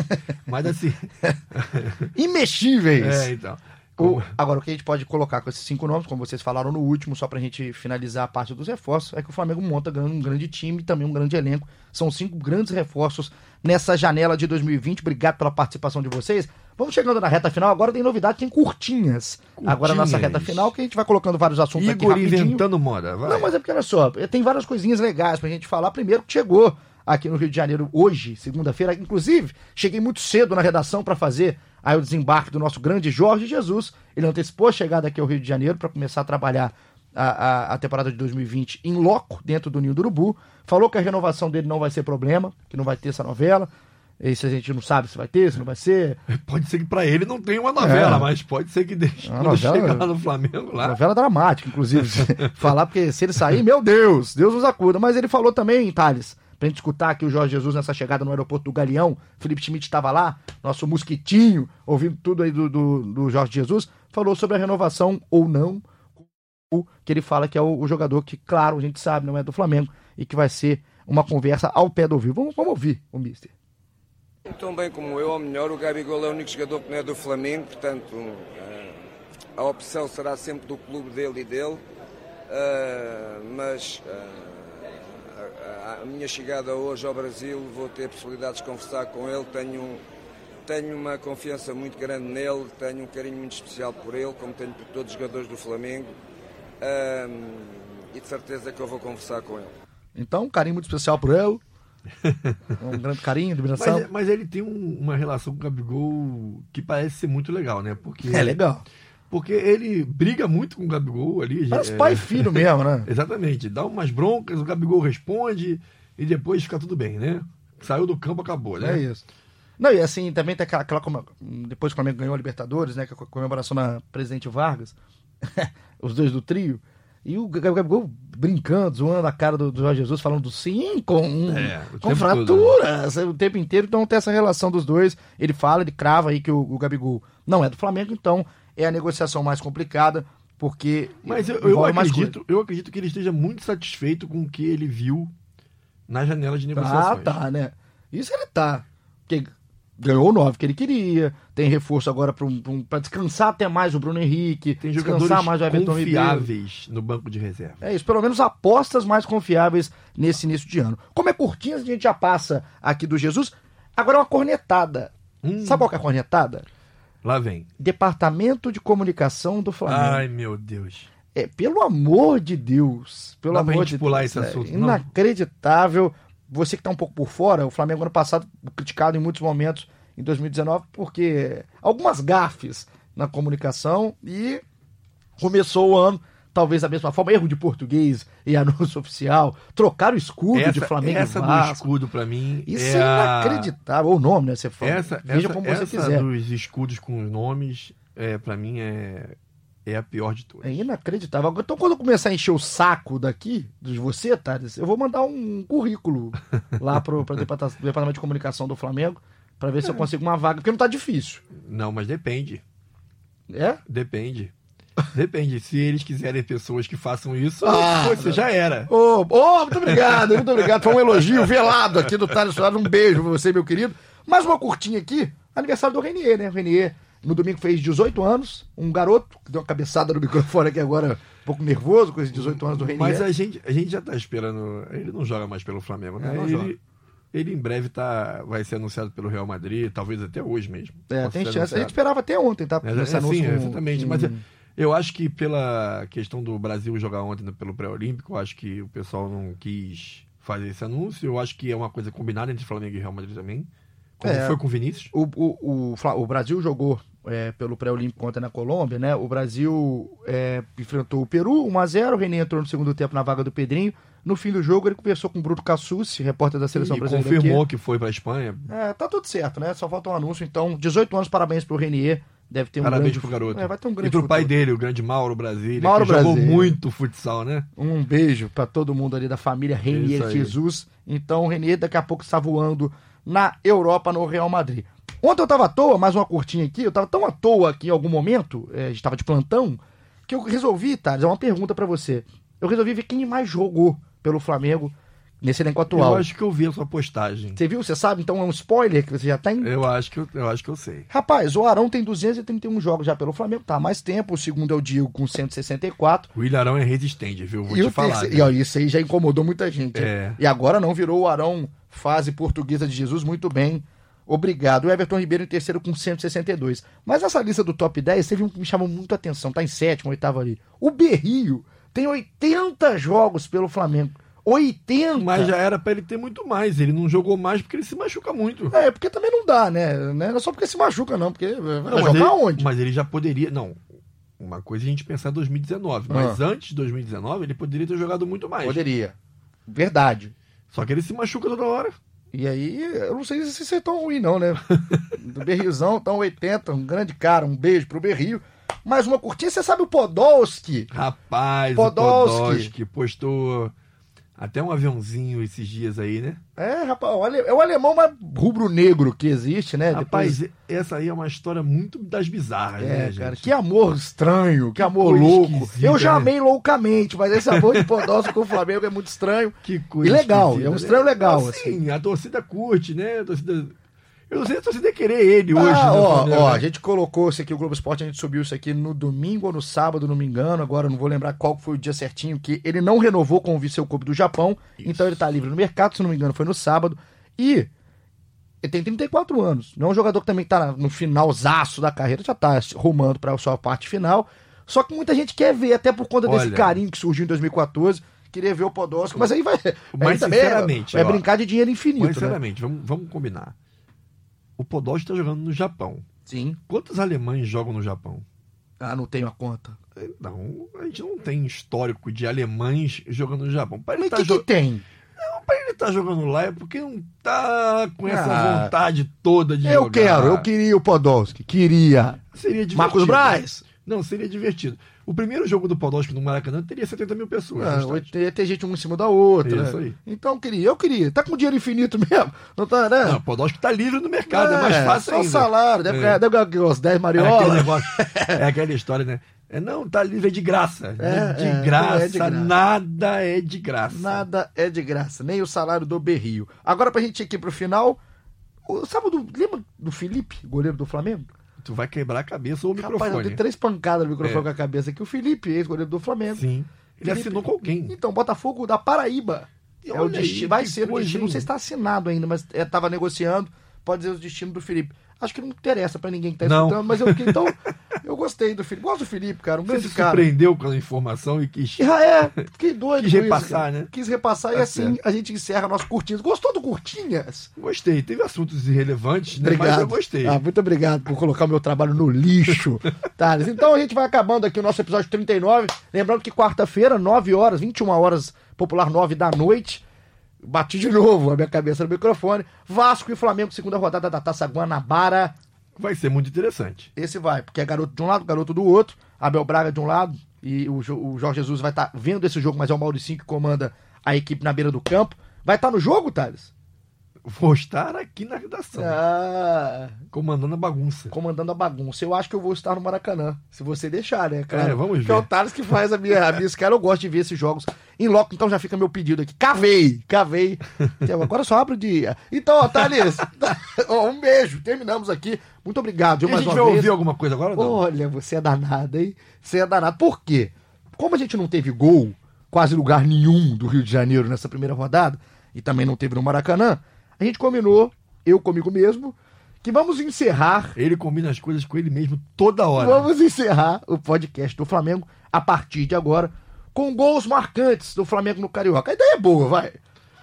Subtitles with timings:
[0.46, 0.92] Mas assim,
[2.16, 3.04] Imexíveis!
[3.06, 3.56] é, então.
[4.02, 6.70] O- agora, o que a gente pode colocar com esses cinco nomes, como vocês falaram
[6.72, 9.90] no último, só pra gente finalizar a parte dos reforços, é que o Flamengo monta
[10.00, 11.66] um grande time e também um grande elenco.
[11.92, 13.30] São cinco grandes reforços
[13.62, 15.00] nessa janela de 2020.
[15.00, 16.48] Obrigado pela participação de vocês.
[16.76, 17.70] Vamos chegando na reta final.
[17.70, 19.38] Agora tem novidade, tem curtinhas.
[19.66, 20.44] Agora na nossa reta Curtinhas.
[20.50, 22.44] final, que a gente vai colocando vários assuntos aqui Igor rapidinho.
[22.46, 23.28] inventando moda, vai.
[23.28, 25.90] Não, mas é porque, olha só, tem várias coisinhas legais pra gente falar.
[25.90, 26.74] Primeiro que chegou
[27.06, 28.94] aqui no Rio de Janeiro hoje, segunda-feira.
[28.94, 33.46] Inclusive, cheguei muito cedo na redação pra fazer aí o desembarque do nosso grande Jorge
[33.46, 33.92] Jesus.
[34.16, 36.72] Ele antecipou a chegada aqui ao Rio de Janeiro para começar a trabalhar
[37.14, 37.24] a,
[37.70, 40.36] a, a temporada de 2020 em loco, dentro do Ninho do Urubu.
[40.64, 43.68] Falou que a renovação dele não vai ser problema, que não vai ter essa novela.
[44.20, 46.16] Isso a gente não sabe se vai ter, se não vai ser.
[46.46, 48.20] Pode ser que pra ele não tenha uma novela, É.
[48.20, 50.88] mas pode ser que deixe, quando novela- chegar no Flamengo lá.
[50.88, 52.08] Novela dramática, inclusive.
[52.54, 55.00] falar, porque se ele sair, meu Deus, Deus nos acuda.
[55.00, 58.30] Mas ele falou também, Thales, pra gente escutar aqui o Jorge Jesus nessa chegada no
[58.30, 59.18] aeroporto do Galeão.
[59.40, 63.90] Felipe Schmidt estava lá, nosso mosquitinho, ouvindo tudo aí do, do, do Jorge Jesus.
[64.10, 65.82] Falou sobre a renovação ou não.
[67.04, 69.42] Que ele fala que é o, o jogador que, claro, a gente sabe, não é
[69.42, 69.92] do Flamengo.
[70.16, 72.34] E que vai ser uma conversa ao pé do ouvido.
[72.34, 73.50] Vamos, vamos ouvir o Mister.
[74.56, 77.02] Tão bem como eu, ou melhor, o Gabigol é o único jogador que não é
[77.02, 78.92] do Flamengo, portanto eh,
[79.56, 81.78] a opção será sempre do clube dele e dele,
[82.50, 84.51] eh, mas eh,
[86.02, 89.98] a, minha chegada hoje ao Brasil vou ter possibilidades de conversar com ele, tenho,
[90.66, 94.72] tenho uma confiança muito grande nele, tenho um carinho muito especial por ele, como tenho
[94.72, 96.08] por todos os jogadores do Flamengo,
[96.80, 97.28] eh,
[98.14, 99.68] e de certeza que eu vou conversar com ele.
[100.14, 101.58] Então, um carinho muito especial por ele.
[102.82, 104.00] Um grande carinho, admiração.
[104.00, 107.80] Mas, mas ele tem um- uma relação com o Gabigol que parece ser muito legal,
[107.80, 107.94] né?
[107.94, 108.82] Porque, É legal.
[109.32, 111.66] Porque ele briga muito com o Gabigol ali.
[111.66, 113.02] Parece é, pai e filho mesmo, né?
[113.06, 113.70] Exatamente.
[113.70, 115.80] Dá umas broncas, o Gabigol responde
[116.18, 117.40] e depois fica tudo bem, né?
[117.80, 118.92] Saiu do campo, acabou, né?
[118.92, 119.24] É isso.
[119.78, 122.94] Não, e assim, também tem aquela, aquela como- depois que o Flamengo ganhou a Libertadores,
[122.94, 124.94] né, é a comemoração na Presidente Vargas,
[125.98, 126.78] os dois do trio,
[127.24, 131.50] e o Gabigol brincando, zoando a cara do, do Jorge Jesus, falando do sim com,
[131.56, 135.90] É, com fraturas o tempo inteiro, então tem essa relação dos dois, ele fala, ele
[135.92, 138.44] crava aí que o, o Gabigol não é do Flamengo, então
[138.76, 140.24] é a negociação mais complicada,
[140.58, 144.64] porque Mas eu, eu acredito, eu acredito que ele esteja muito satisfeito com o que
[144.64, 145.28] ele viu
[146.08, 146.80] na janela de coisa.
[146.80, 147.24] Ah, negociações.
[147.24, 147.72] tá, né?
[148.12, 148.84] Isso ele tá.
[149.20, 149.44] Porque
[149.98, 154.20] ganhou o 9 que ele queria, tem reforço agora para descansar até mais o Bruno
[154.20, 156.20] Henrique, Tem descansar mais o Everton Ribeiro.
[156.20, 157.76] confiáveis no banco de reserva.
[157.80, 160.98] É isso, pelo menos apostas mais confiáveis nesse início de ano.
[161.14, 163.52] Como é curtinho, a gente já passa aqui do Jesus.
[163.96, 165.12] Agora é uma cornetada.
[165.42, 165.64] Hum.
[165.64, 166.64] Sabe qual que é a cornetada?
[167.24, 167.66] Lá vem.
[167.78, 170.00] Departamento de Comunicação do Flamengo.
[170.02, 171.08] Ai, meu Deus.
[171.34, 173.38] É, pelo amor de Deus.
[173.40, 174.30] Pelo Dá pra amor gente de pular Deus.
[174.30, 174.88] esse é assunto, não?
[174.88, 176.12] Inacreditável.
[176.50, 178.46] Você que tá um pouco por fora, o Flamengo ano passado
[178.76, 184.60] criticado em muitos momentos em 2019 porque algumas gafes na comunicação e
[185.40, 186.20] começou o ano
[186.54, 190.80] talvez da mesma forma, erro de português e anúncio oficial, trocar o escudo essa, de
[190.80, 191.72] Flamengo essa e do Vasco.
[191.74, 194.10] escudo, pra mim, Isso é, é, a- inacreditável.
[194.12, 194.56] O nome, né?
[194.56, 194.90] Você fala.
[194.92, 196.22] Essa, Veja essa, como essa você quiser.
[196.22, 199.36] dos escudos com os nomes, é, pra mim, é,
[199.86, 200.66] é a pior de todas.
[200.70, 201.52] É inacreditável.
[201.58, 205.22] Então, quando eu começar a encher o saco daqui, de você, Thales, eu vou mandar
[205.22, 206.30] um currículo
[206.80, 209.20] lá pro, pro departa- departamento de comunicação do Flamengo
[209.58, 211.40] pra ver se eu consigo uma vaga, porque não tá difícil.
[211.68, 212.60] Não, mas depende.
[213.52, 213.76] É?
[213.88, 214.52] Depende.
[215.14, 215.60] Depende.
[215.60, 218.86] Se eles quiserem pessoas que façam isso, Ah, você já era.
[218.90, 220.82] Ô, ô, muito obrigado, muito obrigado.
[220.82, 222.78] Foi um elogio velado aqui do Thales Soares.
[222.78, 223.94] Um beijo pra você, meu querido.
[224.26, 225.30] Mais uma curtinha aqui.
[225.54, 226.48] Aniversário do Renier, né?
[226.48, 228.64] O Renier, no domingo, fez 18 anos.
[228.76, 232.32] Um garoto que deu uma cabeçada no microfone aqui agora, um pouco nervoso com esses
[232.32, 233.00] 18 anos do Renier.
[233.00, 234.86] Mas a gente, a gente já tá esperando.
[234.90, 236.34] Ele não joga mais pelo Flamengo, né?
[236.36, 236.80] É, ele,
[237.34, 240.94] ele em breve tá, vai ser anunciado pelo Real Madrid, talvez até hoje mesmo.
[241.10, 241.48] É, tem chance.
[241.48, 241.86] A gente anunciado.
[241.86, 242.80] esperava até ontem, tá?
[242.84, 244.06] É, é, sim, exatamente.
[244.06, 244.22] Mas
[244.76, 249.28] eu, acho que pela questão do Brasil jogar ontem pelo pré-olímpico, acho que o pessoal
[249.28, 251.26] não quis fazer esse anúncio.
[251.26, 253.66] Eu acho que é uma coisa combinada entre Flamengo e Real Madrid também.
[254.18, 254.46] Como É.
[254.46, 255.08] foi com o Vinícius.
[255.12, 259.14] O, o, o, o Brasil jogou é, pelo pré-olímpico ontem na Colômbia, né?
[259.16, 262.12] O Brasil é, enfrentou o Peru 1x0.
[262.12, 263.92] O René entrou no segundo tempo na vaga do Pedrinho.
[264.24, 267.28] No fim do jogo, ele conversou com o Bruno Cassucci, repórter da seleção E brasileira.
[267.34, 267.70] confirmou aqui.
[267.70, 268.54] que foi pra Espanha.
[268.68, 269.74] É, tá tudo certo, né?
[269.74, 270.44] Só falta um anúncio.
[270.44, 272.22] Então, 18 anos, parabéns pro Renier.
[272.52, 273.60] Deve ter um Parabéns grande pro garoto.
[273.60, 274.58] É, vai ter um grande e pro pai futuro.
[274.58, 277.64] dele, o grande Mauro Brasília, Mauro que jogou muito futsal, né?
[277.74, 280.30] Um beijo pra todo mundo ali da família Renier.
[280.30, 280.86] Jesus.
[281.06, 282.92] Então, o Renier daqui a pouco está voando
[283.24, 284.84] na Europa, no Real Madrid.
[285.22, 287.86] Ontem eu tava à toa, mais uma curtinha aqui, eu tava tão à toa aqui
[287.86, 289.78] em algum momento, é, a gente tava de plantão,
[290.26, 292.22] que eu resolvi, Thales, é uma pergunta pra você.
[292.60, 294.92] Eu resolvi ver quem mais jogou pelo Flamengo
[295.42, 296.12] nesse elenco atual.
[296.14, 297.52] Eu acho que eu vi a sua postagem.
[297.56, 297.82] Você viu?
[297.82, 298.22] Você sabe?
[298.22, 299.60] Então é um spoiler que você já tem?
[299.66, 301.04] Eu acho que eu, eu acho que eu sei.
[301.08, 304.34] Rapaz, o Arão tem 231 jogos já pelo Flamengo, tá há mais tempo.
[304.34, 306.30] O segundo é o Diego com 164.
[306.36, 307.64] O Ilharão é resistente, viu?
[307.64, 308.20] Vou e te falar.
[308.20, 308.38] terceiro- viu?
[308.38, 309.98] e, ó, isso aí já incomodou muita gente.
[310.00, 310.04] hein?
[310.06, 310.32] É.
[310.38, 313.82] E agora não virou o Arão fase portuguesa de Jesus, muito bem.
[314.26, 314.84] Obrigado.
[314.86, 316.82] O Everton Ribeiro em terceiro com 162.
[317.04, 319.52] Mas essa lista do top 10 teve um que me chamou muito a atenção.
[319.52, 320.58] Tá em sétimo, oitavo ali.
[320.80, 324.12] O Berrio tem 80 jogos pelo Flamengo.
[324.44, 325.18] 80!
[325.18, 326.80] Mas já era pra ele ter muito mais.
[326.80, 328.74] Ele não jogou mais porque ele se machuca muito.
[328.74, 329.96] É, porque também não dá, né?
[330.12, 331.30] Não é só porque se machuca, não.
[331.32, 332.64] Porque vai Não, jogar ele, onde?
[332.64, 333.50] mas ele já poderia.
[333.50, 333.74] Não.
[334.38, 336.08] Uma coisa é a gente pensar em 2019.
[336.12, 336.46] Mas Ah.
[336.46, 338.66] antes de 2019, ele poderia ter jogado muito mais.
[338.66, 339.14] Poderia.
[339.66, 340.34] Verdade.
[340.70, 341.90] Só que ele se machuca toda hora.
[342.34, 344.54] E aí, eu não sei se isso é tão ruim, não, né?
[345.20, 348.40] Do Berriozão, tão 80, um grande cara, um beijo pro Berrio.
[348.84, 350.86] Mais uma curtinha, você sabe o Podolski?
[350.90, 352.34] Rapaz, Podolski.
[352.36, 353.70] o Podolski postou
[354.42, 356.34] até um aviãozinho esses dias aí, né?
[356.56, 359.90] É, rapaz, é o alemão mais rubro-negro que existe, né?
[359.92, 363.18] Rapaz, Depois- essa aí é uma história muito das bizarras, né, é, gente?
[363.20, 365.70] cara, que amor estranho, que, amor coisa louco.
[365.80, 366.16] Eu já né?
[366.16, 369.52] amei loucamente, mas esse amor de Podolski com o Flamengo é muito estranho.
[369.62, 373.20] Que coisa E legal, é um estranho legal, Assim, a torcida curte, né?
[373.20, 373.64] A torcida...
[374.32, 375.78] Eu não sei se torcida ia querer ele hoje.
[375.78, 376.56] Ah, ó, Flamengo, ó, né?
[376.56, 379.46] a gente colocou isso aqui, o Globo Esporte, a gente subiu isso aqui no domingo
[379.46, 380.62] ou no sábado, não me engano.
[380.62, 383.58] Agora não vou lembrar qual foi o dia certinho, que ele não renovou com o
[383.58, 384.56] Viseu Clube do Japão.
[384.78, 386.96] Então ele tá livre no mercado, se não me engano, foi no sábado.
[387.38, 387.68] E
[388.62, 389.74] ele tem 34 anos.
[389.76, 393.36] Não é um jogador que também tá no finalzaço da carreira, já tá rumando pra
[393.36, 394.26] sua parte final.
[394.66, 396.56] Só que muita gente quer ver, até por conta desse Olha.
[396.56, 398.00] carinho que surgiu em 2014.
[398.30, 399.58] Queria ver o Podolski, mas aí vai.
[399.92, 402.06] Mas, aí também é- sinceramente, é, ó, brincar de dinheiro infinito.
[402.06, 402.22] Mas, né?
[402.22, 403.54] sinceramente, vamos, vamos combinar.
[404.62, 405.98] O Podolski tá jogando no Japão.
[406.24, 406.56] Sim.
[406.68, 408.22] Quantos alemães jogam no Japão?
[408.78, 409.76] Ah, não tenho a conta.
[410.20, 413.80] Não, a gente não tem histórico de alemães jogando no Japão.
[413.82, 414.82] Para Mas o tá que, jo- que tem?
[415.46, 419.66] pra ele tá jogando lá é porque não tá com essa Ah, vontade toda de
[419.66, 419.90] Eu jogar.
[419.90, 421.42] quero, eu queria o Podolski.
[421.44, 422.20] Queria.
[422.34, 422.78] Seria divertido.
[422.78, 423.64] Marcos Braz?
[423.84, 424.78] Não, seria divertido.
[425.04, 427.66] O primeiro jogo do Podolski no Maracanã teria 70 mil pessoas.
[427.66, 428.20] Ah, no estádio.
[428.20, 429.62] ia ter gente uma em cima da outra.
[429.64, 429.94] Isso aí.
[430.06, 431.10] Então eu queria, eu queria.
[431.10, 432.32] Tá com dinheiro infinito mesmo?
[432.56, 433.04] Não tá, né?
[433.06, 435.28] Não, o Podolski tá livre no mercado, é, mais fácil só ainda.
[435.28, 436.18] salário, deve É.
[436.18, 437.84] deve ganhar uns 10 É mariolas.
[438.28, 439.20] é aquela história, né?
[439.48, 440.96] É, não, tá livre, é de graça.
[440.98, 442.30] É, de, é, graça, é de graça.
[442.30, 443.98] nada é de graça.
[443.98, 446.48] Nada é de graça, nem o salário do Berrio.
[446.64, 447.98] Agora pra gente ir aqui pro final,
[448.66, 451.24] o, sabe do, lembra do Felipe, goleiro do Flamengo?
[451.64, 453.24] Tu vai quebrar a cabeça ou o Rapaz, eu microfone.
[453.28, 454.42] dei três pancadas no microfone É.
[454.42, 455.02] com a cabeça aqui.
[455.02, 456.36] O Felipe, ex-goleiro do Flamengo.
[456.36, 456.64] Sim.
[457.00, 457.86] Ele Felipe- assinou com alguém.
[457.90, 459.48] Então, Botafogo da Paraíba.
[459.84, 461.24] É o olha aí, destino, vai que ser o destino.
[461.24, 463.50] Não sei se está assinado ainda, mas estava negociando.
[463.84, 464.94] Pode ser o destino do Felipe.
[465.20, 466.66] Acho que não interessa pra ninguém que tá Não.
[466.68, 467.44] escutando, mas eu, então,
[468.04, 468.86] eu gostei do Felipe.
[468.86, 470.10] Gosto do Felipe, cara, um Você grande se cara.
[470.10, 471.78] surpreendeu com a informação e quis.
[471.80, 473.04] Ah, é, fiquei doido.
[473.04, 473.70] Quis isso, repassar, cara.
[473.72, 473.86] né?
[473.90, 476.20] Quis repassar e Tá assim a gente encerra nosso Curtinhas.
[476.20, 477.50] Gostou do Curtinhas?
[477.56, 478.02] Gostei.
[478.02, 479.48] Teve assuntos irrelevantes, né?
[479.48, 479.68] Obrigado.
[479.68, 480.26] Mas eu gostei.
[480.26, 482.80] Ah, muito obrigado por colocar o meu trabalho no lixo.
[483.16, 483.48] Thales.
[483.48, 485.66] Então a gente vai acabando aqui o nosso episódio 39.
[485.92, 489.84] Lembrando que quarta-feira, 9 horas, 21 horas, popular 9 da noite.
[490.44, 492.44] Bati de novo a minha cabeça no microfone.
[492.66, 495.34] Vasco e Flamengo, segunda rodada da Taça Guanabara.
[495.78, 496.92] Vai ser muito interessante.
[496.94, 498.96] Esse vai, porque é garoto de um lado, garoto do outro.
[499.18, 500.18] Abel Braga de um lado.
[500.42, 503.24] E o, o Jorge Jesus vai estar vendo esse jogo, mas é o Mauricinho que
[503.24, 503.72] comanda
[504.04, 505.16] a equipe na beira do campo.
[505.44, 506.52] Vai estar no jogo, Thales?
[507.24, 511.08] Vou estar aqui na redação, Ah, comandando a bagunça.
[511.08, 512.04] comandando a bagunça.
[512.04, 514.72] Eu acho que eu vou estar no Maracanã, se você deixar, né, cara?
[514.72, 515.28] É, vamos Porque é o ver.
[515.28, 516.74] Thales que faz a minha, a minha escala.
[516.74, 517.64] Eu gosto de ver esses jogos
[517.96, 519.32] em loco, então já fica meu pedido aqui.
[519.34, 520.58] Cavei, cavei.
[521.00, 522.16] Então, Agora só abre o dia.
[522.32, 523.16] Então, ó, Thales,
[523.88, 524.60] um beijo.
[524.60, 525.38] Terminamos aqui.
[525.64, 526.22] Muito obrigado.
[526.22, 526.76] E a mais gente uma vai vez.
[526.78, 527.70] ouvir alguma coisa agora não?
[527.70, 529.14] Olha, você é danado, hein?
[529.40, 529.96] Você é danado.
[529.96, 530.50] Por quê?
[530.96, 532.12] Como a gente não teve gol,
[532.50, 535.16] quase lugar nenhum do Rio de Janeiro nessa primeira rodada,
[535.54, 536.78] e também não teve no Maracanã,
[537.22, 537.92] a gente combinou,
[538.26, 539.14] eu comigo mesmo,
[539.62, 540.72] que vamos encerrar.
[540.76, 542.88] Ele combina as coisas com ele mesmo toda hora.
[542.88, 546.32] Vamos encerrar o podcast do Flamengo a partir de agora
[546.74, 548.90] com gols marcantes do Flamengo no Carioca.
[548.90, 549.72] A ideia é boa, vai.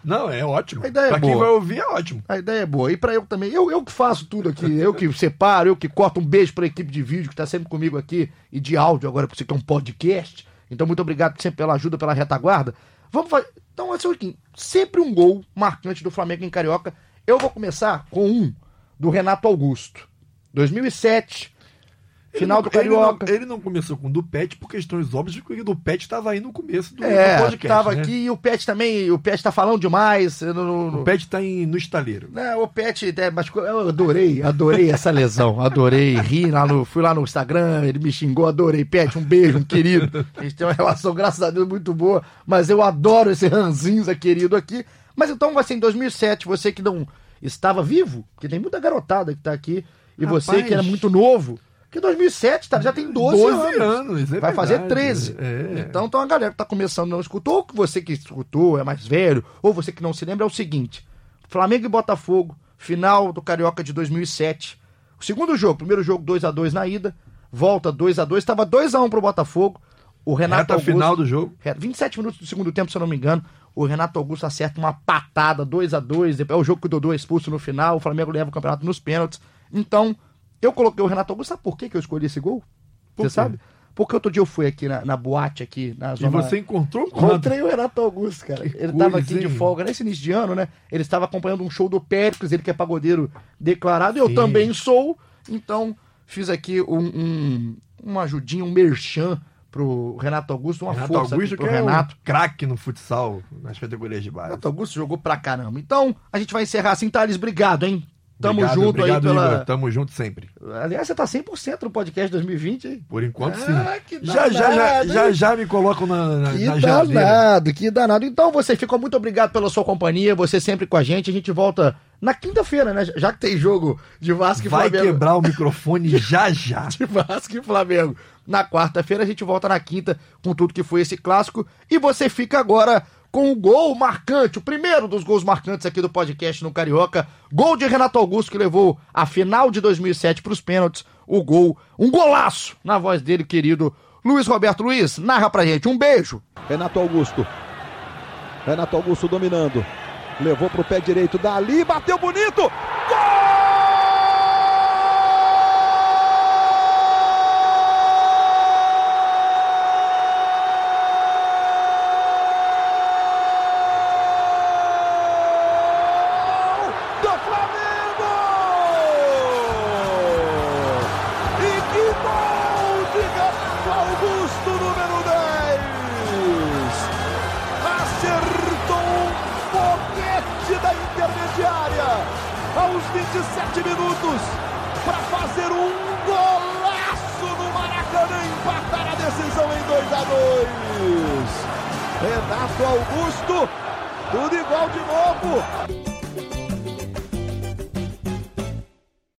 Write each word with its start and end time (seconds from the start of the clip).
Não, 0.04 0.30
é 0.30 0.44
ótimo. 0.46 0.84
A 0.84 0.88
ideia 0.88 1.06
é 1.06 1.10
pra 1.10 1.20
quem 1.20 1.32
boa. 1.32 1.46
vai 1.46 1.54
ouvir, 1.54 1.80
é 1.80 1.86
ótimo. 1.88 2.24
A 2.28 2.38
ideia 2.38 2.62
é 2.62 2.66
boa. 2.66 2.92
E 2.92 2.98
pra 2.98 3.14
eu 3.14 3.26
também. 3.26 3.52
Eu, 3.52 3.70
eu 3.70 3.84
que 3.84 3.92
faço 3.92 4.26
tudo 4.26 4.50
aqui. 4.50 4.78
Eu 4.78 4.94
que 4.94 5.12
separo, 5.14 5.70
eu 5.70 5.76
que 5.76 5.90
corto. 5.90 6.20
Um 6.20 6.26
beijo 6.26 6.54
pra 6.54 6.66
equipe 6.66 6.92
de 6.92 7.04
vídeo 7.04 7.30
que 7.30 7.36
tá 7.36 7.46
sempre 7.46 7.70
comigo 7.70 7.98
aqui. 7.98 8.30
E 8.52 8.60
de 8.60 8.78
áudio 8.78 9.10
agora, 9.10 9.28
porque 9.28 9.38
você 9.38 9.46
que 9.46 9.54
é 9.54 9.58
um 9.58 9.62
podcast. 9.62 10.48
Então, 10.72 10.88
muito 10.88 11.02
obrigado 11.02 11.42
sempre 11.42 11.58
pela 11.58 11.74
ajuda, 11.74 11.98
pela 11.98 12.14
retaguarda. 12.14 12.74
Vamos 13.12 13.30
fazer. 13.30 13.48
Então, 13.80 13.98
ser 13.98 14.10
o 14.10 14.12
seguinte: 14.12 14.38
sempre 14.58 15.00
um 15.00 15.14
gol 15.14 15.42
marcante 15.56 16.04
do 16.04 16.12
Flamengo 16.12 16.44
em 16.44 16.50
Carioca. 16.50 16.94
Eu 17.26 17.38
vou 17.38 17.50
começar 17.50 18.06
com 18.12 18.30
um 18.30 18.54
do 19.00 19.10
Renato 19.10 19.48
Augusto. 19.48 20.10
2007. 20.54 21.56
Final 22.34 22.62
do 22.62 22.70
Carioca. 22.70 23.26
Ele 23.26 23.32
não, 23.32 23.36
ele 23.38 23.46
não 23.46 23.60
começou 23.60 23.98
com 23.98 24.08
o 24.08 24.12
do 24.12 24.22
Pet 24.22 24.56
por 24.58 24.70
questões 24.70 25.14
óbvias, 25.14 25.42
porque 25.42 25.62
o 25.62 25.66
do 25.66 25.76
Pet 25.76 26.02
estava 26.04 26.30
aí 26.32 26.40
no 26.40 26.52
começo 26.54 26.96
do, 26.96 27.04
É, 27.04 27.38
do 27.38 27.42
podcast. 27.44 27.68
tava 27.68 27.96
né? 27.96 28.02
aqui 28.02 28.12
e 28.26 28.30
o 28.30 28.38
Pet 28.38 28.66
também. 28.66 29.10
O 29.10 29.18
Pet 29.18 29.42
tá 29.42 29.52
falando 29.52 29.80
demais. 29.82 30.42
eu 30.42 30.54
não- 30.54 30.92
não- 30.92 31.02
O 31.02 31.04
Pet 31.04 31.28
tá 31.28 31.42
em, 31.44 31.66
no 31.66 31.76
estaleiro. 31.78 32.30
Não, 32.32 32.62
o 32.64 32.68
Pet, 32.68 33.14
é, 33.18 33.32
mas 33.32 33.48
eu 33.54 33.90
adorei, 33.90 34.44
adorei 34.44 34.92
essa 34.92 35.10
lesão, 35.10 35.60
adorei, 35.60 36.16
ri 36.20 36.46
lá 36.52 36.68
no, 36.68 36.86
fui 36.86 37.02
lá 37.02 37.14
no 37.16 37.22
Instagram, 37.24 37.84
ele 37.86 37.98
me 38.00 38.12
xingou, 38.12 38.46
adorei, 38.48 38.86
Pet, 38.86 39.18
um 39.18 39.24
beijo, 39.24 39.58
um 39.58 39.64
querido, 39.64 40.26
a 40.38 40.44
gente 40.44 40.56
tem 40.56 40.68
uma 40.68 40.74
relação, 40.74 41.14
graças 41.16 41.42
a 41.42 41.50
Deus, 41.50 41.68
muito 41.68 41.94
boa, 41.94 42.22
mas 42.46 42.70
eu 42.70 42.82
adoro 42.82 43.32
esse 43.32 43.48
ranzinza 43.48 44.14
querido 44.14 44.56
aqui, 44.56 44.86
mas 45.16 45.30
então 45.30 45.52
ser 45.64 45.74
em 45.74 45.80
2007, 45.80 46.46
você 46.48 46.72
que 46.72 46.82
não 46.82 47.08
estava 47.42 47.82
vivo, 47.82 48.24
porque 48.36 48.48
tem 48.48 48.60
muita 48.60 48.80
garotada 48.80 49.34
que 49.34 49.42
tá 49.42 49.52
aqui, 49.52 49.84
e 50.18 50.26
você 50.26 50.52
Rapaz. 50.52 50.68
que 50.68 50.74
era 50.74 50.84
muito 50.84 51.10
novo, 51.10 51.58
que 51.92 52.00
2007, 52.00 52.70
tá, 52.70 52.80
já 52.82 52.94
tem 52.94 53.12
12, 53.12 53.38
12 53.38 53.62
anos. 53.76 53.82
anos, 53.82 54.34
é 54.34 54.40
Vai 54.40 54.54
fazer 54.54 54.78
verdade, 54.80 54.94
13. 55.02 55.36
é. 55.40 55.80
Então, 55.88 56.06
então 56.06 56.20
a 56.22 56.26
galera 56.26 56.52
que 56.52 56.58
tá 56.58 56.66
começando 56.66 57.10
não 57.10 57.20
escutou, 57.20 57.56
ou 57.56 57.64
que 57.64 57.76
você 57.76 58.02
que 58.02 58.14
escutou 58.14 58.78
é 58.80 58.84
mais 58.84 59.06
velho, 59.08 59.44
ou 59.62 59.74
você 59.74 59.92
que 59.92 60.04
não 60.04 60.14
se 60.14 60.24
lembra, 60.26 60.44
é 60.46 60.48
o 60.48 60.52
seguinte: 60.52 61.08
Flamengo 61.48 61.86
e 61.86 61.90
Botafogo, 61.90 62.56
final 62.78 63.34
do 63.34 63.42
Carioca 63.42 63.84
de 63.84 63.92
2007. 63.94 64.80
O 65.20 65.26
segundo 65.26 65.58
jogo, 65.58 65.80
primeiro 65.80 66.04
jogo 66.04 66.24
2 66.24 66.44
a 66.46 66.52
2 66.52 66.74
na 66.74 66.88
ida, 66.88 67.16
volta 67.52 67.92
2 67.92 68.20
a 68.20 68.26
2 68.26 68.42
estava 68.42 68.66
2 68.66 68.94
a 68.96 69.02
1 69.02 69.10
pro 69.10 69.22
Botafogo. 69.22 69.82
O 70.26 70.34
Renato 70.36 70.62
Reta 70.62 70.74
Augusto, 70.74 70.92
final 70.92 71.16
do 71.16 71.26
jogo. 71.26 71.54
é, 71.66 71.74
27 71.74 72.20
minutos 72.20 72.40
do 72.40 72.46
segundo 72.46 72.72
tempo, 72.72 72.92
se 72.92 72.98
eu 72.98 73.00
não 73.00 73.08
me 73.08 73.16
engano. 73.16 73.44
O 73.74 73.86
Renato 73.86 74.20
Augusto 74.20 74.46
acerta 74.46 74.80
uma 74.80 74.94
patada 74.94 75.66
2 75.66 75.94
a 75.94 76.00
2 76.00 76.40
É 76.42 76.56
o 76.56 76.64
jogo 76.64 76.82
que 76.82 76.88
o 76.88 76.90
Dodô 76.90 77.14
é 77.14 77.16
expulso 77.16 77.50
no 77.50 77.58
final. 77.58 77.96
O 77.96 78.00
Flamengo 78.00 78.32
leva 78.32 78.50
o 78.50 78.54
campeonato 78.54 78.86
nos 78.86 79.00
pênaltis. 79.00 79.42
Então, 79.74 80.16
eu 80.62 80.74
coloquei 80.74 81.04
o 81.04 81.08
Renato 81.08 81.32
Augusto. 81.34 81.50
Sabe 81.50 81.62
por 81.64 81.78
que 81.78 81.90
eu 81.96 82.00
escolhi 82.00 82.26
esse 82.26 82.40
gol? 82.40 82.64
Por 83.16 83.24
Você 83.24 83.30
quê? 83.30 83.30
sabe? 83.30 83.60
Porque 83.96 84.16
outro 84.16 84.32
dia 84.32 84.40
eu 84.40 84.46
fui 84.46 84.66
aqui 84.66 84.88
na, 84.88 85.04
na 85.04 85.18
boate, 85.18 85.62
aqui 85.62 85.94
na 85.98 86.14
E 86.14 86.18
zona. 86.18 86.30
você 86.42 86.58
encontrou 86.60 87.10
com 87.10 87.26
Encontrei 87.26 87.62
o 87.62 87.68
Renato 87.68 88.00
Augusto, 88.00 88.46
cara. 88.46 88.70
Que 88.70 88.78
Ele 88.78 88.94
tava 88.94 89.12
coisa, 89.12 89.26
aqui 89.26 89.40
de 89.40 89.48
hein? 89.48 89.58
folga 89.58 89.84
nesse 89.84 90.04
início 90.04 90.24
de 90.24 90.32
ano, 90.32 90.56
né? 90.56 90.70
Ele 90.92 91.02
estava 91.02 91.26
acompanhando 91.26 91.64
um 91.64 91.70
show 91.70 91.90
do 91.90 92.00
Péricles, 92.00 92.52
ele 92.52 92.64
que 92.64 92.70
é 92.70 92.74
pagodeiro 92.74 93.30
declarado, 93.60 94.18
e 94.18 94.22
eu 94.22 94.28
Sim. 94.28 94.36
também 94.36 94.74
sou. 94.74 95.18
Então, 95.50 95.96
fiz 96.26 96.50
aqui 96.50 96.82
um, 96.82 96.98
um, 97.00 97.78
uma 98.02 98.22
ajudinha, 98.22 98.64
um 98.64 98.72
merchan 98.72 99.42
pro 99.70 100.16
Renato 100.18 100.54
Augusto, 100.54 100.86
uma 100.86 100.94
Renato 100.94 101.14
força 101.14 101.36
Augusto, 101.36 101.56
aqui 101.56 101.64
que 101.64 101.68
pro 101.70 101.76
é 101.76 101.80
Renato. 101.82 102.16
um 102.16 102.18
craque 102.24 102.66
no 102.66 102.78
futsal, 102.78 103.42
nas 103.62 103.78
categorias 103.78 104.24
de 104.24 104.32
base. 104.32 104.50
Renato 104.50 104.68
Augusto 104.68 104.94
jogou 104.96 105.18
pra 105.18 105.36
caramba. 105.36 105.78
Então, 105.80 106.16
a 106.32 106.40
gente 106.40 106.54
vai 106.54 106.64
encerrar 106.64 106.92
assim, 106.92 107.10
Thales. 107.10 107.36
Obrigado, 107.36 107.86
hein? 107.86 108.06
Tamo 108.42 108.54
Obrigado, 108.62 108.76
junto 108.76 108.90
obrigado, 108.90 109.28
aí 109.28 109.34
pela. 109.36 109.54
Igor. 109.54 109.66
Tamo 109.66 109.92
junto 109.92 110.12
sempre. 110.14 110.50
Aliás, 110.82 111.06
você 111.08 111.14
tá 111.14 111.26
100% 111.26 111.82
no 111.84 111.90
podcast 111.92 112.32
2020, 112.32 112.88
hein? 112.88 113.04
Por 113.10 113.22
enquanto, 113.22 113.56
Ah, 113.68 113.96
sim. 113.96 114.02
que 114.20 114.26
Já, 114.26 114.48
já, 114.48 114.50
já, 114.50 114.70
danado, 114.70 115.14
já, 115.14 115.28
hein? 115.28 115.34
já 115.34 115.56
me 115.58 115.66
colocam 115.66 116.08
na, 116.08 116.38
na, 116.38 116.52
Que 116.54 116.66
na 116.66 116.80
geladeira. 116.80 117.20
danado, 117.22 117.74
que 117.74 117.92
danado. 117.92 118.26
Então, 118.26 118.50
você 118.52 118.78
ficou 118.78 118.98
muito 118.98 119.18
obrigado 119.18 119.52
pela 119.52 119.70
sua 119.70 119.84
companhia, 119.84 120.34
você 120.36 120.62
sempre 120.62 120.88
com 120.88 120.96
a 120.96 121.04
gente. 121.04 121.30
A 121.30 121.34
gente 121.34 121.52
volta 121.52 121.98
na 122.22 122.34
quinta-feira, 122.34 122.94
né? 122.94 123.04
Já 123.18 123.34
que 123.34 123.40
tem 123.40 123.58
jogo 123.58 124.00
de 124.22 124.32
Vasco 124.32 124.68
e 124.68 124.70
Vai 124.70 124.90
Flamengo. 124.90 125.12
quebrar 125.12 125.36
o 125.36 125.42
microfone 125.44 126.08
já 126.18 126.50
já. 126.50 126.86
De 126.88 127.04
Vasco 127.04 127.58
e 127.58 127.62
Flamengo. 127.62 128.16
Na 128.48 128.64
quarta-feira 128.64 129.24
a 129.24 129.28
gente 129.28 129.44
volta 129.44 129.68
na 129.68 129.80
quinta 129.82 130.18
com 130.42 130.56
tudo 130.56 130.74
que 130.74 130.82
foi 130.82 131.02
esse 131.02 131.18
clássico. 131.18 131.68
E 131.92 132.00
você 132.00 132.30
fica 132.30 132.58
agora 132.58 133.04
com 133.32 133.52
o 133.52 133.56
gol 133.56 133.94
marcante, 133.96 134.58
o 134.58 134.62
primeiro 134.62 135.08
dos 135.08 135.24
gols 135.24 135.44
marcantes 135.44 135.86
aqui 135.86 136.02
do 136.02 136.10
podcast 136.10 136.64
no 136.64 136.72
Carioca. 136.72 137.28
Gol 137.52 137.78
de 137.78 137.86
Renato 137.86 138.18
Augusto 138.18 138.52
que 138.52 138.58
levou 138.58 138.98
a 139.14 139.26
final 139.26 139.70
de 139.70 139.80
2007 139.82 140.42
para 140.42 140.54
os 140.54 140.62
pênaltis. 140.62 141.06
O 141.28 141.44
gol, 141.44 141.78
um 141.98 142.10
golaço 142.10 142.76
na 142.84 142.98
voz 142.98 143.22
dele, 143.22 143.44
querido 143.44 143.96
Luiz 144.26 144.48
Roberto 144.48 144.84
Luiz. 144.84 145.18
Narra 145.18 145.50
pra 145.50 145.66
gente. 145.66 145.88
Um 145.88 145.98
beijo. 145.98 146.42
Renato 146.68 147.00
Augusto. 147.00 147.46
Renato 148.66 148.96
Augusto 148.96 149.28
dominando. 149.28 149.86
Levou 150.42 150.70
pro 150.70 150.84
pé 150.84 151.00
direito 151.00 151.38
dali, 151.38 151.84
bateu 151.84 152.18
bonito. 152.18 152.62
Gol 152.62 153.39